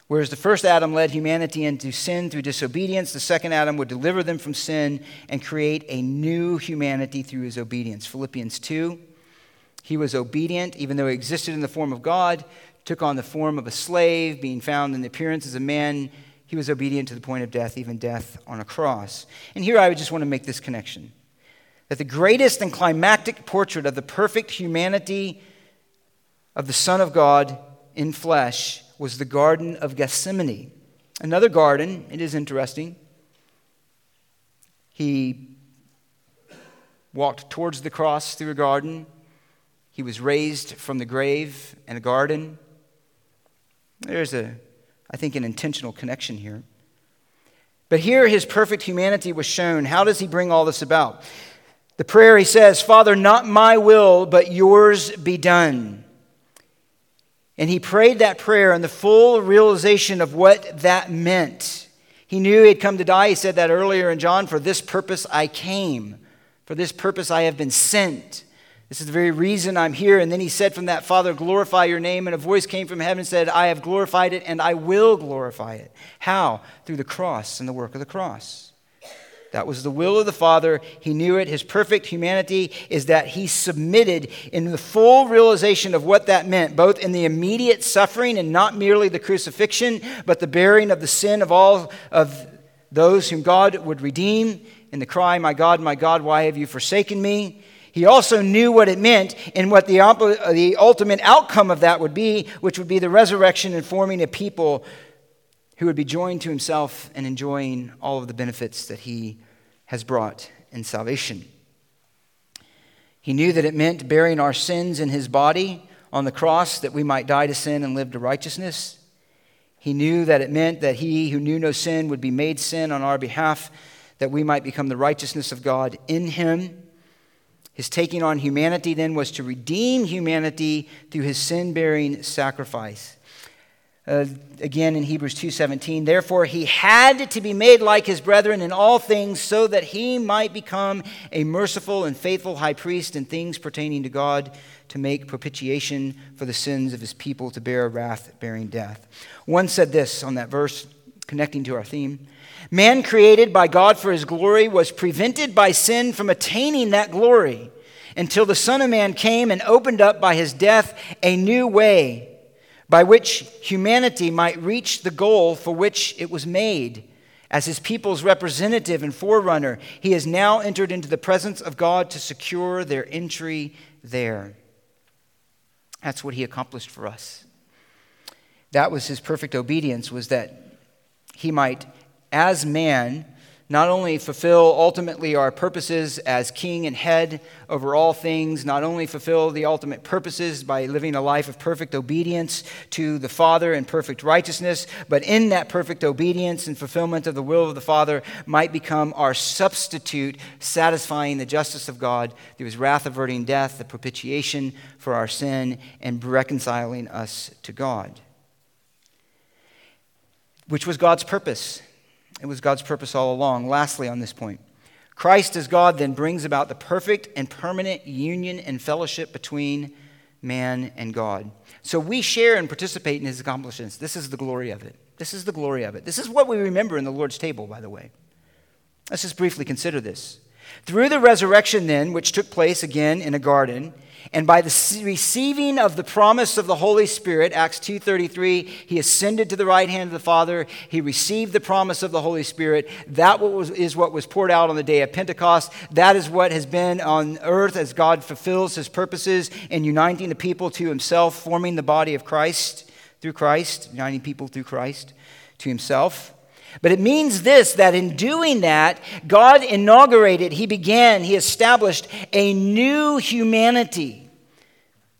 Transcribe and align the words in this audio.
Whereas 0.07 0.29
the 0.29 0.35
first 0.35 0.65
Adam 0.65 0.93
led 0.93 1.11
humanity 1.11 1.63
into 1.63 1.91
sin 1.91 2.29
through 2.29 2.41
disobedience, 2.41 3.13
the 3.13 3.19
second 3.19 3.53
Adam 3.53 3.77
would 3.77 3.87
deliver 3.87 4.21
them 4.21 4.37
from 4.37 4.53
sin 4.53 5.03
and 5.29 5.43
create 5.43 5.85
a 5.87 6.01
new 6.01 6.57
humanity 6.57 7.23
through 7.23 7.43
his 7.43 7.57
obedience. 7.57 8.05
Philippians 8.05 8.59
2. 8.59 8.99
He 9.81 9.97
was 9.97 10.13
obedient, 10.13 10.75
even 10.75 10.97
though 10.97 11.07
he 11.07 11.13
existed 11.13 11.53
in 11.53 11.61
the 11.61 11.67
form 11.67 11.93
of 11.93 12.01
God, 12.01 12.43
took 12.85 13.01
on 13.01 13.15
the 13.15 13.23
form 13.23 13.57
of 13.57 13.65
a 13.65 13.71
slave, 13.71 14.41
being 14.41 14.61
found 14.61 14.93
in 14.93 15.01
the 15.01 15.07
appearance 15.07 15.45
as 15.45 15.55
a 15.55 15.59
man. 15.59 16.09
He 16.47 16.55
was 16.55 16.69
obedient 16.69 17.07
to 17.07 17.15
the 17.15 17.21
point 17.21 17.43
of 17.43 17.51
death, 17.51 17.77
even 17.77 17.97
death 17.97 18.37
on 18.45 18.59
a 18.59 18.65
cross. 18.65 19.25
And 19.55 19.63
here 19.63 19.79
I 19.79 19.89
would 19.89 19.97
just 19.97 20.11
want 20.11 20.21
to 20.21 20.27
make 20.27 20.43
this 20.43 20.59
connection 20.59 21.11
that 21.89 21.97
the 21.97 22.03
greatest 22.03 22.61
and 22.61 22.71
climactic 22.71 23.45
portrait 23.45 23.85
of 23.85 23.93
the 23.93 24.01
perfect 24.01 24.51
humanity 24.51 25.41
of 26.55 26.65
the 26.67 26.73
Son 26.73 27.01
of 27.01 27.13
God 27.13 27.57
in 27.95 28.11
flesh 28.11 28.82
was 28.97 29.17
the 29.17 29.25
Garden 29.25 29.75
of 29.77 29.95
Gethsemane. 29.95 30.71
Another 31.21 31.49
garden, 31.49 32.05
it 32.09 32.21
is 32.21 32.35
interesting. 32.35 32.95
He 34.91 35.49
walked 37.13 37.49
towards 37.49 37.81
the 37.81 37.89
cross 37.89 38.35
through 38.35 38.51
a 38.51 38.55
garden. 38.55 39.05
He 39.91 40.03
was 40.03 40.19
raised 40.19 40.75
from 40.75 40.97
the 40.97 41.05
grave 41.05 41.75
in 41.87 41.97
a 41.97 41.99
garden. 41.99 42.57
There's 44.01 44.33
a, 44.33 44.55
I 45.09 45.17
think, 45.17 45.35
an 45.35 45.43
intentional 45.43 45.91
connection 45.91 46.37
here. 46.37 46.63
But 47.89 47.99
here 47.99 48.27
his 48.27 48.45
perfect 48.45 48.83
humanity 48.83 49.31
was 49.33 49.45
shown. 49.45 49.85
How 49.85 50.03
does 50.03 50.19
he 50.19 50.27
bring 50.27 50.51
all 50.51 50.65
this 50.65 50.81
about? 50.81 51.23
The 51.97 52.05
prayer 52.05 52.37
he 52.37 52.43
says, 52.43 52.81
Father, 52.81 53.15
not 53.15 53.47
my 53.47 53.77
will, 53.77 54.25
but 54.25 54.51
yours 54.51 55.15
be 55.15 55.37
done. 55.37 56.02
And 57.57 57.69
he 57.69 57.79
prayed 57.79 58.19
that 58.19 58.39
prayer 58.39 58.73
in 58.73 58.81
the 58.81 58.89
full 58.89 59.41
realization 59.41 60.21
of 60.21 60.33
what 60.33 60.79
that 60.79 61.11
meant. 61.11 61.87
He 62.25 62.39
knew 62.39 62.63
he 62.63 62.69
had 62.69 62.79
come 62.79 62.97
to 62.97 63.05
die. 63.05 63.29
He 63.29 63.35
said 63.35 63.55
that 63.55 63.69
earlier 63.69 64.09
in 64.09 64.19
John 64.19 64.47
For 64.47 64.59
this 64.59 64.81
purpose 64.81 65.27
I 65.31 65.47
came, 65.47 66.17
for 66.65 66.73
this 66.75 66.91
purpose 66.91 67.29
I 67.29 67.43
have 67.43 67.57
been 67.57 67.71
sent. 67.71 68.43
This 68.89 69.01
is 69.01 69.07
the 69.07 69.13
very 69.13 69.31
reason 69.31 69.77
I'm 69.77 69.93
here. 69.93 70.19
And 70.19 70.31
then 70.31 70.39
he 70.39 70.49
said 70.49 70.75
from 70.75 70.85
that, 70.85 71.05
Father, 71.05 71.33
glorify 71.33 71.85
your 71.85 71.99
name. 71.99 72.27
And 72.27 72.33
a 72.33 72.37
voice 72.37 72.65
came 72.65 72.87
from 72.87 72.99
heaven 72.99 73.19
and 73.19 73.27
said, 73.27 73.49
I 73.49 73.67
have 73.67 73.81
glorified 73.81 74.33
it 74.33 74.43
and 74.45 74.61
I 74.61 74.73
will 74.73 75.17
glorify 75.17 75.75
it. 75.75 75.91
How? 76.19 76.61
Through 76.85 76.97
the 76.97 77.03
cross 77.03 77.59
and 77.59 77.69
the 77.69 77.73
work 77.73 77.95
of 77.95 77.99
the 77.99 78.05
cross. 78.05 78.72
That 79.53 79.67
was 79.67 79.83
the 79.83 79.91
will 79.91 80.17
of 80.17 80.25
the 80.25 80.31
Father. 80.31 80.81
He 80.99 81.13
knew 81.13 81.37
it. 81.37 81.47
His 81.47 81.61
perfect 81.61 82.07
humanity 82.07 82.71
is 82.89 83.05
that 83.05 83.27
he 83.27 83.45
submitted 83.45 84.31
in 84.51 84.65
the 84.65 84.79
full 84.79 85.27
realization 85.27 85.93
of 85.93 86.03
what 86.03 86.25
that 86.25 86.47
meant, 86.47 86.75
both 86.75 86.97
in 86.97 87.11
the 87.11 87.25
immediate 87.25 87.83
suffering 87.83 88.39
and 88.39 88.51
not 88.51 88.75
merely 88.75 89.09
the 89.09 89.19
crucifixion, 89.19 90.01
but 90.25 90.39
the 90.39 90.47
bearing 90.47 90.89
of 90.89 91.01
the 91.01 91.07
sin 91.07 91.43
of 91.43 91.51
all 91.51 91.91
of 92.11 92.47
those 92.91 93.29
whom 93.29 93.43
God 93.43 93.75
would 93.77 94.01
redeem 94.01 94.65
in 94.91 94.97
the 94.97 95.05
cry, 95.05 95.37
My 95.37 95.53
God, 95.53 95.79
my 95.79 95.93
God, 95.93 96.23
why 96.23 96.43
have 96.43 96.57
you 96.57 96.65
forsaken 96.65 97.21
me? 97.21 97.61
He 97.91 98.05
also 98.05 98.41
knew 98.41 98.71
what 98.71 98.89
it 98.89 98.97
meant 98.97 99.35
and 99.55 99.69
what 99.69 99.85
the, 99.85 99.99
the 100.51 100.77
ultimate 100.77 101.19
outcome 101.21 101.69
of 101.69 101.81
that 101.81 101.99
would 101.99 102.15
be, 102.15 102.47
which 102.61 102.79
would 102.79 102.87
be 102.87 102.97
the 102.97 103.09
resurrection 103.09 103.75
and 103.75 103.85
forming 103.85 104.23
a 104.23 104.27
people 104.27 104.83
who 105.77 105.85
would 105.85 105.95
be 105.95 106.05
joined 106.05 106.41
to 106.41 106.49
himself 106.49 107.09
and 107.15 107.25
enjoying 107.25 107.91
all 108.01 108.19
of 108.19 108.27
the 108.27 108.33
benefits 108.33 108.85
that 108.87 108.99
he 108.99 109.39
has 109.85 110.03
brought 110.03 110.51
in 110.71 110.83
salvation. 110.83 111.45
He 113.21 113.33
knew 113.33 113.53
that 113.53 113.65
it 113.65 113.73
meant 113.73 114.07
bearing 114.07 114.39
our 114.39 114.53
sins 114.53 114.99
in 114.99 115.09
his 115.09 115.27
body 115.27 115.87
on 116.11 116.25
the 116.25 116.31
cross 116.31 116.79
that 116.79 116.93
we 116.93 117.03
might 117.03 117.25
die 117.25 117.47
to 117.47 117.55
sin 117.55 117.83
and 117.83 117.95
live 117.95 118.11
to 118.11 118.19
righteousness. 118.19 118.99
He 119.77 119.93
knew 119.93 120.25
that 120.25 120.41
it 120.41 120.51
meant 120.51 120.81
that 120.81 120.95
he 120.95 121.29
who 121.29 121.39
knew 121.39 121.57
no 121.57 121.71
sin 121.71 122.07
would 122.09 122.21
be 122.21 122.31
made 122.31 122.59
sin 122.59 122.91
on 122.91 123.01
our 123.01 123.17
behalf, 123.17 123.71
that 124.19 124.31
we 124.31 124.43
might 124.43 124.63
become 124.63 124.87
the 124.87 124.97
righteousness 124.97 125.51
of 125.51 125.63
God 125.63 125.97
in 126.07 126.27
him. 126.27 126.83
His 127.73 127.89
taking 127.89 128.23
on 128.23 128.37
humanity 128.37 128.93
then 128.93 129.15
was 129.15 129.31
to 129.31 129.43
redeem 129.43 130.05
humanity 130.05 130.87
through 131.09 131.23
his 131.23 131.37
sin 131.37 131.73
bearing 131.73 132.23
sacrifice. 132.23 133.17
Uh, 134.05 134.25
again 134.59 134.97
in 134.97 135.03
Hebrews 135.03 135.33
2:17 135.35 136.03
therefore 136.03 136.43
he 136.43 136.65
had 136.65 137.31
to 137.31 137.39
be 137.39 137.53
made 137.53 137.81
like 137.81 138.05
his 138.05 138.19
brethren 138.19 138.59
in 138.59 138.73
all 138.73 138.99
things 138.99 139.39
so 139.39 139.65
that 139.65 139.85
he 139.85 140.19
might 140.19 140.51
become 140.51 141.03
a 141.31 141.45
merciful 141.45 142.03
and 142.03 142.15
faithful 142.17 142.57
high 142.57 142.73
priest 142.73 143.15
in 143.15 143.23
things 143.23 143.57
pertaining 143.57 144.03
to 144.03 144.09
God 144.09 144.51
to 144.89 144.97
make 144.97 145.29
propitiation 145.29 146.15
for 146.35 146.43
the 146.43 146.51
sins 146.51 146.91
of 146.91 146.99
his 146.99 147.13
people 147.13 147.49
to 147.51 147.61
bear 147.61 147.87
wrath 147.87 148.33
bearing 148.41 148.67
death. 148.67 149.07
One 149.45 149.69
said 149.69 149.93
this 149.93 150.21
on 150.21 150.35
that 150.35 150.49
verse 150.49 150.85
connecting 151.25 151.63
to 151.63 151.75
our 151.75 151.85
theme 151.85 152.27
man 152.69 153.03
created 153.03 153.53
by 153.53 153.69
God 153.69 153.97
for 153.97 154.11
his 154.11 154.25
glory 154.25 154.67
was 154.67 154.91
prevented 154.91 155.55
by 155.55 155.71
sin 155.71 156.11
from 156.11 156.29
attaining 156.29 156.89
that 156.89 157.09
glory 157.09 157.71
until 158.17 158.45
the 158.45 158.53
son 158.53 158.81
of 158.81 158.89
man 158.89 159.13
came 159.13 159.49
and 159.49 159.61
opened 159.61 160.01
up 160.01 160.19
by 160.19 160.35
his 160.35 160.51
death 160.51 160.93
a 161.23 161.37
new 161.37 161.65
way 161.65 162.32
by 162.93 163.01
which 163.01 163.49
humanity 163.59 164.29
might 164.29 164.61
reach 164.61 165.01
the 165.01 165.09
goal 165.09 165.55
for 165.55 165.73
which 165.73 166.13
it 166.19 166.29
was 166.29 166.45
made. 166.45 167.03
As 167.49 167.65
his 167.65 167.79
people's 167.79 168.21
representative 168.21 169.01
and 169.01 169.15
forerunner, 169.15 169.79
he 169.99 170.11
has 170.11 170.27
now 170.27 170.59
entered 170.59 170.91
into 170.91 171.07
the 171.09 171.17
presence 171.17 171.59
of 171.59 171.75
God 171.75 172.11
to 172.11 172.19
secure 172.19 172.85
their 172.85 173.11
entry 173.11 173.73
there. 174.03 174.53
That's 176.03 176.23
what 176.23 176.35
he 176.35 176.43
accomplished 176.43 176.91
for 176.91 177.07
us. 177.07 177.45
That 178.73 178.91
was 178.91 179.07
his 179.07 179.19
perfect 179.19 179.55
obedience, 179.55 180.11
was 180.11 180.27
that 180.27 180.77
he 181.33 181.49
might, 181.49 181.87
as 182.31 182.63
man, 182.63 183.25
not 183.73 183.89
only 183.89 184.19
fulfill 184.19 184.75
ultimately 184.77 185.35
our 185.35 185.51
purposes 185.51 186.19
as 186.19 186.51
king 186.51 186.85
and 186.85 186.95
head 186.95 187.41
over 187.67 187.95
all 187.95 188.13
things, 188.13 188.63
not 188.63 188.83
only 188.83 189.07
fulfill 189.07 189.49
the 189.49 189.65
ultimate 189.65 190.03
purposes 190.03 190.63
by 190.63 190.85
living 190.85 191.15
a 191.15 191.21
life 191.21 191.49
of 191.49 191.57
perfect 191.57 191.95
obedience 191.95 192.63
to 192.91 193.17
the 193.17 193.27
Father 193.27 193.73
and 193.73 193.87
perfect 193.87 194.21
righteousness, 194.21 194.85
but 195.09 195.23
in 195.23 195.49
that 195.49 195.69
perfect 195.69 196.03
obedience 196.03 196.67
and 196.67 196.77
fulfillment 196.77 197.25
of 197.25 197.33
the 197.33 197.41
will 197.41 197.67
of 197.67 197.73
the 197.73 197.81
Father 197.81 198.21
might 198.45 198.71
become 198.71 199.11
our 199.15 199.33
substitute, 199.33 200.37
satisfying 200.59 201.39
the 201.39 201.45
justice 201.45 201.89
of 201.89 201.97
God 201.97 202.31
through 202.59 202.65
his 202.65 202.77
wrath 202.77 203.07
averting 203.07 203.43
death, 203.43 203.79
the 203.79 203.85
propitiation 203.85 204.71
for 204.99 205.15
our 205.15 205.27
sin, 205.27 205.79
and 205.99 206.23
reconciling 206.23 207.07
us 207.07 207.49
to 207.63 207.71
God. 207.71 208.19
Which 210.67 210.85
was 210.85 210.97
God's 210.97 211.23
purpose 211.23 211.81
it 212.43 212.47
was 212.47 212.59
God's 212.59 212.81
purpose 212.81 213.15
all 213.15 213.33
along. 213.33 213.69
Lastly, 213.69 214.09
on 214.09 214.19
this 214.19 214.33
point, 214.33 214.59
Christ 215.15 215.55
as 215.55 215.69
God 215.69 215.97
then 215.97 216.11
brings 216.11 216.43
about 216.43 216.67
the 216.67 216.75
perfect 216.75 217.29
and 217.37 217.49
permanent 217.49 218.05
union 218.05 218.59
and 218.59 218.81
fellowship 218.81 219.31
between 219.31 219.93
man 220.41 220.91
and 220.97 221.13
God. 221.13 221.49
So 221.83 221.99
we 221.99 222.21
share 222.21 222.57
and 222.57 222.67
participate 222.67 223.21
in 223.21 223.27
his 223.27 223.39
accomplishments. 223.39 223.95
This 223.95 224.17
is 224.17 224.29
the 224.29 224.35
glory 224.35 224.71
of 224.71 224.83
it. 224.83 224.97
This 225.15 225.33
is 225.33 225.45
the 225.45 225.53
glory 225.53 225.83
of 225.83 225.95
it. 225.95 226.03
This 226.03 226.19
is 226.19 226.27
what 226.27 226.49
we 226.49 226.57
remember 226.57 226.97
in 226.97 227.05
the 227.05 227.11
Lord's 227.11 227.37
table, 227.37 227.65
by 227.65 227.79
the 227.79 227.89
way. 227.89 228.11
Let's 229.09 229.21
just 229.21 229.37
briefly 229.37 229.63
consider 229.63 230.01
this. 230.01 230.39
Through 230.85 231.09
the 231.09 231.19
resurrection, 231.19 231.87
then, 231.87 232.13
which 232.13 232.31
took 232.31 232.49
place 232.49 232.83
again 232.83 233.21
in 233.21 233.33
a 233.33 233.39
garden, 233.39 233.93
and 234.33 234.47
by 234.47 234.61
the 234.61 235.01
receiving 235.03 235.77
of 235.77 235.95
the 235.95 236.03
promise 236.03 236.57
of 236.57 236.65
the 236.65 236.77
Holy 236.77 237.05
Spirit, 237.05 237.53
Acts 237.53 237.79
2:33, 237.79 238.63
he 238.63 238.97
ascended 238.97 239.49
to 239.49 239.55
the 239.55 239.65
right 239.65 239.87
hand 239.87 240.07
of 240.07 240.11
the 240.13 240.19
Father. 240.19 240.65
He 240.89 241.01
received 241.01 241.53
the 241.53 241.59
promise 241.59 242.01
of 242.01 242.11
the 242.11 242.21
Holy 242.21 242.41
Spirit. 242.41 242.89
That 243.07 243.39
was, 243.39 243.69
is 243.69 243.95
what 243.95 244.11
was 244.11 244.25
poured 244.25 244.49
out 244.49 244.71
on 244.71 244.75
the 244.75 244.83
day 244.83 245.01
of 245.01 245.13
Pentecost. 245.13 245.71
That 245.91 246.15
is 246.15 246.29
what 246.29 246.51
has 246.51 246.65
been 246.65 246.99
on 246.99 247.37
earth 247.43 247.75
as 247.75 247.93
God 247.93 248.23
fulfills 248.23 248.73
his 248.73 248.89
purposes 248.89 249.51
in 249.69 249.83
uniting 249.83 250.29
the 250.29 250.35
people 250.35 250.71
to 250.71 250.87
himself, 250.87 251.35
forming 251.35 251.75
the 251.75 251.83
body 251.83 252.15
of 252.15 252.25
Christ 252.25 252.89
through 253.21 253.33
Christ, 253.33 253.89
uniting 253.91 254.21
people 254.21 254.47
through 254.47 254.63
Christ 254.63 255.13
to 255.59 255.69
himself. 255.69 256.33
But 256.81 256.91
it 256.91 256.99
means 256.99 257.43
this 257.43 257.73
that 257.73 257.95
in 257.95 258.15
doing 258.15 258.61
that, 258.61 258.99
God 259.27 259.63
inaugurated, 259.63 260.53
He 260.53 260.65
began, 260.65 261.23
He 261.23 261.35
established 261.35 262.07
a 262.31 262.53
new 262.53 263.17
humanity. 263.17 264.29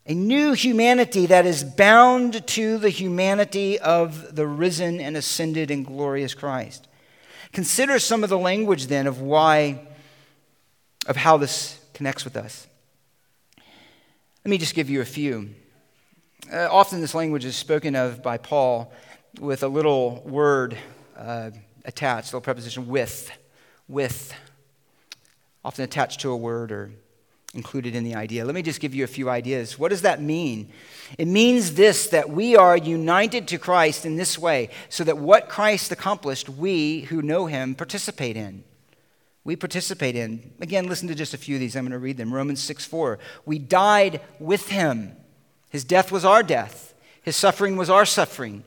A 0.06 0.12
new 0.12 0.52
humanity 0.52 1.26
that 1.26 1.46
is 1.46 1.64
bound 1.64 2.46
to 2.48 2.76
the 2.76 2.90
humanity 2.90 3.78
of 3.78 4.36
the 4.36 4.46
risen 4.46 5.00
and 5.00 5.16
ascended 5.16 5.70
and 5.70 5.86
glorious 5.86 6.34
Christ. 6.34 6.86
Consider 7.52 7.98
some 7.98 8.22
of 8.22 8.28
the 8.28 8.38
language 8.38 8.88
then 8.88 9.06
of 9.06 9.22
why, 9.22 9.80
of 11.06 11.16
how 11.16 11.38
this 11.38 11.80
connects 11.94 12.24
with 12.24 12.36
us. 12.36 12.66
Let 14.44 14.50
me 14.50 14.58
just 14.58 14.74
give 14.74 14.90
you 14.90 15.00
a 15.00 15.06
few. 15.06 15.54
Uh, 16.52 16.68
often 16.70 17.00
this 17.00 17.14
language 17.14 17.46
is 17.46 17.56
spoken 17.56 17.96
of 17.96 18.22
by 18.22 18.36
Paul 18.36 18.92
with 19.40 19.62
a 19.62 19.68
little 19.68 20.20
word 20.26 20.76
uh, 21.16 21.50
attached, 21.84 22.28
little 22.28 22.40
preposition 22.40 22.88
with, 22.88 23.30
with, 23.88 24.34
often 25.64 25.84
attached 25.84 26.20
to 26.20 26.30
a 26.30 26.36
word 26.36 26.72
or 26.72 26.90
included 27.54 27.94
in 27.94 28.04
the 28.04 28.14
idea. 28.14 28.44
Let 28.44 28.54
me 28.54 28.62
just 28.62 28.80
give 28.80 28.94
you 28.94 29.04
a 29.04 29.08
few 29.08 29.30
ideas. 29.30 29.78
What 29.78 29.90
does 29.90 30.02
that 30.02 30.20
mean? 30.20 30.70
It 31.18 31.28
means 31.28 31.74
this 31.74 32.08
that 32.08 32.28
we 32.30 32.56
are 32.56 32.76
united 32.76 33.48
to 33.48 33.58
Christ 33.58 34.04
in 34.04 34.16
this 34.16 34.38
way, 34.38 34.70
so 34.88 35.04
that 35.04 35.18
what 35.18 35.48
Christ 35.48 35.92
accomplished, 35.92 36.48
we 36.48 37.02
who 37.02 37.22
know 37.22 37.46
him 37.46 37.74
participate 37.74 38.36
in. 38.36 38.64
We 39.44 39.56
participate 39.56 40.16
in. 40.16 40.52
Again, 40.60 40.88
listen 40.88 41.08
to 41.08 41.14
just 41.14 41.34
a 41.34 41.38
few 41.38 41.56
of 41.56 41.60
these. 41.60 41.76
I'm 41.76 41.84
going 41.84 41.92
to 41.92 41.98
read 41.98 42.16
them. 42.16 42.32
Romans 42.32 42.62
6 42.62 42.84
4. 42.86 43.18
We 43.44 43.58
died 43.58 44.20
with 44.38 44.68
him. 44.68 45.16
His 45.68 45.84
death 45.84 46.10
was 46.10 46.24
our 46.24 46.42
death, 46.42 46.94
his 47.22 47.36
suffering 47.36 47.76
was 47.76 47.90
our 47.90 48.06
suffering. 48.06 48.64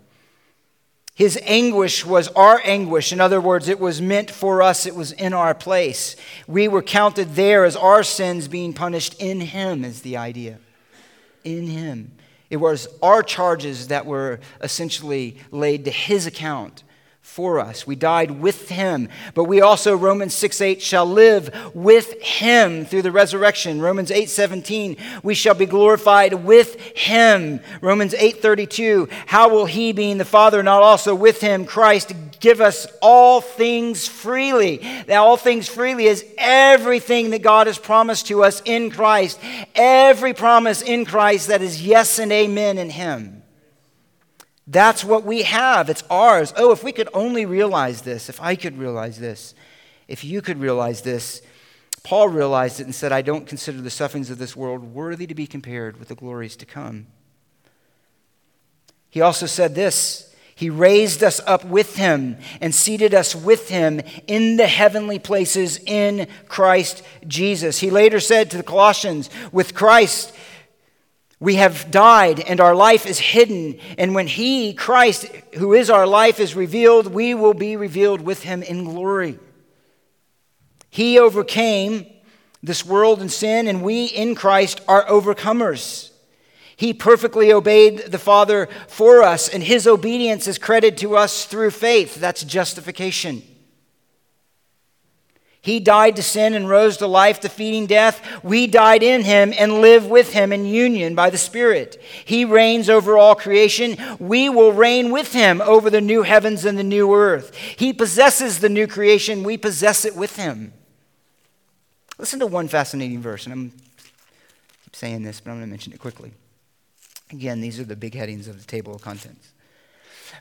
His 1.18 1.40
anguish 1.46 2.06
was 2.06 2.28
our 2.36 2.62
anguish. 2.64 3.12
In 3.12 3.20
other 3.20 3.42
words, 3.42 3.68
it 3.68 3.80
was 3.80 4.00
meant 4.00 4.30
for 4.30 4.62
us, 4.62 4.86
it 4.86 4.94
was 4.94 5.14
in 5.14 5.34
our 5.34 5.56
place. 5.56 6.16
We 6.46 6.68
were 6.68 6.84
counted 6.84 7.34
there 7.34 7.66
as 7.66 7.76
our 7.76 8.04
sins 8.04 8.48
being 8.48 8.72
punished 8.72 9.20
in 9.20 9.42
Him, 9.42 9.84
is 9.84 10.04
the 10.04 10.16
idea. 10.16 10.60
In 11.44 11.66
Him. 11.66 12.12
It 12.52 12.58
was 12.58 12.88
our 13.02 13.24
charges 13.24 13.88
that 13.88 14.06
were 14.06 14.40
essentially 14.62 15.38
laid 15.50 15.86
to 15.86 15.92
His 15.92 16.28
account 16.28 16.84
for 17.28 17.60
us. 17.60 17.86
We 17.86 17.96
died 17.96 18.32
with 18.32 18.70
him. 18.70 19.10
But 19.36 19.44
we 19.44 19.62
also, 19.62 19.96
Romans 19.96 20.34
6 20.34 20.60
8, 20.60 20.82
shall 20.82 21.06
live 21.06 21.54
with 21.76 22.20
him 22.20 22.84
through 22.84 23.04
the 23.04 23.12
resurrection. 23.12 23.80
Romans 23.80 24.10
8 24.10 24.28
17, 24.28 24.98
we 25.22 25.36
shall 25.36 25.54
be 25.54 25.68
glorified 25.68 26.34
with 26.34 26.80
him. 26.98 27.60
Romans 27.80 28.16
8 28.16 28.42
32, 28.42 29.08
how 29.28 29.50
will 29.50 29.66
he, 29.66 29.92
being 29.92 30.18
the 30.18 30.26
Father, 30.26 30.64
not 30.64 30.82
also 30.82 31.14
with 31.14 31.40
him, 31.40 31.66
Christ, 31.66 32.14
give 32.40 32.60
us 32.60 32.88
all 33.04 33.42
things 33.42 34.08
freely? 34.08 34.82
Now, 35.08 35.26
all 35.26 35.38
things 35.38 35.68
freely 35.68 36.06
is 36.06 36.26
everything 36.40 37.32
that 37.32 37.44
God 37.44 37.68
has 37.68 37.78
promised 37.78 38.28
to 38.28 38.44
us 38.44 38.64
in 38.66 38.90
Christ. 38.90 39.40
Every 39.76 40.34
promise 40.34 40.82
in 40.82 41.06
Christ 41.06 41.50
that 41.50 41.62
is 41.62 41.86
yes 41.86 42.18
and 42.18 42.32
amen 42.32 42.80
in 42.80 42.90
him. 42.90 43.37
That's 44.68 45.04
what 45.04 45.24
we 45.24 45.44
have. 45.44 45.90
It's 45.90 46.04
ours. 46.10 46.54
Oh, 46.58 46.72
if 46.72 46.84
we 46.84 46.92
could 46.92 47.10
only 47.14 47.46
realize 47.46 48.02
this, 48.02 48.28
if 48.28 48.42
I 48.42 48.56
could 48.56 48.78
realize 48.78 49.18
this, 49.18 49.56
if 50.08 50.24
you 50.24 50.42
could 50.42 50.60
realize 50.60 51.02
this. 51.02 51.42
Paul 52.04 52.30
realized 52.30 52.80
it 52.80 52.84
and 52.84 52.96
said, 52.96 53.12
I 53.12 53.22
don't 53.22 53.48
consider 53.48 53.82
the 53.82 53.90
sufferings 53.90 54.30
of 54.30 54.38
this 54.38 54.56
world 54.56 54.94
worthy 54.94 55.28
to 55.28 55.36
be 55.36 55.48
compared 55.48 55.98
with 56.00 56.08
the 56.08 56.16
glories 56.16 56.56
to 56.58 56.66
come. 56.66 57.08
He 59.10 59.22
also 59.22 59.46
said 59.46 59.76
this 59.76 60.34
He 60.56 60.70
raised 60.70 61.24
us 61.24 61.42
up 61.46 61.66
with 61.66 61.96
him 61.96 62.38
and 62.62 62.74
seated 62.74 63.14
us 63.14 63.36
with 63.36 63.70
him 63.70 64.02
in 64.28 64.58
the 64.58 64.68
heavenly 64.68 65.20
places 65.20 65.80
in 65.86 66.28
Christ 66.48 67.04
Jesus. 67.28 67.80
He 67.80 67.90
later 67.90 68.20
said 68.20 68.52
to 68.52 68.58
the 68.58 68.64
Colossians, 68.64 69.30
With 69.52 69.74
Christ, 69.74 70.34
we 71.40 71.56
have 71.56 71.92
died 71.92 72.40
and 72.40 72.60
our 72.60 72.76
life 72.76 73.06
is 73.06 73.20
hidden. 73.20 73.80
And 73.98 74.16
when 74.16 74.28
He, 74.28 74.74
Christ, 74.74 75.26
who 75.56 75.74
is 75.74 75.90
our 75.90 76.08
life, 76.08 76.40
is 76.40 76.56
revealed, 76.56 77.08
we 77.08 77.34
will 77.34 77.54
be 77.54 77.76
revealed 77.76 78.22
with 78.22 78.44
Him 78.44 78.64
in 78.64 78.86
glory. 78.86 79.38
He 80.90 81.20
overcame 81.20 82.08
this 82.64 82.84
world 82.84 83.22
and 83.22 83.32
sin, 83.32 83.68
and 83.68 83.84
we 83.84 84.06
in 84.06 84.34
Christ 84.34 84.82
are 84.88 85.06
overcomers. 85.06 86.12
He 86.76 86.94
perfectly 86.94 87.54
obeyed 87.54 88.00
the 88.08 88.18
Father 88.18 88.68
for 88.88 89.22
us, 89.22 89.48
and 89.48 89.64
His 89.64 89.86
obedience 89.86 90.48
is 90.48 90.58
credited 90.58 90.98
to 91.00 91.16
us 91.16 91.46
through 91.46 91.72
faith. 91.72 92.16
That's 92.16 92.44
justification. 92.44 93.44
He 95.68 95.82
died 95.82 96.16
to 96.16 96.24
sin 96.24 96.54
and 96.54 96.70
rose 96.70 96.96
to 96.98 97.08
life, 97.08 97.42
defeating 97.42 97.88
death. 97.88 98.26
We 98.42 98.68
died 98.68 99.04
in 99.04 99.26
him 99.26 99.54
and 99.60 99.82
live 99.82 100.06
with 100.06 100.32
him 100.32 100.54
in 100.54 100.66
union 100.66 101.14
by 101.14 101.30
the 101.30 101.38
Spirit. 101.38 102.02
He 102.24 102.46
reigns 102.46 102.90
over 102.90 103.18
all 103.18 103.36
creation. 103.36 103.98
We 104.18 104.48
will 104.48 104.72
reign 104.72 105.12
with 105.12 105.34
him 105.34 105.60
over 105.60 105.90
the 105.90 106.00
new 106.00 106.24
heavens 106.24 106.64
and 106.64 106.78
the 106.78 106.86
new 106.86 107.14
earth. 107.14 107.54
He 107.54 107.92
possesses 107.92 108.60
the 108.60 108.70
new 108.70 108.88
creation. 108.88 109.44
We 109.44 109.58
possess 109.58 110.06
it 110.06 110.16
with 110.16 110.38
him. 110.38 110.72
Listen 112.18 112.40
to 112.40 112.48
one 112.48 112.70
fascinating 112.70 113.22
verse, 113.22 113.44
and 113.44 113.52
I'm 113.52 113.74
saying 114.94 115.24
this, 115.24 115.42
but 115.42 115.52
I'm 115.52 115.58
going 115.58 115.68
to 115.68 115.70
mention 115.70 115.92
it 115.92 116.00
quickly. 116.00 116.32
Again, 117.30 117.60
these 117.60 117.78
are 117.78 117.84
the 117.84 117.98
big 117.98 118.16
headings 118.16 118.48
of 118.48 118.58
the 118.58 118.66
table 118.66 118.96
of 118.96 119.02
contents. 119.02 119.52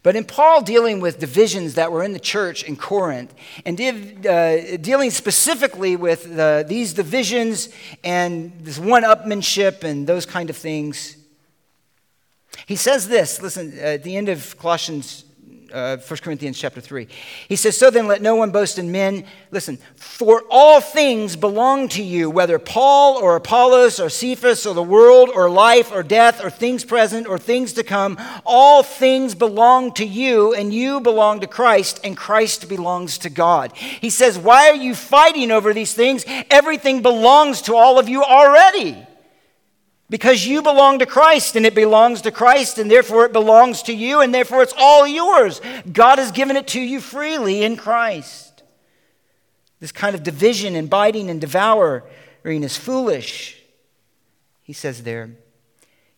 But 0.03 0.17
in 0.17 0.25
Paul 0.25 0.63
dealing 0.63 1.01
with 1.01 1.19
divisions 1.19 1.75
that 1.75 1.93
were 1.93 2.03
in 2.03 2.13
the 2.13 2.21
church 2.21 2.63
in 2.63 2.77
Corinth, 2.77 3.35
and 3.65 3.77
div, 3.77 4.25
uh, 4.27 4.77
dealing 4.79 5.11
specifically 5.11 5.97
with 5.97 6.39
uh, 6.39 6.63
these 6.63 6.95
divisions 6.95 7.69
and 8.03 8.53
this 8.61 8.79
one 8.79 9.03
upmanship 9.03 9.85
and 9.85 10.07
those 10.07 10.27
kind 10.27 10.51
of 10.51 10.57
things, 10.57 11.17
he 12.67 12.77
says 12.77 13.09
this 13.09 13.43
listen, 13.43 13.79
at 13.79 14.03
the 14.03 14.17
end 14.17 14.29
of 14.29 14.57
Colossians 14.59 15.26
uh, 15.73 15.97
1 15.97 16.19
Corinthians 16.21 16.59
chapter 16.59 16.81
3. 16.81 17.09
He 17.49 17.57
says, 17.57 17.77
So 17.77 17.91
then 17.91 18.07
let 18.07 18.23
no 18.23 18.37
one 18.37 18.51
boast 18.51 18.79
in 18.79 18.93
men. 18.93 19.25
Listen, 19.51 19.79
for 19.97 20.43
all 20.51 20.81
things 20.81 21.37
belong 21.37 21.89
to 21.91 22.03
you, 22.03 22.31
whether 22.31 22.59
Paul 22.59 23.17
or 23.17 23.37
Apollos 23.37 24.01
or 24.01 24.09
Cephas 24.09 24.67
or 24.67 24.75
the 24.75 24.83
world 24.83 25.31
or 25.33 25.49
life 25.49 25.93
or 25.93 26.03
death 26.03 26.45
or 26.45 26.51
things 26.51 26.85
present 26.85 27.27
or 27.27 27.39
things 27.39 27.73
to 27.75 27.83
come. 27.83 28.19
All 28.45 28.83
things 28.83 29.35
belong 29.35 29.93
to 29.95 30.05
you, 30.05 30.55
and 30.55 30.73
you 30.73 31.01
belong 31.01 31.41
to 31.41 31.47
Christ, 31.47 32.01
and 32.05 32.17
Christ 32.17 32.69
belongs 32.69 33.19
to 33.19 33.31
God. 33.31 33.77
He 33.77 34.11
says, 34.11 34.39
Why 34.39 34.71
are 34.71 34.75
you 34.75 34.95
fighting 34.95 35.51
over 35.51 35.73
these 35.73 35.95
things? 35.95 36.25
Everything 36.51 37.03
belongs 37.03 37.63
to 37.63 37.75
all 37.75 37.99
of 37.99 38.09
you 38.09 38.23
already. 38.23 39.06
Because 40.09 40.47
you 40.47 40.63
belong 40.63 41.01
to 41.01 41.07
Christ 41.07 41.57
and 41.57 41.67
it 41.67 41.75
belongs 41.75 42.23
to 42.23 42.31
Christ 42.31 42.79
and 42.79 42.89
therefore 42.91 43.25
it 43.27 43.33
belongs 43.33 43.83
to 43.83 43.93
you 43.93 44.21
and 44.21 44.33
therefore 44.33 44.63
it's 44.63 44.75
all 44.79 45.07
yours. 45.07 45.61
God 45.93 46.19
has 46.19 46.31
given 46.31 46.57
it 46.57 46.69
to 46.69 46.81
you 46.81 47.01
freely 47.01 47.65
in 47.65 47.77
Christ. 47.77 48.63
This 49.81 49.93
kind 49.93 50.15
of 50.15 50.23
division 50.23 50.77
and 50.77 50.89
biting 50.89 51.29
and 51.29 51.41
devouring 51.41 52.03
is 52.45 52.77
foolish. 52.77 53.61
He 54.63 54.73
says 54.73 55.03
there, 55.03 55.31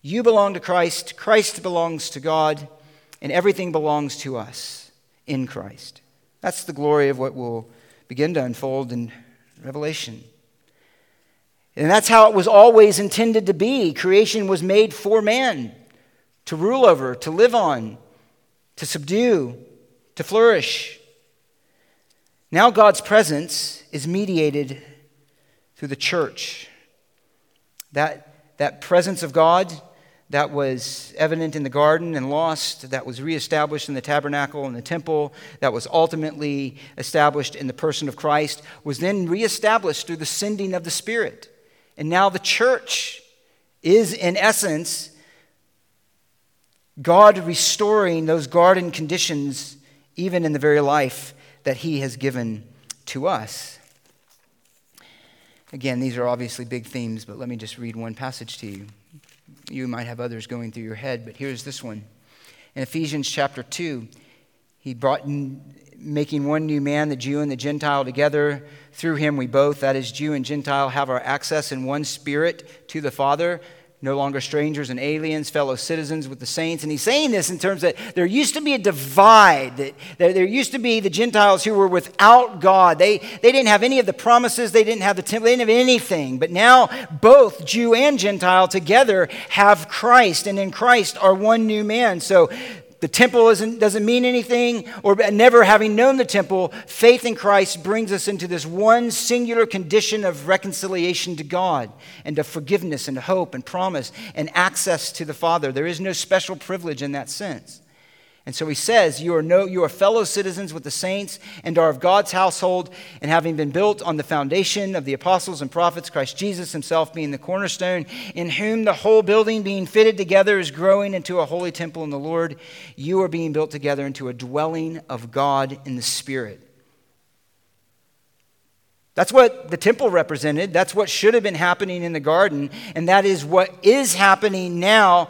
You 0.03 0.23
belong 0.23 0.55
to 0.55 0.61
Christ, 0.61 1.17
Christ 1.17 1.63
belongs 1.63 2.11
to 2.11 2.21
God, 2.21 2.69
and 3.21 3.33
everything 3.33 3.73
belongs 3.73 4.17
to 4.19 4.37
us 4.37 4.91
in 5.27 5.47
Christ. 5.47 6.03
That's 6.41 6.65
the 6.65 6.73
glory 6.73 7.09
of 7.09 7.19
what 7.19 7.35
will 7.35 7.69
begin 8.07 8.35
to 8.35 8.45
unfold 8.45 8.93
in 8.93 9.13
Revelation. 9.63 10.23
And 11.79 11.89
that's 11.89 12.09
how 12.09 12.29
it 12.29 12.35
was 12.35 12.49
always 12.49 12.99
intended 12.99 13.47
to 13.47 13.55
be. 13.55 13.93
Creation 13.95 14.49
was 14.49 14.65
made 14.65 14.93
for 14.93 15.23
man 15.23 15.73
to 16.47 16.57
rule 16.57 16.85
over, 16.85 17.15
to 17.15 17.31
live 17.31 17.55
on, 17.55 17.99
to 18.75 18.85
subdue, 18.85 19.57
to 20.17 20.25
flourish. 20.25 20.99
Now 22.51 22.73
God's 22.73 23.01
presence 23.01 23.85
is 23.93 24.09
mediated 24.09 24.83
through 25.77 25.87
the 25.87 25.95
church. 25.95 26.69
That, 27.93 28.57
that 28.57 28.81
presence 28.81 29.23
of 29.23 29.33
God 29.33 29.73
that 30.31 30.51
was 30.51 31.15
evident 31.17 31.55
in 31.55 31.63
the 31.63 31.71
garden 31.71 32.17
and 32.17 32.29
lost, 32.29 32.91
that 32.91 33.07
was 33.07 33.23
reestablished 33.23 33.89
in 33.89 33.95
the 33.95 34.01
tabernacle 34.01 34.65
and 34.65 34.75
the 34.75 34.83
temple, 34.83 35.33
that 35.61 35.73
was 35.73 35.87
ultimately 35.93 36.77
established 36.97 37.55
in 37.55 37.69
the 37.69 37.73
person 37.73 38.09
of 38.09 38.17
Christ, 38.17 38.63
was 38.83 38.99
then 38.99 39.29
reestablished 39.29 40.09
through 40.09 40.17
the 40.17 40.27
sending 40.27 40.75
of 40.75 40.83
the 40.83 40.91
Spirit. 40.91 41.55
And 41.99 42.09
now 42.09 42.29
the 42.31 42.39
church 42.39 43.21
is, 43.83 44.15
in 44.15 44.37
essence, 44.37 45.11
God 47.03 47.39
restoring 47.39 48.25
those 48.25 48.47
garden 48.47 48.93
conditions 48.93 49.77
even 50.15 50.45
in 50.45 50.53
the 50.53 50.59
very 50.61 50.81
life 50.81 51.35
that 51.65 51.79
He 51.79 52.01
has 52.01 52.17
given 52.17 52.65
to 53.07 53.27
us. 53.27 53.79
Again, 55.73 55.99
these 55.99 56.17
are 56.17 56.27
obviously 56.27 56.65
big 56.65 56.87
themes, 56.87 57.25
but 57.25 57.37
let 57.37 57.49
me 57.49 57.57
just 57.57 57.79
read 57.79 57.97
one 57.97 58.15
passage 58.15 58.59
to 58.59 58.67
you. 58.67 58.87
You 59.69 59.89
might 59.89 60.07
have 60.07 60.21
others 60.21 60.47
going 60.47 60.71
through 60.71 60.85
your 60.85 60.95
head, 60.95 61.25
but 61.27 61.37
here's 61.37 61.65
this 61.65 61.83
one. 61.83 62.05
In 62.75 62.83
Ephesians 62.83 63.29
chapter 63.29 63.65
2, 63.65 64.07
he 64.79 64.95
brought 64.95 65.27
making 65.99 66.47
one 66.47 66.67
new 66.67 66.81
man, 66.81 67.09
the 67.09 67.17
Jew 67.17 67.41
and 67.41 67.51
the 67.51 67.57
Gentile 67.57 68.05
together. 68.05 68.65
Through 68.93 69.17
him, 69.17 69.37
we 69.37 69.47
both, 69.47 69.81
that 69.81 69.97
is, 69.97 70.13
Jew 70.13 70.33
and 70.33 70.45
Gentile, 70.45 70.91
have 70.91 71.11
our 71.11 71.21
access 71.21 71.73
in 71.73 71.85
one 71.85 72.05
spirit 72.05 72.89
to 72.89 73.01
the 73.01 73.11
Father. 73.11 73.61
No 74.01 74.17
longer 74.17 74.41
strangers 74.41 74.91
and 74.91 75.01
aliens, 75.01 75.51
fellow 75.51 75.75
citizens 75.75 76.29
with 76.29 76.39
the 76.39 76.47
saints. 76.47 76.85
And 76.85 76.93
he's 76.93 77.03
saying 77.03 77.33
this 77.33 77.51
in 77.51 77.59
terms 77.59 77.81
that 77.81 77.97
there 78.15 78.27
used 78.27 78.55
to 78.55 78.61
be 78.61 78.75
a 78.75 78.79
divide. 78.79 79.77
That 79.77 79.95
there 80.19 80.45
used 80.45 80.71
to 80.71 80.79
be 80.79 81.01
the 81.01 81.11
Gentiles 81.11 81.65
who 81.65 81.75
were 81.75 81.89
without 81.89 82.61
God. 82.61 83.01
They, 83.01 83.19
they 83.19 83.51
didn't 83.51 83.67
have 83.67 83.83
any 83.83 83.99
of 83.99 84.07
the 84.07 84.13
promises, 84.13 84.71
they 84.71 84.85
didn't 84.85 85.03
have 85.03 85.17
the 85.17 85.23
temple, 85.23 85.47
they 85.47 85.57
didn't 85.57 85.69
have 85.69 85.77
anything. 85.77 86.39
But 86.39 86.53
now 86.53 86.89
both 87.21 87.67
Jew 87.67 87.93
and 87.93 88.21
Gentile 88.21 88.69
together 88.69 89.29
have 89.49 89.89
Christ, 89.89 90.47
and 90.47 90.61
in 90.61 90.71
Christ 90.71 91.19
are 91.21 91.35
one 91.35 91.67
new 91.67 91.83
man. 91.83 92.21
So 92.21 92.51
the 93.01 93.09
temple 93.09 93.49
isn't, 93.49 93.79
doesn't 93.79 94.05
mean 94.05 94.25
anything, 94.25 94.89
or 95.03 95.15
never 95.15 95.63
having 95.63 95.95
known 95.95 96.17
the 96.17 96.25
temple, 96.25 96.69
faith 96.87 97.25
in 97.25 97.37
Christ 97.37 97.85
brings 97.85 98.11
us 98.11 98.27
into 98.27 98.49
this 98.49 98.67
one 98.67 99.11
singular 99.11 99.67
condition 99.67 100.25
of 100.25 100.49
reconciliation 100.49 101.37
to 101.37 101.45
God 101.45 101.93
and 102.25 102.39
of 102.39 102.47
forgiveness 102.47 103.07
and 103.07 103.17
hope 103.17 103.55
and 103.55 103.65
promise 103.65 104.11
and 104.35 104.51
access 104.55 105.13
to 105.13 105.25
the 105.25 105.35
Father. 105.35 105.71
There 105.71 105.87
is 105.87 106.01
no 106.01 106.13
special 106.13 106.57
privilege 106.57 107.03
in 107.03 107.13
that 107.13 107.31
sense. 107.31 107.81
And 108.49 108.57
so 108.57 108.67
he 108.67 108.75
says, 108.75 109.21
you 109.21 109.35
are, 109.35 109.43
no, 109.43 109.67
you 109.67 109.85
are 109.85 109.91
fellow 109.91 110.25
citizens 110.25 110.73
with 110.73 110.83
the 110.83 110.91
saints 110.91 111.39
and 111.65 111.77
are 111.77 111.91
of 111.91 112.01
God's 112.01 112.33
household, 112.33 112.89
and 113.21 113.31
having 113.31 113.57
been 113.57 113.73
built 113.73 114.01
on 114.01 114.17
the 114.17 114.23
foundation 114.23 114.97
of 114.97 115.05
the 115.05 115.13
apostles 115.13 115.61
and 115.61 115.71
prophets, 115.71 116.09
Christ 116.09 116.39
Jesus 116.39 116.73
himself 116.73 117.13
being 117.13 117.31
the 117.31 117.37
cornerstone, 117.37 118.07
in 118.35 118.49
whom 118.49 118.85
the 118.85 118.95
whole 118.95 119.23
building 119.23 119.63
being 119.63 119.85
fitted 119.85 120.17
together 120.17 120.59
is 120.59 120.71
growing 120.71 121.13
into 121.13 121.41
a 121.41 121.45
holy 121.45 121.71
temple 121.71 122.05
in 122.05 122.09
the 122.09 122.19
Lord, 122.19 122.57
you 122.97 123.21
are 123.21 123.29
being 123.29 123.53
built 123.53 123.71
together 123.71 124.07
into 124.07 124.29
a 124.29 124.33
dwelling 124.33 125.03
of 125.11 125.31
God 125.31 125.79
in 125.85 125.97
the 125.97 126.01
Spirit. 126.01 126.59
That's 129.15 129.31
what 129.31 129.71
the 129.71 129.77
temple 129.77 130.09
represented. 130.09 130.73
That's 130.73 130.95
what 130.95 131.11
should 131.11 131.35
have 131.35 131.43
been 131.43 131.55
happening 131.55 132.03
in 132.03 132.15
the 132.15 132.19
garden. 132.19 132.71
And 132.95 133.11
that 133.11 133.27
is 133.27 133.45
what 133.45 133.69
is 133.83 134.15
happening 134.15 134.81
now, 134.81 135.29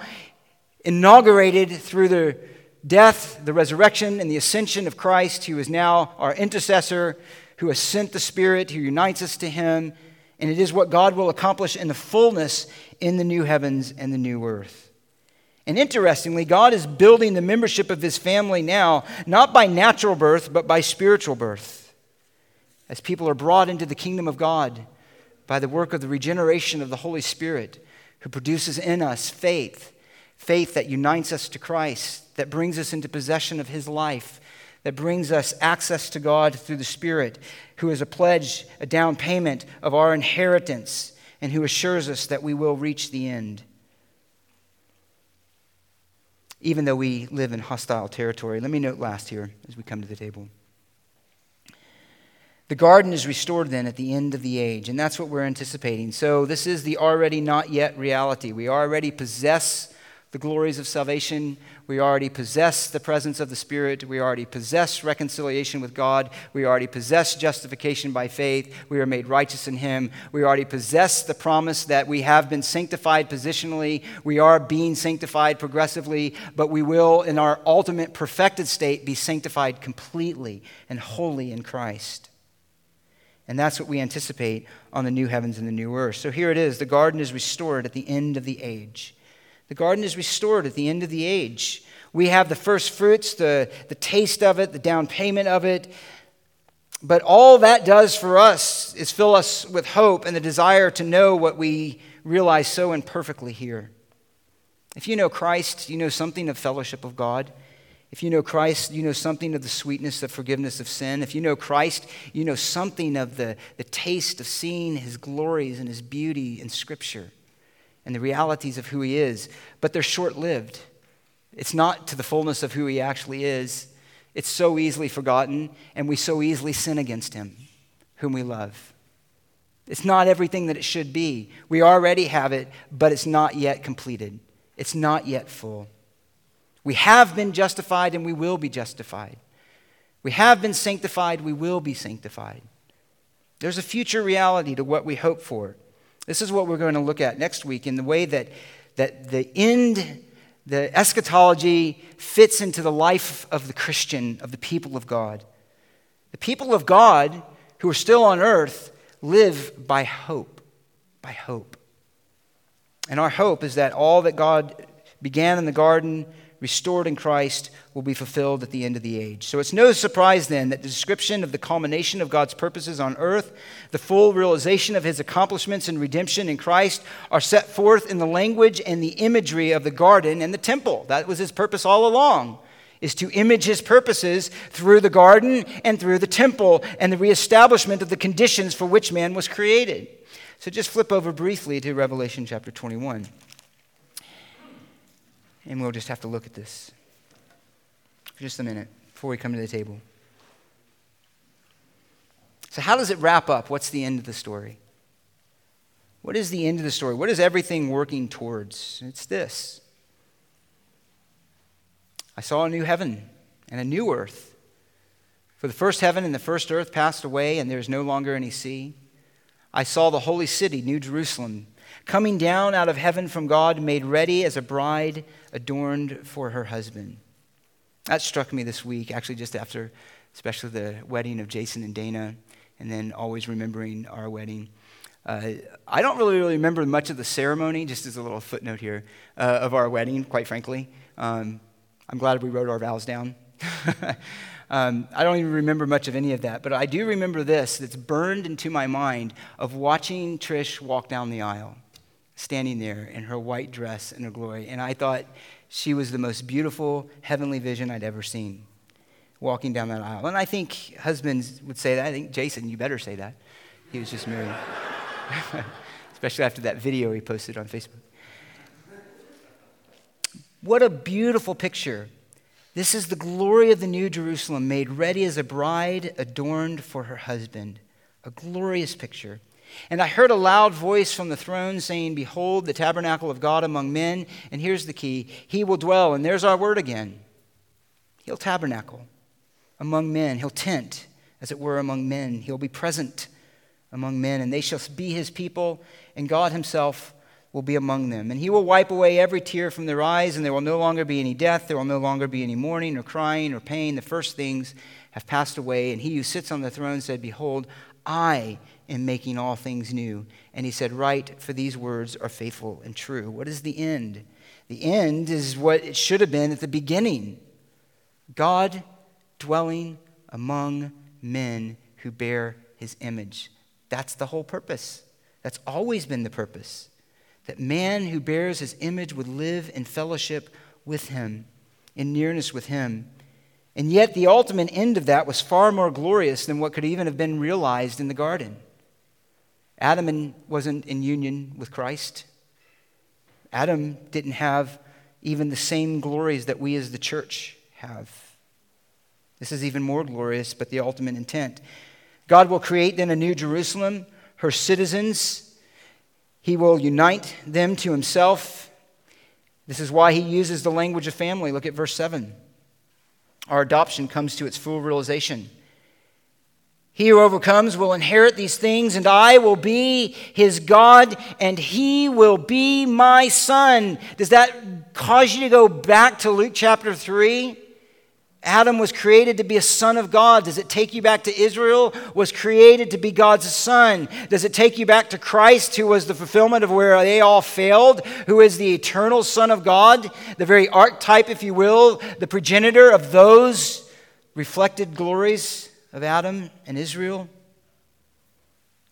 inaugurated 0.85 1.73
through 1.73 2.11
the 2.11 2.39
death, 2.87 3.41
the 3.45 3.53
resurrection, 3.53 4.21
and 4.21 4.31
the 4.31 4.37
ascension 4.37 4.87
of 4.87 4.97
Christ, 4.97 5.45
who 5.45 5.59
is 5.59 5.69
now 5.69 6.13
our 6.19 6.35
intercessor, 6.35 7.17
who 7.57 7.69
has 7.69 7.79
sent 7.79 8.13
the 8.13 8.21
Spirit, 8.21 8.71
who 8.71 8.81
unites 8.81 9.23
us 9.23 9.37
to 9.39 9.51
Him. 9.51 9.93
And 10.39 10.51
it 10.51 10.59
is 10.59 10.73
what 10.73 10.91
God 10.91 11.17
will 11.17 11.31
accomplish 11.31 11.77
in 11.77 11.89
the 11.89 11.95
fullness 11.95 12.67
in 13.01 13.17
the 13.17 13.25
new 13.25 13.43
heavens 13.43 13.93
and 13.97 14.13
the 14.13 14.19
new 14.19 14.45
earth. 14.45 14.91
And 15.67 15.77
interestingly, 15.79 16.45
God 16.45 16.73
is 16.73 16.87
building 16.87 17.35
the 17.35 17.43
membership 17.43 17.91
of 17.91 18.01
His 18.01 18.17
family 18.17 18.63
now, 18.63 19.05
not 19.27 19.53
by 19.53 19.67
natural 19.67 20.15
birth, 20.15 20.53
but 20.53 20.67
by 20.67 20.81
spiritual 20.81 21.35
birth. 21.35 21.93
As 22.89 23.01
people 23.01 23.29
are 23.29 23.35
brought 23.35 23.69
into 23.69 23.85
the 23.85 23.95
kingdom 23.95 24.29
of 24.29 24.39
God 24.39 24.87
by 25.47 25.59
the 25.59 25.69
work 25.69 25.93
of 25.93 26.01
the 26.01 26.09
regeneration 26.09 26.81
of 26.81 26.91
the 26.91 26.97
Holy 26.97 27.21
Spirit, 27.21 27.85
who 28.21 28.31
produces 28.31 28.79
in 28.79 29.03
us 29.03 29.29
faith, 29.29 29.93
faith 30.37 30.75
that 30.75 30.89
unites 30.89 31.33
us 31.33 31.49
to 31.49 31.59
Christ 31.59 32.28
that 32.39 32.51
brings 32.51 32.79
us 32.79 32.93
into 32.93 33.09
possession 33.09 33.59
of 33.59 33.69
his 33.69 33.89
life, 33.89 34.41
that 34.85 34.95
brings 34.95 35.33
us 35.33 35.53
access 35.61 36.09
to 36.11 36.21
God 36.21 36.55
through 36.55 36.77
the 36.77 36.85
Spirit, 36.85 37.37
who 37.77 37.91
is 37.91 38.01
a 38.01 38.07
pledge, 38.07 38.65
a 38.79 38.87
down 38.87 39.17
payment 39.17 39.67
of 39.83 39.93
our 39.93 40.15
inheritance, 40.15 41.13
and 41.41 41.51
who 41.51 41.65
assures 41.65 42.09
us 42.09 42.27
that 42.27 42.45
we 42.45 42.55
will 42.55 42.77
reach 42.77 43.11
the 43.11 43.29
end. 43.29 43.63
Even 46.61 46.85
though 46.85 46.95
we 46.95 47.27
live 47.27 47.53
in 47.53 47.59
hostile 47.59 48.09
territory. 48.09 48.61
Let 48.61 48.71
me 48.71 48.79
note 48.79 48.99
last 48.99 49.29
here 49.29 49.51
as 49.69 49.77
we 49.77 49.83
come 49.83 50.01
to 50.01 50.09
the 50.09 50.17
table. 50.17 50.49
The 52.69 52.77
garden 52.77 53.13
is 53.13 53.27
restored 53.27 53.71
then 53.71 53.89
at 53.89 53.97
the 53.97 54.15
end 54.15 54.35
of 54.35 54.43
the 54.43 54.59
age, 54.59 54.89
and 54.89 54.99
that's 54.99 55.19
what 55.19 55.29
we're 55.29 55.45
anticipating. 55.45 56.13
So, 56.13 56.47
this 56.47 56.69
is 56.69 56.85
the 56.85 56.99
already 56.99 57.41
not 57.41 57.71
yet 57.71 57.99
reality. 57.99 58.53
We 58.53 58.69
already 58.69 59.11
possess 59.11 59.93
the 60.31 60.39
glories 60.39 60.79
of 60.79 60.87
salvation. 60.87 61.57
We 61.87 62.01
already 62.01 62.29
possess 62.29 62.91
the 62.91 63.01
presence 63.01 63.41
of 63.41 63.49
the 63.49 63.57
Spirit. 63.57 64.05
We 64.05 64.21
already 64.21 64.45
possess 64.45 65.03
reconciliation 65.03 65.81
with 65.81 65.95
God. 65.95 66.29
We 66.53 66.67
already 66.67 66.87
possess 66.87 67.35
justification 67.35 68.13
by 68.13 68.29
faith. 68.29 68.75
We 68.91 69.01
are 69.01 69.07
made 69.07 69.27
righteous 69.27 69.69
in 69.69 69.79
Him. 69.79 70.11
We 70.31 70.45
already 70.45 70.67
possess 70.67 71.23
the 71.23 71.35
promise 71.35 71.87
that 71.87 72.07
we 72.07 72.23
have 72.23 72.51
been 72.51 72.63
sanctified 72.63 73.31
positionally. 73.31 74.05
We 74.23 74.39
are 74.39 74.61
being 74.61 74.95
sanctified 74.95 75.59
progressively, 75.59 76.35
but 76.55 76.69
we 76.69 76.83
will, 76.83 77.23
in 77.23 77.39
our 77.39 77.59
ultimate 77.65 78.13
perfected 78.13 78.69
state, 78.69 79.07
be 79.07 79.15
sanctified 79.15 79.81
completely 79.81 80.63
and 80.91 81.01
wholly 81.01 81.53
in 81.53 81.63
Christ. 81.63 82.29
And 83.49 83.59
that's 83.59 83.81
what 83.81 83.89
we 83.89 83.99
anticipate 83.99 84.67
on 84.93 85.07
the 85.07 85.11
new 85.11 85.27
heavens 85.27 85.57
and 85.57 85.67
the 85.67 85.73
new 85.73 85.97
earth. 85.97 86.17
So 86.17 86.31
here 86.31 86.51
it 86.51 86.59
is 86.59 86.79
the 86.79 86.85
garden 86.85 87.19
is 87.19 87.33
restored 87.33 87.87
at 87.87 87.95
the 87.95 88.07
end 88.07 88.37
of 88.37 88.45
the 88.45 88.63
age. 88.63 89.15
The 89.69 89.75
garden 89.75 90.05
is 90.05 90.17
restored 90.17 90.67
at 90.67 90.75
the 90.75 90.89
end 90.89 91.03
of 91.03 91.11
the 91.11 91.25
age. 91.25 91.85
We 92.13 92.29
have 92.29 92.49
the 92.49 92.55
first 92.55 92.91
fruits, 92.91 93.35
the, 93.35 93.71
the 93.89 93.95
taste 93.95 94.43
of 94.43 94.59
it, 94.59 94.73
the 94.73 94.79
down 94.79 95.07
payment 95.07 95.49
of 95.49 95.65
it. 95.65 95.93
But 97.03 97.23
all 97.23 97.59
that 97.59 97.85
does 97.85 98.17
for 98.17 98.39
us 98.39 98.95
is 98.95 99.13
fill 99.13 99.35
us 99.35 99.67
with 99.67 99.87
hope 99.87 100.25
and 100.25 100.35
the 100.35 100.41
desire 100.41 100.91
to 100.93 101.05
know 101.05 101.37
what 101.37 101.57
we 101.57 102.01
realize 102.25 102.67
so 102.67 102.93
imperfectly 102.93 103.53
here. 103.53 103.91
If 104.97 105.07
you 105.07 105.15
know 105.15 105.29
Christ, 105.29 105.89
you 105.91 105.97
know 105.97 106.09
something 106.09 106.49
of 106.49 106.59
fellowship 106.59 107.05
of 107.05 107.15
God. 107.15 107.53
If 108.11 108.23
you 108.23 108.31
know 108.31 108.43
Christ, 108.43 108.91
you 108.91 109.03
know 109.03 109.13
something 109.13 109.55
of 109.55 109.63
the 109.63 109.69
sweetness 109.69 110.23
of 110.23 110.33
forgiveness 110.33 110.81
of 110.81 110.89
sin. 110.89 111.23
If 111.23 111.35
you 111.35 111.43
know 111.43 111.55
Christ, 111.55 112.09
you 112.33 112.43
know 112.43 112.55
something 112.55 113.17
of 113.17 113.37
the, 113.37 113.57
the 113.77 113.85
taste 113.85 114.41
of 114.41 114.47
seeing 114.47 114.97
his 114.97 115.19
glories 115.19 115.79
and 115.79 115.87
his 115.87 116.01
beauty 116.01 116.61
in 116.61 116.71
Scripture 116.71 117.31
and 118.09 118.15
the 118.15 118.21
realities 118.21 118.79
of 118.79 118.87
who 118.87 119.03
he 119.03 119.19
is, 119.19 119.51
but 119.83 119.93
they're 119.93 120.03
short 120.03 120.35
lived. 120.35 120.81
It's 121.53 121.75
not 121.75 122.09
to 122.09 122.17
the 122.17 122.23
fullness 122.23 122.63
of 122.63 122.73
who 122.73 122.87
he 122.87 123.03
actually 123.03 123.45
is. 123.45 123.89
It's 124.35 124.49
so 124.49 124.79
easily 124.79 125.09
forgotten, 125.09 125.69
and 125.95 126.09
we 126.09 126.17
so 126.17 126.41
easily 126.41 126.73
sin 126.73 126.97
against 126.97 127.35
him, 127.35 127.55
whom 128.17 128.33
we 128.33 128.43
love. 128.43 128.95
It's 129.87 130.07
not 130.07 130.27
everything 130.27 130.69
that 130.69 130.79
it 130.79 130.85
should 130.85 131.13
be. 131.13 131.51
We 131.69 131.83
already 131.83 132.29
have 132.29 132.51
it, 132.51 132.69
but 132.91 133.13
it's 133.13 133.27
not 133.27 133.57
yet 133.57 133.85
completed. 133.85 134.41
It's 134.79 134.95
not 134.95 135.27
yet 135.27 135.51
full. 135.51 135.87
We 136.85 136.95
have 136.95 137.37
been 137.37 137.53
justified, 137.53 138.15
and 138.15 138.25
we 138.25 138.33
will 138.33 138.57
be 138.57 138.71
justified. 138.71 139.37
We 140.23 140.31
have 140.31 140.63
been 140.63 140.73
sanctified, 140.73 141.43
we 141.43 141.53
will 141.53 141.83
be 141.83 141.93
sanctified. 141.93 142.63
There's 143.59 143.77
a 143.77 143.83
future 143.83 144.23
reality 144.23 144.75
to 144.77 144.83
what 144.83 145.05
we 145.05 145.17
hope 145.17 145.43
for. 145.43 145.77
This 146.29 146.43
is 146.43 146.53
what 146.53 146.67
we're 146.67 146.77
going 146.77 146.93
to 146.93 147.01
look 147.01 147.23
at 147.23 147.39
next 147.39 147.65
week 147.65 147.87
in 147.87 147.97
the 147.97 148.03
way 148.03 148.27
that, 148.27 148.49
that 148.97 149.31
the 149.31 149.51
end, 149.57 150.23
the 150.67 150.95
eschatology 150.95 152.05
fits 152.19 152.61
into 152.61 152.83
the 152.83 152.93
life 152.93 153.47
of 153.51 153.67
the 153.67 153.73
Christian, 153.73 154.39
of 154.43 154.51
the 154.51 154.59
people 154.59 154.95
of 154.95 155.07
God. 155.07 155.43
The 156.33 156.37
people 156.37 156.75
of 156.75 156.85
God 156.85 157.43
who 157.79 157.89
are 157.89 157.95
still 157.95 158.25
on 158.25 158.41
earth 158.41 158.95
live 159.23 159.87
by 159.87 160.05
hope, 160.05 160.61
by 161.23 161.33
hope. 161.33 161.79
And 163.09 163.19
our 163.19 163.31
hope 163.31 163.65
is 163.65 163.77
that 163.77 163.95
all 163.95 164.21
that 164.21 164.37
God 164.37 164.87
began 165.23 165.57
in 165.57 165.65
the 165.65 165.73
garden 165.73 166.27
restored 166.61 167.07
in 167.07 167.15
Christ, 167.15 167.71
will 167.95 168.03
be 168.03 168.15
fulfilled 168.15 168.63
at 168.63 168.71
the 168.71 168.85
end 168.85 168.97
of 168.97 169.03
the 169.03 169.21
age. 169.21 169.47
So 169.47 169.59
it's 169.59 169.73
no 169.73 169.93
surprise 169.93 170.49
then 170.49 170.71
that 170.71 170.83
the 170.83 170.89
description 170.89 171.45
of 171.45 171.53
the 171.53 171.59
culmination 171.59 172.21
of 172.21 172.29
God's 172.29 172.55
purposes 172.55 172.99
on 172.99 173.17
earth, 173.17 173.53
the 173.93 173.99
full 173.99 174.33
realization 174.33 174.97
of 174.97 175.05
his 175.05 175.21
accomplishments 175.21 175.89
in 175.89 175.99
redemption 175.99 176.49
in 176.49 176.57
Christ, 176.57 177.03
are 177.31 177.41
set 177.41 177.69
forth 177.69 178.11
in 178.11 178.19
the 178.19 178.27
language 178.27 178.81
and 178.85 179.03
the 179.03 179.09
imagery 179.09 179.71
of 179.73 179.85
the 179.85 179.91
garden 179.91 180.43
and 180.43 180.53
the 180.53 180.59
temple. 180.59 181.05
That 181.09 181.29
was 181.29 181.39
his 181.39 181.53
purpose 181.53 181.85
all 181.85 182.07
along. 182.07 182.59
Is 183.01 183.15
to 183.17 183.31
image 183.31 183.65
his 183.65 183.81
purposes 183.81 184.51
through 184.71 185.01
the 185.01 185.11
garden 185.11 185.65
and 185.85 186.01
through 186.01 186.19
the 186.19 186.27
temple 186.27 186.83
and 186.99 187.13
the 187.13 187.17
reestablishment 187.17 188.03
of 188.03 188.09
the 188.09 188.17
conditions 188.17 188.75
for 188.75 188.87
which 188.87 189.13
man 189.13 189.35
was 189.35 189.47
created. 189.47 190.09
So 190.59 190.73
just 190.73 190.91
flip 190.91 191.13
over 191.13 191.31
briefly 191.31 191.81
to 191.83 191.95
Revelation 191.95 192.45
chapter 192.45 192.73
21 192.73 193.29
and 195.69 195.81
we'll 195.81 195.93
just 195.93 196.09
have 196.09 196.21
to 196.21 196.29
look 196.29 196.47
at 196.47 196.55
this 196.55 196.91
for 198.35 198.41
just 198.41 198.59
a 198.59 198.63
minute 198.63 198.89
before 199.13 199.31
we 199.31 199.37
come 199.37 199.53
to 199.53 199.61
the 199.61 199.69
table. 199.69 200.01
So, 202.71 202.81
how 202.81 202.97
does 202.97 203.11
it 203.11 203.19
wrap 203.19 203.49
up? 203.49 203.71
What's 203.71 203.91
the 203.91 204.03
end 204.03 204.19
of 204.19 204.25
the 204.25 204.33
story? 204.33 204.79
What 206.23 206.37
is 206.37 206.51
the 206.51 206.67
end 206.67 206.79
of 206.79 206.85
the 206.85 206.91
story? 206.91 207.15
What 207.15 207.29
is 207.29 207.39
everything 207.39 207.91
working 207.91 208.29
towards? 208.29 209.03
It's 209.05 209.27
this 209.27 209.81
I 212.37 212.41
saw 212.41 212.65
a 212.65 212.71
new 212.71 212.85
heaven 212.85 213.29
and 213.71 213.81
a 213.81 213.85
new 213.85 214.13
earth. 214.13 214.57
For 215.57 215.67
the 215.67 215.75
first 215.75 216.01
heaven 216.01 216.25
and 216.25 216.35
the 216.35 216.39
first 216.39 216.71
earth 216.71 216.93
passed 216.93 217.25
away, 217.25 217.59
and 217.59 217.71
there 217.71 217.81
is 217.81 217.89
no 217.89 218.03
longer 218.03 218.35
any 218.35 218.51
sea. 218.51 218.95
I 219.75 219.83
saw 219.83 220.09
the 220.09 220.21
holy 220.21 220.47
city, 220.47 220.81
New 220.81 221.01
Jerusalem 221.01 221.67
coming 222.09 222.39
down 222.39 222.75
out 222.75 222.89
of 222.89 222.97
heaven 222.97 223.29
from 223.29 223.47
God, 223.47 223.81
made 223.81 224.05
ready 224.05 224.43
as 224.45 224.57
a 224.57 224.63
bride 224.63 225.25
adorned 225.53 226.27
for 226.27 226.51
her 226.51 226.65
husband. 226.65 227.19
That 228.07 228.23
struck 228.23 228.51
me 228.51 228.63
this 228.63 228.83
week, 228.83 229.13
actually, 229.13 229.35
just 229.35 229.55
after, 229.55 229.93
especially 230.35 230.71
the 230.71 230.97
wedding 231.07 231.39
of 231.39 231.49
Jason 231.49 231.85
and 231.85 231.95
Dana, 231.95 232.35
and 232.81 232.91
then 232.91 233.13
always 233.13 233.47
remembering 233.47 234.07
our 234.07 234.31
wedding. 234.31 234.71
Uh, 235.27 235.53
I 235.87 236.01
don't 236.01 236.17
really, 236.17 236.39
really 236.39 236.55
remember 236.55 236.87
much 236.87 237.11
of 237.11 237.19
the 237.19 237.25
ceremony, 237.25 237.85
just 237.85 238.07
as 238.07 238.17
a 238.17 238.23
little 238.23 238.41
footnote 238.41 238.81
here, 238.81 239.05
uh, 239.37 239.59
of 239.61 239.75
our 239.75 239.91
wedding, 239.91 240.25
quite 240.25 240.47
frankly. 240.47 240.89
Um, 241.19 241.61
I'm 242.09 242.17
glad 242.17 242.43
we 242.43 242.49
wrote 242.49 242.71
our 242.71 242.79
vows 242.79 243.05
down. 243.05 243.35
um, 244.71 245.09
I 245.15 245.25
don't 245.25 245.37
even 245.37 245.53
remember 245.53 245.87
much 245.87 246.09
of 246.09 246.17
any 246.17 246.33
of 246.33 246.41
that, 246.41 246.63
but 246.63 246.73
I 246.73 246.87
do 246.87 247.05
remember 247.05 247.45
this 247.45 247.77
that's 247.77 247.97
burned 247.97 248.47
into 248.47 248.71
my 248.71 248.87
mind 248.87 249.35
of 249.59 249.75
watching 249.75 250.39
Trish 250.39 250.81
walk 250.81 251.11
down 251.11 251.29
the 251.29 251.43
aisle 251.43 251.77
standing 252.39 252.79
there 252.79 253.03
in 253.13 253.25
her 253.25 253.37
white 253.37 253.73
dress 253.73 254.13
and 254.13 254.25
her 254.25 254.31
glory. 254.31 254.69
And 254.69 254.81
I 254.81 254.95
thought 254.95 255.25
she 255.69 255.93
was 255.93 256.13
the 256.13 256.19
most 256.19 256.47
beautiful 256.47 257.11
heavenly 257.21 257.59
vision 257.59 257.91
I'd 257.91 258.05
ever 258.05 258.23
seen 258.23 258.65
walking 259.41 259.73
down 259.73 259.89
that 259.89 260.03
aisle. 260.03 260.25
And 260.25 260.37
I 260.37 260.45
think 260.45 260.97
husbands 261.01 261.61
would 261.63 261.77
say 261.77 261.97
that. 261.97 262.07
I 262.07 262.13
think 262.13 262.31
Jason, 262.31 262.69
you 262.69 262.77
better 262.77 262.97
say 262.97 263.17
that. 263.17 263.35
He 263.91 263.99
was 263.99 264.09
just 264.09 264.29
married. 264.29 264.55
Especially 266.13 266.45
after 266.45 266.61
that 266.63 266.77
video 266.77 267.11
he 267.11 267.21
posted 267.21 267.59
on 267.59 267.67
Facebook. 267.67 268.01
What 270.61 270.81
a 270.81 270.91
beautiful 270.91 271.57
picture. 271.57 272.09
This 272.75 272.95
is 272.95 273.09
the 273.09 273.17
glory 273.17 273.73
of 273.73 273.81
the 273.81 273.89
New 273.89 274.09
Jerusalem, 274.09 274.69
made 274.69 274.91
ready 274.91 275.25
as 275.25 275.37
a 275.39 275.45
bride 275.45 276.15
adorned 276.19 276.85
for 276.85 277.05
her 277.05 277.17
husband. 277.17 277.81
A 278.23 278.31
glorious 278.31 278.95
picture. 278.95 279.41
And 279.91 280.03
I 280.03 280.07
heard 280.07 280.31
a 280.31 280.37
loud 280.37 280.75
voice 280.75 281.13
from 281.13 281.29
the 281.29 281.37
throne 281.37 281.81
saying, 281.81 282.15
Behold, 282.15 282.67
the 282.67 282.73
tabernacle 282.73 283.31
of 283.31 283.41
God 283.41 283.65
among 283.65 283.93
men. 283.93 284.27
And 284.51 284.61
here's 284.61 284.87
the 284.87 284.93
key 284.93 285.29
He 285.47 285.65
will 285.65 285.77
dwell. 285.77 286.15
And 286.15 286.25
there's 286.25 286.45
our 286.45 286.57
word 286.57 286.79
again. 286.79 287.21
He'll 288.25 288.37
tabernacle 288.37 289.07
among 289.81 290.13
men. 290.13 290.39
He'll 290.39 290.51
tent, 290.51 291.07
as 291.41 291.51
it 291.51 291.59
were, 291.59 291.79
among 291.79 292.09
men. 292.09 292.41
He'll 292.41 292.59
be 292.59 292.69
present 292.69 293.29
among 293.93 294.21
men. 294.21 294.41
And 294.41 294.53
they 294.53 294.61
shall 294.61 294.81
be 294.95 295.11
his 295.11 295.31
people. 295.31 295.83
And 296.15 296.29
God 296.29 296.53
himself 296.53 297.15
will 297.53 297.63
be 297.63 297.77
among 297.77 298.11
them. 298.11 298.31
And 298.31 298.39
he 298.39 298.51
will 298.51 298.65
wipe 298.65 298.91
away 298.91 299.19
every 299.19 299.41
tear 299.41 299.71
from 299.71 299.87
their 299.87 300.03
eyes. 300.03 300.37
And 300.37 300.45
there 300.45 300.53
will 300.53 300.61
no 300.61 300.79
longer 300.79 301.05
be 301.05 301.21
any 301.21 301.35
death. 301.35 301.69
There 301.69 301.77
will 301.77 301.85
no 301.85 301.99
longer 301.99 302.29
be 302.29 302.43
any 302.43 302.55
mourning 302.55 302.99
or 302.99 303.03
crying 303.03 303.55
or 303.55 303.61
pain. 303.61 303.95
The 303.95 304.03
first 304.03 304.37
things 304.37 304.75
have 305.13 305.27
passed 305.27 305.57
away. 305.57 305.93
And 305.93 306.03
he 306.03 306.15
who 306.17 306.23
sits 306.23 306.53
on 306.53 306.61
the 306.61 306.71
throne 306.71 307.01
said, 307.01 307.23
Behold, 307.23 307.67
I 308.05 308.59
in 308.89 309.05
making 309.05 309.39
all 309.39 309.55
things 309.55 309.93
new. 309.93 310.27
And 310.55 310.67
he 310.67 310.73
said, 310.73 310.93
Write, 310.93 311.41
for 311.41 311.53
these 311.53 311.77
words 311.77 312.17
are 312.17 312.29
faithful 312.29 312.81
and 312.85 312.97
true. 312.97 313.31
What 313.31 313.47
is 313.47 313.61
the 313.61 313.79
end? 313.79 314.25
The 314.69 314.83
end 314.83 315.31
is 315.31 315.57
what 315.57 315.85
it 315.85 315.97
should 315.97 316.21
have 316.21 316.31
been 316.31 316.51
at 316.51 316.61
the 316.61 316.69
beginning 316.69 317.39
God 318.35 318.83
dwelling 319.39 319.99
among 320.29 320.93
men 321.23 321.77
who 321.99 322.11
bear 322.11 322.57
his 322.77 322.97
image. 323.01 323.51
That's 323.89 324.15
the 324.15 324.27
whole 324.27 324.45
purpose. 324.45 325.03
That's 325.43 325.59
always 325.67 326.05
been 326.05 326.25
the 326.25 326.31
purpose. 326.31 326.91
That 327.47 327.59
man 327.59 328.09
who 328.09 328.21
bears 328.21 328.59
his 328.59 328.77
image 328.81 329.15
would 329.15 329.29
live 329.29 329.71
in 329.75 329.85
fellowship 329.85 330.55
with 330.85 331.09
him, 331.09 331.47
in 331.97 332.13
nearness 332.13 332.53
with 332.53 332.67
him. 332.67 333.09
And 333.75 333.91
yet, 333.91 334.13
the 334.13 334.27
ultimate 334.27 334.71
end 334.73 334.97
of 334.97 335.07
that 335.07 335.27
was 335.27 335.41
far 335.41 335.73
more 335.73 335.91
glorious 335.91 336.45
than 336.45 336.59
what 336.59 336.73
could 336.73 336.85
even 336.85 337.07
have 337.07 337.17
been 337.17 337.41
realized 337.41 338.01
in 338.01 338.09
the 338.09 338.15
garden. 338.15 338.57
Adam 339.79 340.35
wasn't 340.49 340.87
in 340.87 341.03
union 341.03 341.53
with 341.57 341.71
Christ. 341.71 342.25
Adam 343.53 343.97
didn't 344.11 344.33
have 344.33 344.79
even 345.23 345.49
the 345.49 345.57
same 345.57 346.01
glories 346.01 346.47
that 346.47 346.61
we 346.61 346.77
as 346.77 346.91
the 346.91 346.99
church 346.99 347.57
have. 347.77 348.11
This 349.39 349.53
is 349.53 349.65
even 349.65 349.83
more 349.83 350.05
glorious, 350.05 350.53
but 350.55 350.71
the 350.71 350.81
ultimate 350.81 351.17
intent. 351.17 351.61
God 352.27 352.51
will 352.51 352.61
create 352.61 352.97
then 352.97 353.11
a 353.11 353.17
new 353.17 353.35
Jerusalem, 353.35 354.07
her 354.37 354.51
citizens. 354.51 355.57
He 356.43 356.57
will 356.57 356.79
unite 356.79 357.35
them 357.47 357.77
to 357.77 357.93
himself. 357.93 358.71
This 359.67 359.81
is 359.81 359.93
why 359.93 360.13
he 360.13 360.21
uses 360.21 360.63
the 360.63 360.71
language 360.71 361.07
of 361.07 361.15
family. 361.15 361.53
Look 361.53 361.67
at 361.67 361.75
verse 361.75 361.95
7. 361.95 362.35
Our 363.49 363.63
adoption 363.63 364.09
comes 364.09 364.37
to 364.37 364.47
its 364.47 364.57
full 364.57 364.81
realization. 364.81 365.51
He 366.99 367.11
who 367.11 367.21
overcomes 367.21 367.77
will 367.77 367.93
inherit 367.93 368.35
these 368.35 368.57
things, 368.57 368.97
and 368.97 369.07
I 369.07 369.39
will 369.39 369.55
be 369.55 370.17
his 370.35 370.59
God, 370.59 371.17
and 371.39 371.57
he 371.57 372.09
will 372.09 372.39
be 372.39 372.87
my 372.87 373.29
son. 373.29 374.01
Does 374.17 374.31
that 374.31 374.95
cause 374.95 375.33
you 375.33 375.43
to 375.43 375.49
go 375.49 375.69
back 375.69 376.19
to 376.21 376.33
Luke 376.33 376.55
chapter 376.55 376.93
3? 376.93 377.57
Adam 378.43 378.81
was 378.81 378.91
created 378.91 379.37
to 379.37 379.45
be 379.45 379.57
a 379.57 379.63
son 379.63 379.97
of 379.97 380.11
God. 380.11 380.43
Does 380.43 380.59
it 380.59 380.69
take 380.69 380.93
you 380.93 381.01
back 381.01 381.23
to 381.23 381.41
Israel? 381.41 381.95
Was 382.15 382.33
created 382.33 382.91
to 382.91 382.99
be 382.99 383.13
God's 383.13 383.49
son. 383.49 384.09
Does 384.29 384.45
it 384.45 384.53
take 384.53 384.77
you 384.77 384.85
back 384.85 385.11
to 385.11 385.19
Christ, 385.19 385.77
who 385.77 385.87
was 385.87 386.07
the 386.07 386.15
fulfillment 386.15 386.65
of 386.65 386.73
where 386.73 387.01
they 387.05 387.21
all 387.21 387.43
failed, 387.43 388.05
who 388.27 388.41
is 388.41 388.59
the 388.59 388.75
eternal 388.75 389.23
Son 389.23 389.53
of 389.53 389.63
God, 389.63 390.11
the 390.37 390.47
very 390.47 390.69
archetype, 390.69 391.31
if 391.31 391.45
you 391.45 391.55
will, 391.55 392.03
the 392.19 392.27
progenitor 392.27 392.91
of 392.91 393.13
those 393.13 393.89
reflected 394.35 394.97
glories? 394.97 395.68
Of 395.93 396.03
Adam 396.03 396.51
and 396.67 396.79
Israel 396.79 397.29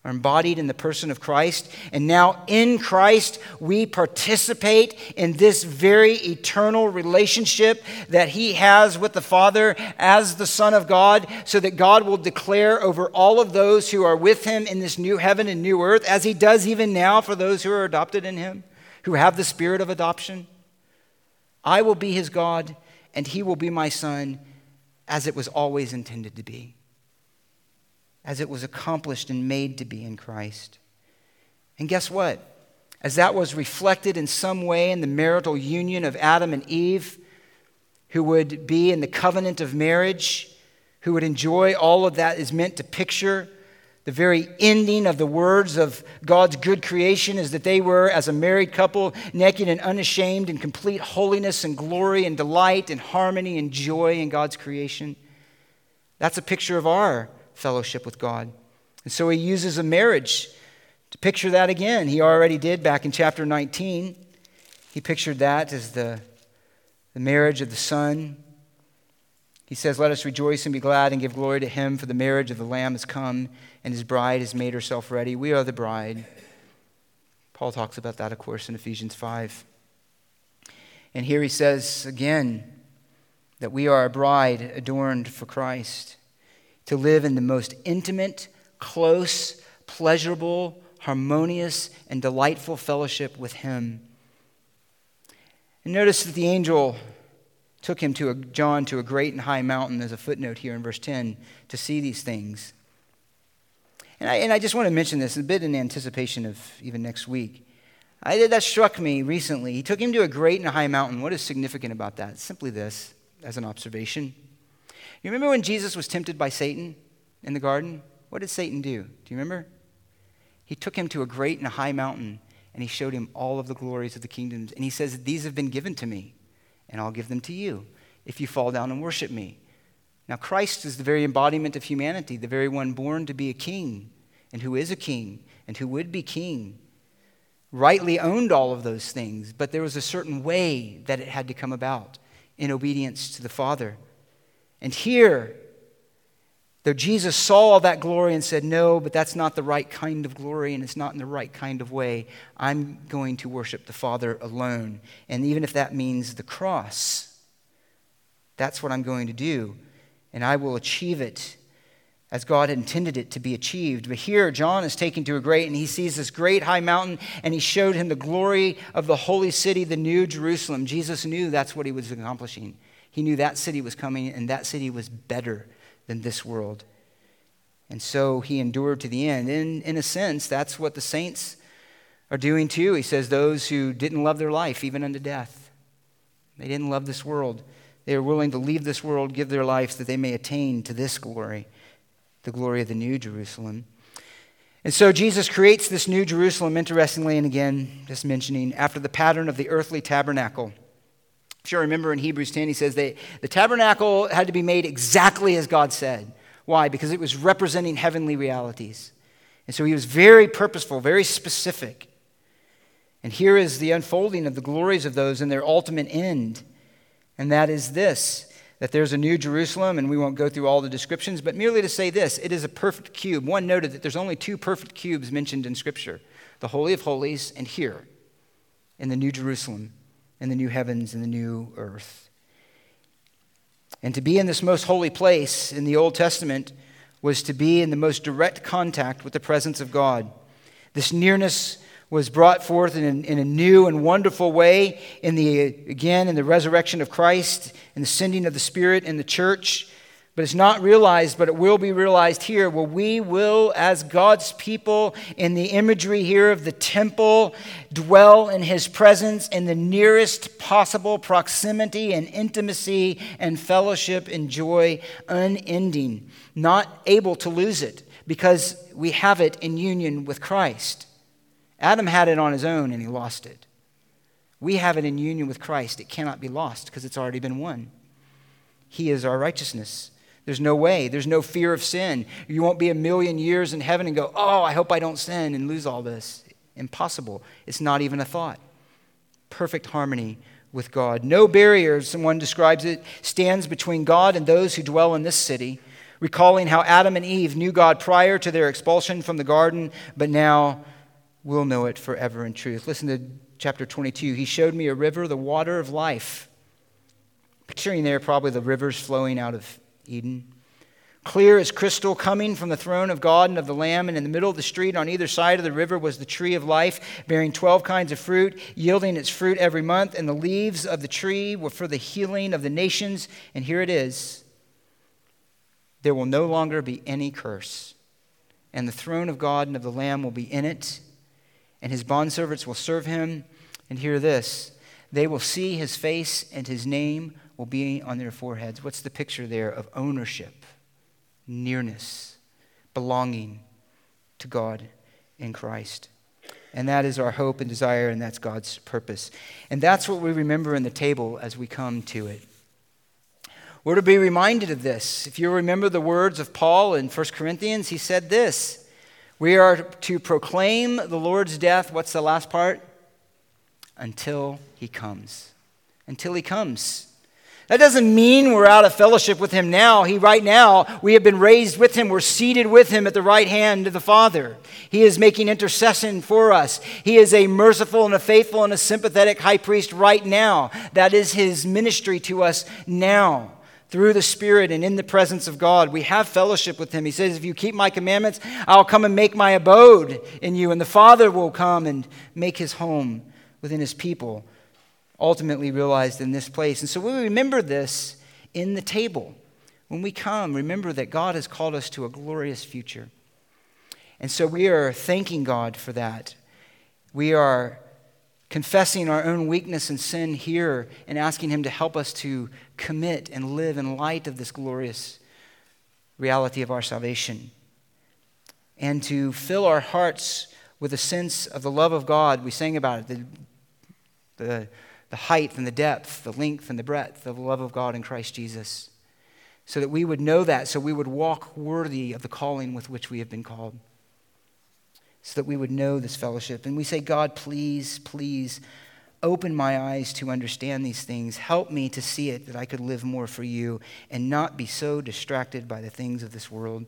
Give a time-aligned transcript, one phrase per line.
[0.06, 1.68] are embodied in the person of Christ.
[1.92, 9.14] And now in Christ, we participate in this very eternal relationship that He has with
[9.14, 13.52] the Father as the Son of God, so that God will declare over all of
[13.52, 16.68] those who are with Him in this new heaven and new earth, as He does
[16.68, 18.62] even now for those who are adopted in Him,
[19.02, 20.46] who have the spirit of adoption.
[21.64, 22.76] I will be His God,
[23.12, 24.38] and He will be my Son,
[25.08, 26.75] as it was always intended to be
[28.26, 30.78] as it was accomplished and made to be in Christ.
[31.78, 32.42] And guess what?
[33.00, 37.18] As that was reflected in some way in the marital union of Adam and Eve,
[38.08, 40.50] who would be in the covenant of marriage,
[41.00, 43.48] who would enjoy all of that is meant to picture.
[44.04, 48.26] The very ending of the words of God's good creation is that they were, as
[48.26, 53.58] a married couple, naked and unashamed in complete holiness and glory and delight and harmony
[53.58, 55.14] and joy in God's creation.
[56.18, 58.52] That's a picture of our fellowship with God.
[59.04, 60.48] And so he uses a marriage
[61.10, 62.08] to picture that again.
[62.08, 64.16] He already did back in chapter 19.
[64.92, 66.20] He pictured that as the,
[67.14, 68.36] the marriage of the Son.
[69.66, 72.14] He says, Let us rejoice and be glad and give glory to him, for the
[72.14, 73.48] marriage of the Lamb has come,
[73.82, 75.34] and his bride has made herself ready.
[75.34, 76.26] We are the bride.
[77.52, 79.64] Paul talks about that, of course, in Ephesians 5.
[81.14, 82.64] And here he says again
[83.60, 86.16] that we are a bride adorned for Christ
[86.86, 94.00] to live in the most intimate, close, pleasurable, harmonious, and delightful fellowship with Him.
[95.84, 96.96] And notice that the angel
[97.86, 100.74] took him to a, John to a great and high mountain, as a footnote here
[100.74, 101.36] in verse 10,
[101.68, 102.72] to see these things.
[104.18, 107.02] And I, and I just want to mention this a bit in anticipation of even
[107.02, 107.64] next week.
[108.24, 109.72] I, that struck me recently.
[109.72, 111.22] He took him to a great and high mountain.
[111.22, 112.40] What is significant about that?
[112.40, 113.14] simply this,
[113.44, 114.34] as an observation.
[115.22, 116.96] You remember when Jesus was tempted by Satan
[117.42, 118.02] in the garden?
[118.30, 119.02] What did Satan do?
[119.02, 119.66] Do you remember?
[120.64, 122.40] He took him to a great and a high mountain
[122.76, 124.70] and he showed him all of the glories of the kingdoms.
[124.70, 126.34] And he says, These have been given to me,
[126.90, 127.86] and I'll give them to you
[128.26, 129.58] if you fall down and worship me.
[130.28, 133.54] Now, Christ is the very embodiment of humanity, the very one born to be a
[133.54, 134.10] king,
[134.52, 136.78] and who is a king, and who would be king.
[137.72, 141.48] Rightly owned all of those things, but there was a certain way that it had
[141.48, 142.18] to come about
[142.58, 143.96] in obedience to the Father.
[144.80, 145.56] And here,
[146.84, 150.26] though Jesus saw all that glory and said, No, but that's not the right kind
[150.26, 153.86] of glory and it's not in the right kind of way, I'm going to worship
[153.86, 155.00] the Father alone.
[155.28, 157.36] And even if that means the cross,
[158.56, 159.76] that's what I'm going to do.
[160.32, 161.56] And I will achieve it
[162.30, 164.08] as God intended it to be achieved.
[164.08, 167.18] But here, John is taken to a great, and he sees this great high mountain,
[167.42, 170.86] and he showed him the glory of the holy city, the new Jerusalem.
[170.86, 172.76] Jesus knew that's what he was accomplishing.
[173.16, 175.66] He knew that city was coming, and that city was better
[176.06, 176.84] than this world.
[177.88, 179.48] And so he endured to the end.
[179.48, 181.56] In, in a sense, that's what the saints
[182.30, 182.92] are doing too.
[182.92, 185.70] He says, Those who didn't love their life, even unto death,
[186.58, 187.62] they didn't love this world.
[188.04, 190.92] They are willing to leave this world, give their lives that they may attain to
[190.92, 191.68] this glory,
[192.42, 193.86] the glory of the new Jerusalem.
[194.84, 199.48] And so Jesus creates this new Jerusalem, interestingly, and again, just mentioning, after the pattern
[199.48, 200.74] of the earthly tabernacle.
[201.66, 204.86] If you remember in Hebrews 10, he says that the tabernacle had to be made
[204.86, 206.30] exactly as God said.
[206.64, 206.88] Why?
[206.88, 209.10] Because it was representing heavenly realities.
[209.66, 212.06] And so he was very purposeful, very specific.
[213.24, 216.62] And here is the unfolding of the glories of those and their ultimate end.
[217.36, 218.46] And that is this
[218.78, 221.82] that there's a new Jerusalem, and we won't go through all the descriptions, but merely
[221.82, 223.44] to say this it is a perfect cube.
[223.44, 226.20] One noted that there's only two perfect cubes mentioned in Scripture
[226.60, 228.06] the Holy of Holies, and here
[229.00, 229.92] in the New Jerusalem
[230.40, 232.30] and the new heavens and the new earth.
[234.02, 236.72] And to be in this most holy place in the Old Testament
[237.22, 240.30] was to be in the most direct contact with the presence of God.
[240.92, 241.78] This nearness
[242.08, 246.36] was brought forth in a, in a, new and wonderful way in the again in
[246.36, 249.88] the resurrection of Christ and the sending of the Spirit in the church
[250.36, 254.52] but it's not realized, but it will be realized here, where we will, as God's
[254.52, 257.54] people, in the imagery here of the temple,
[257.90, 265.00] dwell in his presence in the nearest possible proximity and intimacy and fellowship and joy,
[265.26, 271.06] unending, not able to lose it because we have it in union with Christ.
[271.80, 273.64] Adam had it on his own and he lost it.
[274.60, 275.98] We have it in union with Christ.
[275.98, 277.90] It cannot be lost because it's already been won.
[278.86, 280.10] He is our righteousness.
[280.46, 281.08] There's no way.
[281.08, 282.24] There's no fear of sin.
[282.48, 285.18] You won't be a million years in heaven and go, oh, I hope I don't
[285.18, 286.44] sin and lose all this.
[286.76, 287.42] Impossible.
[287.66, 288.60] It's not even a thought.
[289.50, 290.38] Perfect harmony
[290.72, 291.24] with God.
[291.24, 295.80] No barrier, someone describes it, stands between God and those who dwell in this city,
[296.20, 300.30] recalling how Adam and Eve knew God prior to their expulsion from the garden, but
[300.30, 300.84] now
[301.42, 302.86] we'll know it forever in truth.
[302.86, 303.20] Listen to
[303.58, 304.34] chapter 22.
[304.34, 306.48] He showed me a river, the water of life.
[307.66, 310.52] Picturing there probably the rivers flowing out of Eden.
[311.24, 314.22] Clear as crystal, coming from the throne of God and of the Lamb, and in
[314.22, 316.62] the middle of the street on either side of the river was the tree of
[316.62, 321.02] life, bearing 12 kinds of fruit, yielding its fruit every month, and the leaves of
[321.02, 323.28] the tree were for the healing of the nations.
[323.56, 324.44] And here it is
[326.02, 327.94] there will no longer be any curse,
[328.72, 331.00] and the throne of God and of the Lamb will be in it,
[331.82, 333.44] and his bondservants will serve him.
[333.90, 334.70] And hear this
[335.10, 338.82] they will see his face, and his name will be on their foreheads.
[338.84, 340.64] What's the picture there of ownership,
[341.46, 342.36] nearness,
[342.94, 343.60] belonging
[344.38, 344.88] to God
[345.38, 346.08] in Christ?
[346.74, 349.30] And that is our hope and desire, and that's God's purpose.
[349.70, 352.42] And that's what we remember in the table as we come to it.
[353.82, 355.26] We're to be reminded of this.
[355.26, 358.84] If you remember the words of Paul in 1 Corinthians, he said this
[359.38, 361.92] We are to proclaim the Lord's death.
[361.92, 362.80] What's the last part?
[363.96, 365.52] Until he comes.
[366.06, 367.05] Until he comes.
[367.68, 370.04] That doesn't mean we're out of fellowship with him now.
[370.04, 372.08] He right now, we have been raised with him.
[372.08, 374.56] We're seated with him at the right hand of the Father.
[374.88, 376.80] He is making intercession for us.
[377.02, 380.70] He is a merciful and a faithful and a sympathetic high priest right now.
[380.92, 383.52] That is his ministry to us now.
[383.88, 387.04] Through the Spirit and in the presence of God, we have fellowship with Him.
[387.04, 390.72] He says, If you keep my commandments, I'll come and make my abode in you,
[390.72, 393.22] and the Father will come and make His home
[393.62, 394.44] within His people
[395.18, 396.80] ultimately realized in this place.
[396.80, 398.16] And so we remember this
[398.54, 399.34] in the table.
[399.88, 403.08] When we come, remember that God has called us to a glorious future.
[404.18, 406.34] And so we are thanking God for that.
[407.12, 407.78] We are
[408.48, 413.28] confessing our own weakness and sin here and asking Him to help us to commit
[413.30, 415.18] and live in light of this glorious
[416.18, 417.50] reality of our salvation.
[418.78, 420.48] And to fill our hearts
[420.80, 422.44] with a sense of the love of God.
[422.44, 423.24] We sang about it, the,
[424.36, 424.68] the
[425.10, 427.94] the height and the depth, the length and the breadth of the love of God
[427.94, 428.90] in Christ Jesus.
[429.64, 432.88] So that we would know that, so we would walk worthy of the calling with
[432.88, 433.78] which we have been called.
[435.22, 436.66] So that we would know this fellowship.
[436.66, 438.60] And we say, God, please, please
[439.22, 441.36] open my eyes to understand these things.
[441.36, 443.80] Help me to see it that I could live more for you
[444.10, 446.86] and not be so distracted by the things of this world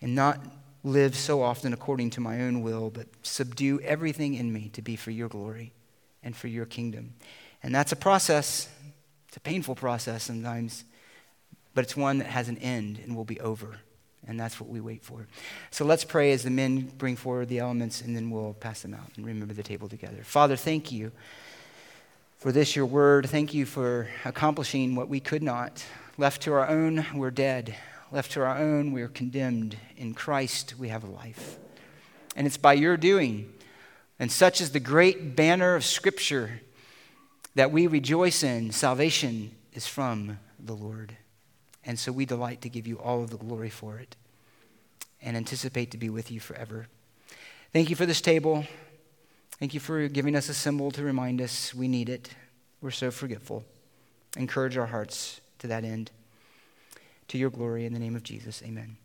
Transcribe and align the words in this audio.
and 0.00 0.14
not 0.14 0.40
live 0.82 1.14
so 1.14 1.42
often 1.42 1.72
according 1.74 2.08
to 2.10 2.20
my 2.20 2.40
own 2.42 2.62
will, 2.62 2.88
but 2.88 3.06
subdue 3.22 3.80
everything 3.80 4.34
in 4.34 4.50
me 4.50 4.70
to 4.72 4.80
be 4.80 4.96
for 4.96 5.10
your 5.10 5.28
glory 5.28 5.72
and 6.22 6.36
for 6.36 6.48
your 6.48 6.66
kingdom. 6.66 7.14
And 7.62 7.74
that's 7.74 7.92
a 7.92 7.96
process. 7.96 8.68
It's 9.28 9.36
a 9.36 9.40
painful 9.40 9.74
process 9.74 10.24
sometimes, 10.24 10.84
but 11.74 11.84
it's 11.84 11.96
one 11.96 12.18
that 12.18 12.28
has 12.28 12.48
an 12.48 12.58
end 12.58 12.98
and 13.02 13.14
will 13.16 13.24
be 13.24 13.40
over. 13.40 13.78
And 14.26 14.38
that's 14.38 14.60
what 14.60 14.68
we 14.68 14.80
wait 14.80 15.02
for. 15.04 15.26
So 15.70 15.84
let's 15.84 16.04
pray 16.04 16.32
as 16.32 16.42
the 16.42 16.50
men 16.50 16.90
bring 16.98 17.16
forward 17.16 17.48
the 17.48 17.60
elements, 17.60 18.02
and 18.02 18.14
then 18.14 18.30
we'll 18.30 18.54
pass 18.54 18.82
them 18.82 18.94
out 18.94 19.10
and 19.16 19.24
remember 19.24 19.54
the 19.54 19.62
table 19.62 19.88
together. 19.88 20.22
Father, 20.22 20.56
thank 20.56 20.92
you 20.92 21.12
for 22.36 22.52
this, 22.52 22.76
your 22.76 22.86
word. 22.86 23.28
Thank 23.28 23.54
you 23.54 23.64
for 23.64 24.08
accomplishing 24.24 24.94
what 24.94 25.08
we 25.08 25.20
could 25.20 25.42
not. 25.42 25.84
Left 26.18 26.42
to 26.42 26.52
our 26.52 26.68
own, 26.68 27.06
we're 27.14 27.30
dead. 27.30 27.74
Left 28.10 28.32
to 28.32 28.42
our 28.42 28.58
own, 28.58 28.92
we're 28.92 29.08
condemned. 29.08 29.76
In 29.96 30.14
Christ, 30.14 30.74
we 30.78 30.88
have 30.88 31.04
a 31.04 31.10
life. 31.10 31.56
And 32.36 32.46
it's 32.46 32.56
by 32.56 32.74
your 32.74 32.96
doing 32.96 33.52
and 34.18 34.30
such 34.30 34.60
is 34.60 34.72
the 34.72 34.80
great 34.80 35.36
banner 35.36 35.74
of 35.74 35.84
Scripture 35.84 36.60
that 37.54 37.70
we 37.70 37.86
rejoice 37.86 38.42
in. 38.42 38.70
Salvation 38.70 39.52
is 39.72 39.86
from 39.86 40.38
the 40.58 40.74
Lord. 40.74 41.16
And 41.84 41.98
so 41.98 42.12
we 42.12 42.26
delight 42.26 42.60
to 42.62 42.68
give 42.68 42.86
you 42.86 42.98
all 42.98 43.22
of 43.22 43.30
the 43.30 43.36
glory 43.36 43.70
for 43.70 43.98
it 43.98 44.16
and 45.22 45.36
anticipate 45.36 45.90
to 45.92 45.98
be 45.98 46.10
with 46.10 46.30
you 46.30 46.40
forever. 46.40 46.86
Thank 47.72 47.90
you 47.90 47.96
for 47.96 48.06
this 48.06 48.20
table. 48.20 48.64
Thank 49.58 49.74
you 49.74 49.80
for 49.80 50.06
giving 50.08 50.36
us 50.36 50.48
a 50.48 50.54
symbol 50.54 50.90
to 50.92 51.02
remind 51.02 51.40
us 51.40 51.74
we 51.74 51.88
need 51.88 52.08
it. 52.08 52.30
We're 52.80 52.90
so 52.90 53.10
forgetful. 53.10 53.64
Encourage 54.36 54.76
our 54.76 54.86
hearts 54.86 55.40
to 55.58 55.66
that 55.66 55.84
end. 55.84 56.10
To 57.28 57.38
your 57.38 57.50
glory, 57.50 57.84
in 57.84 57.92
the 57.92 57.98
name 57.98 58.16
of 58.16 58.22
Jesus, 58.22 58.62
amen. 58.64 58.96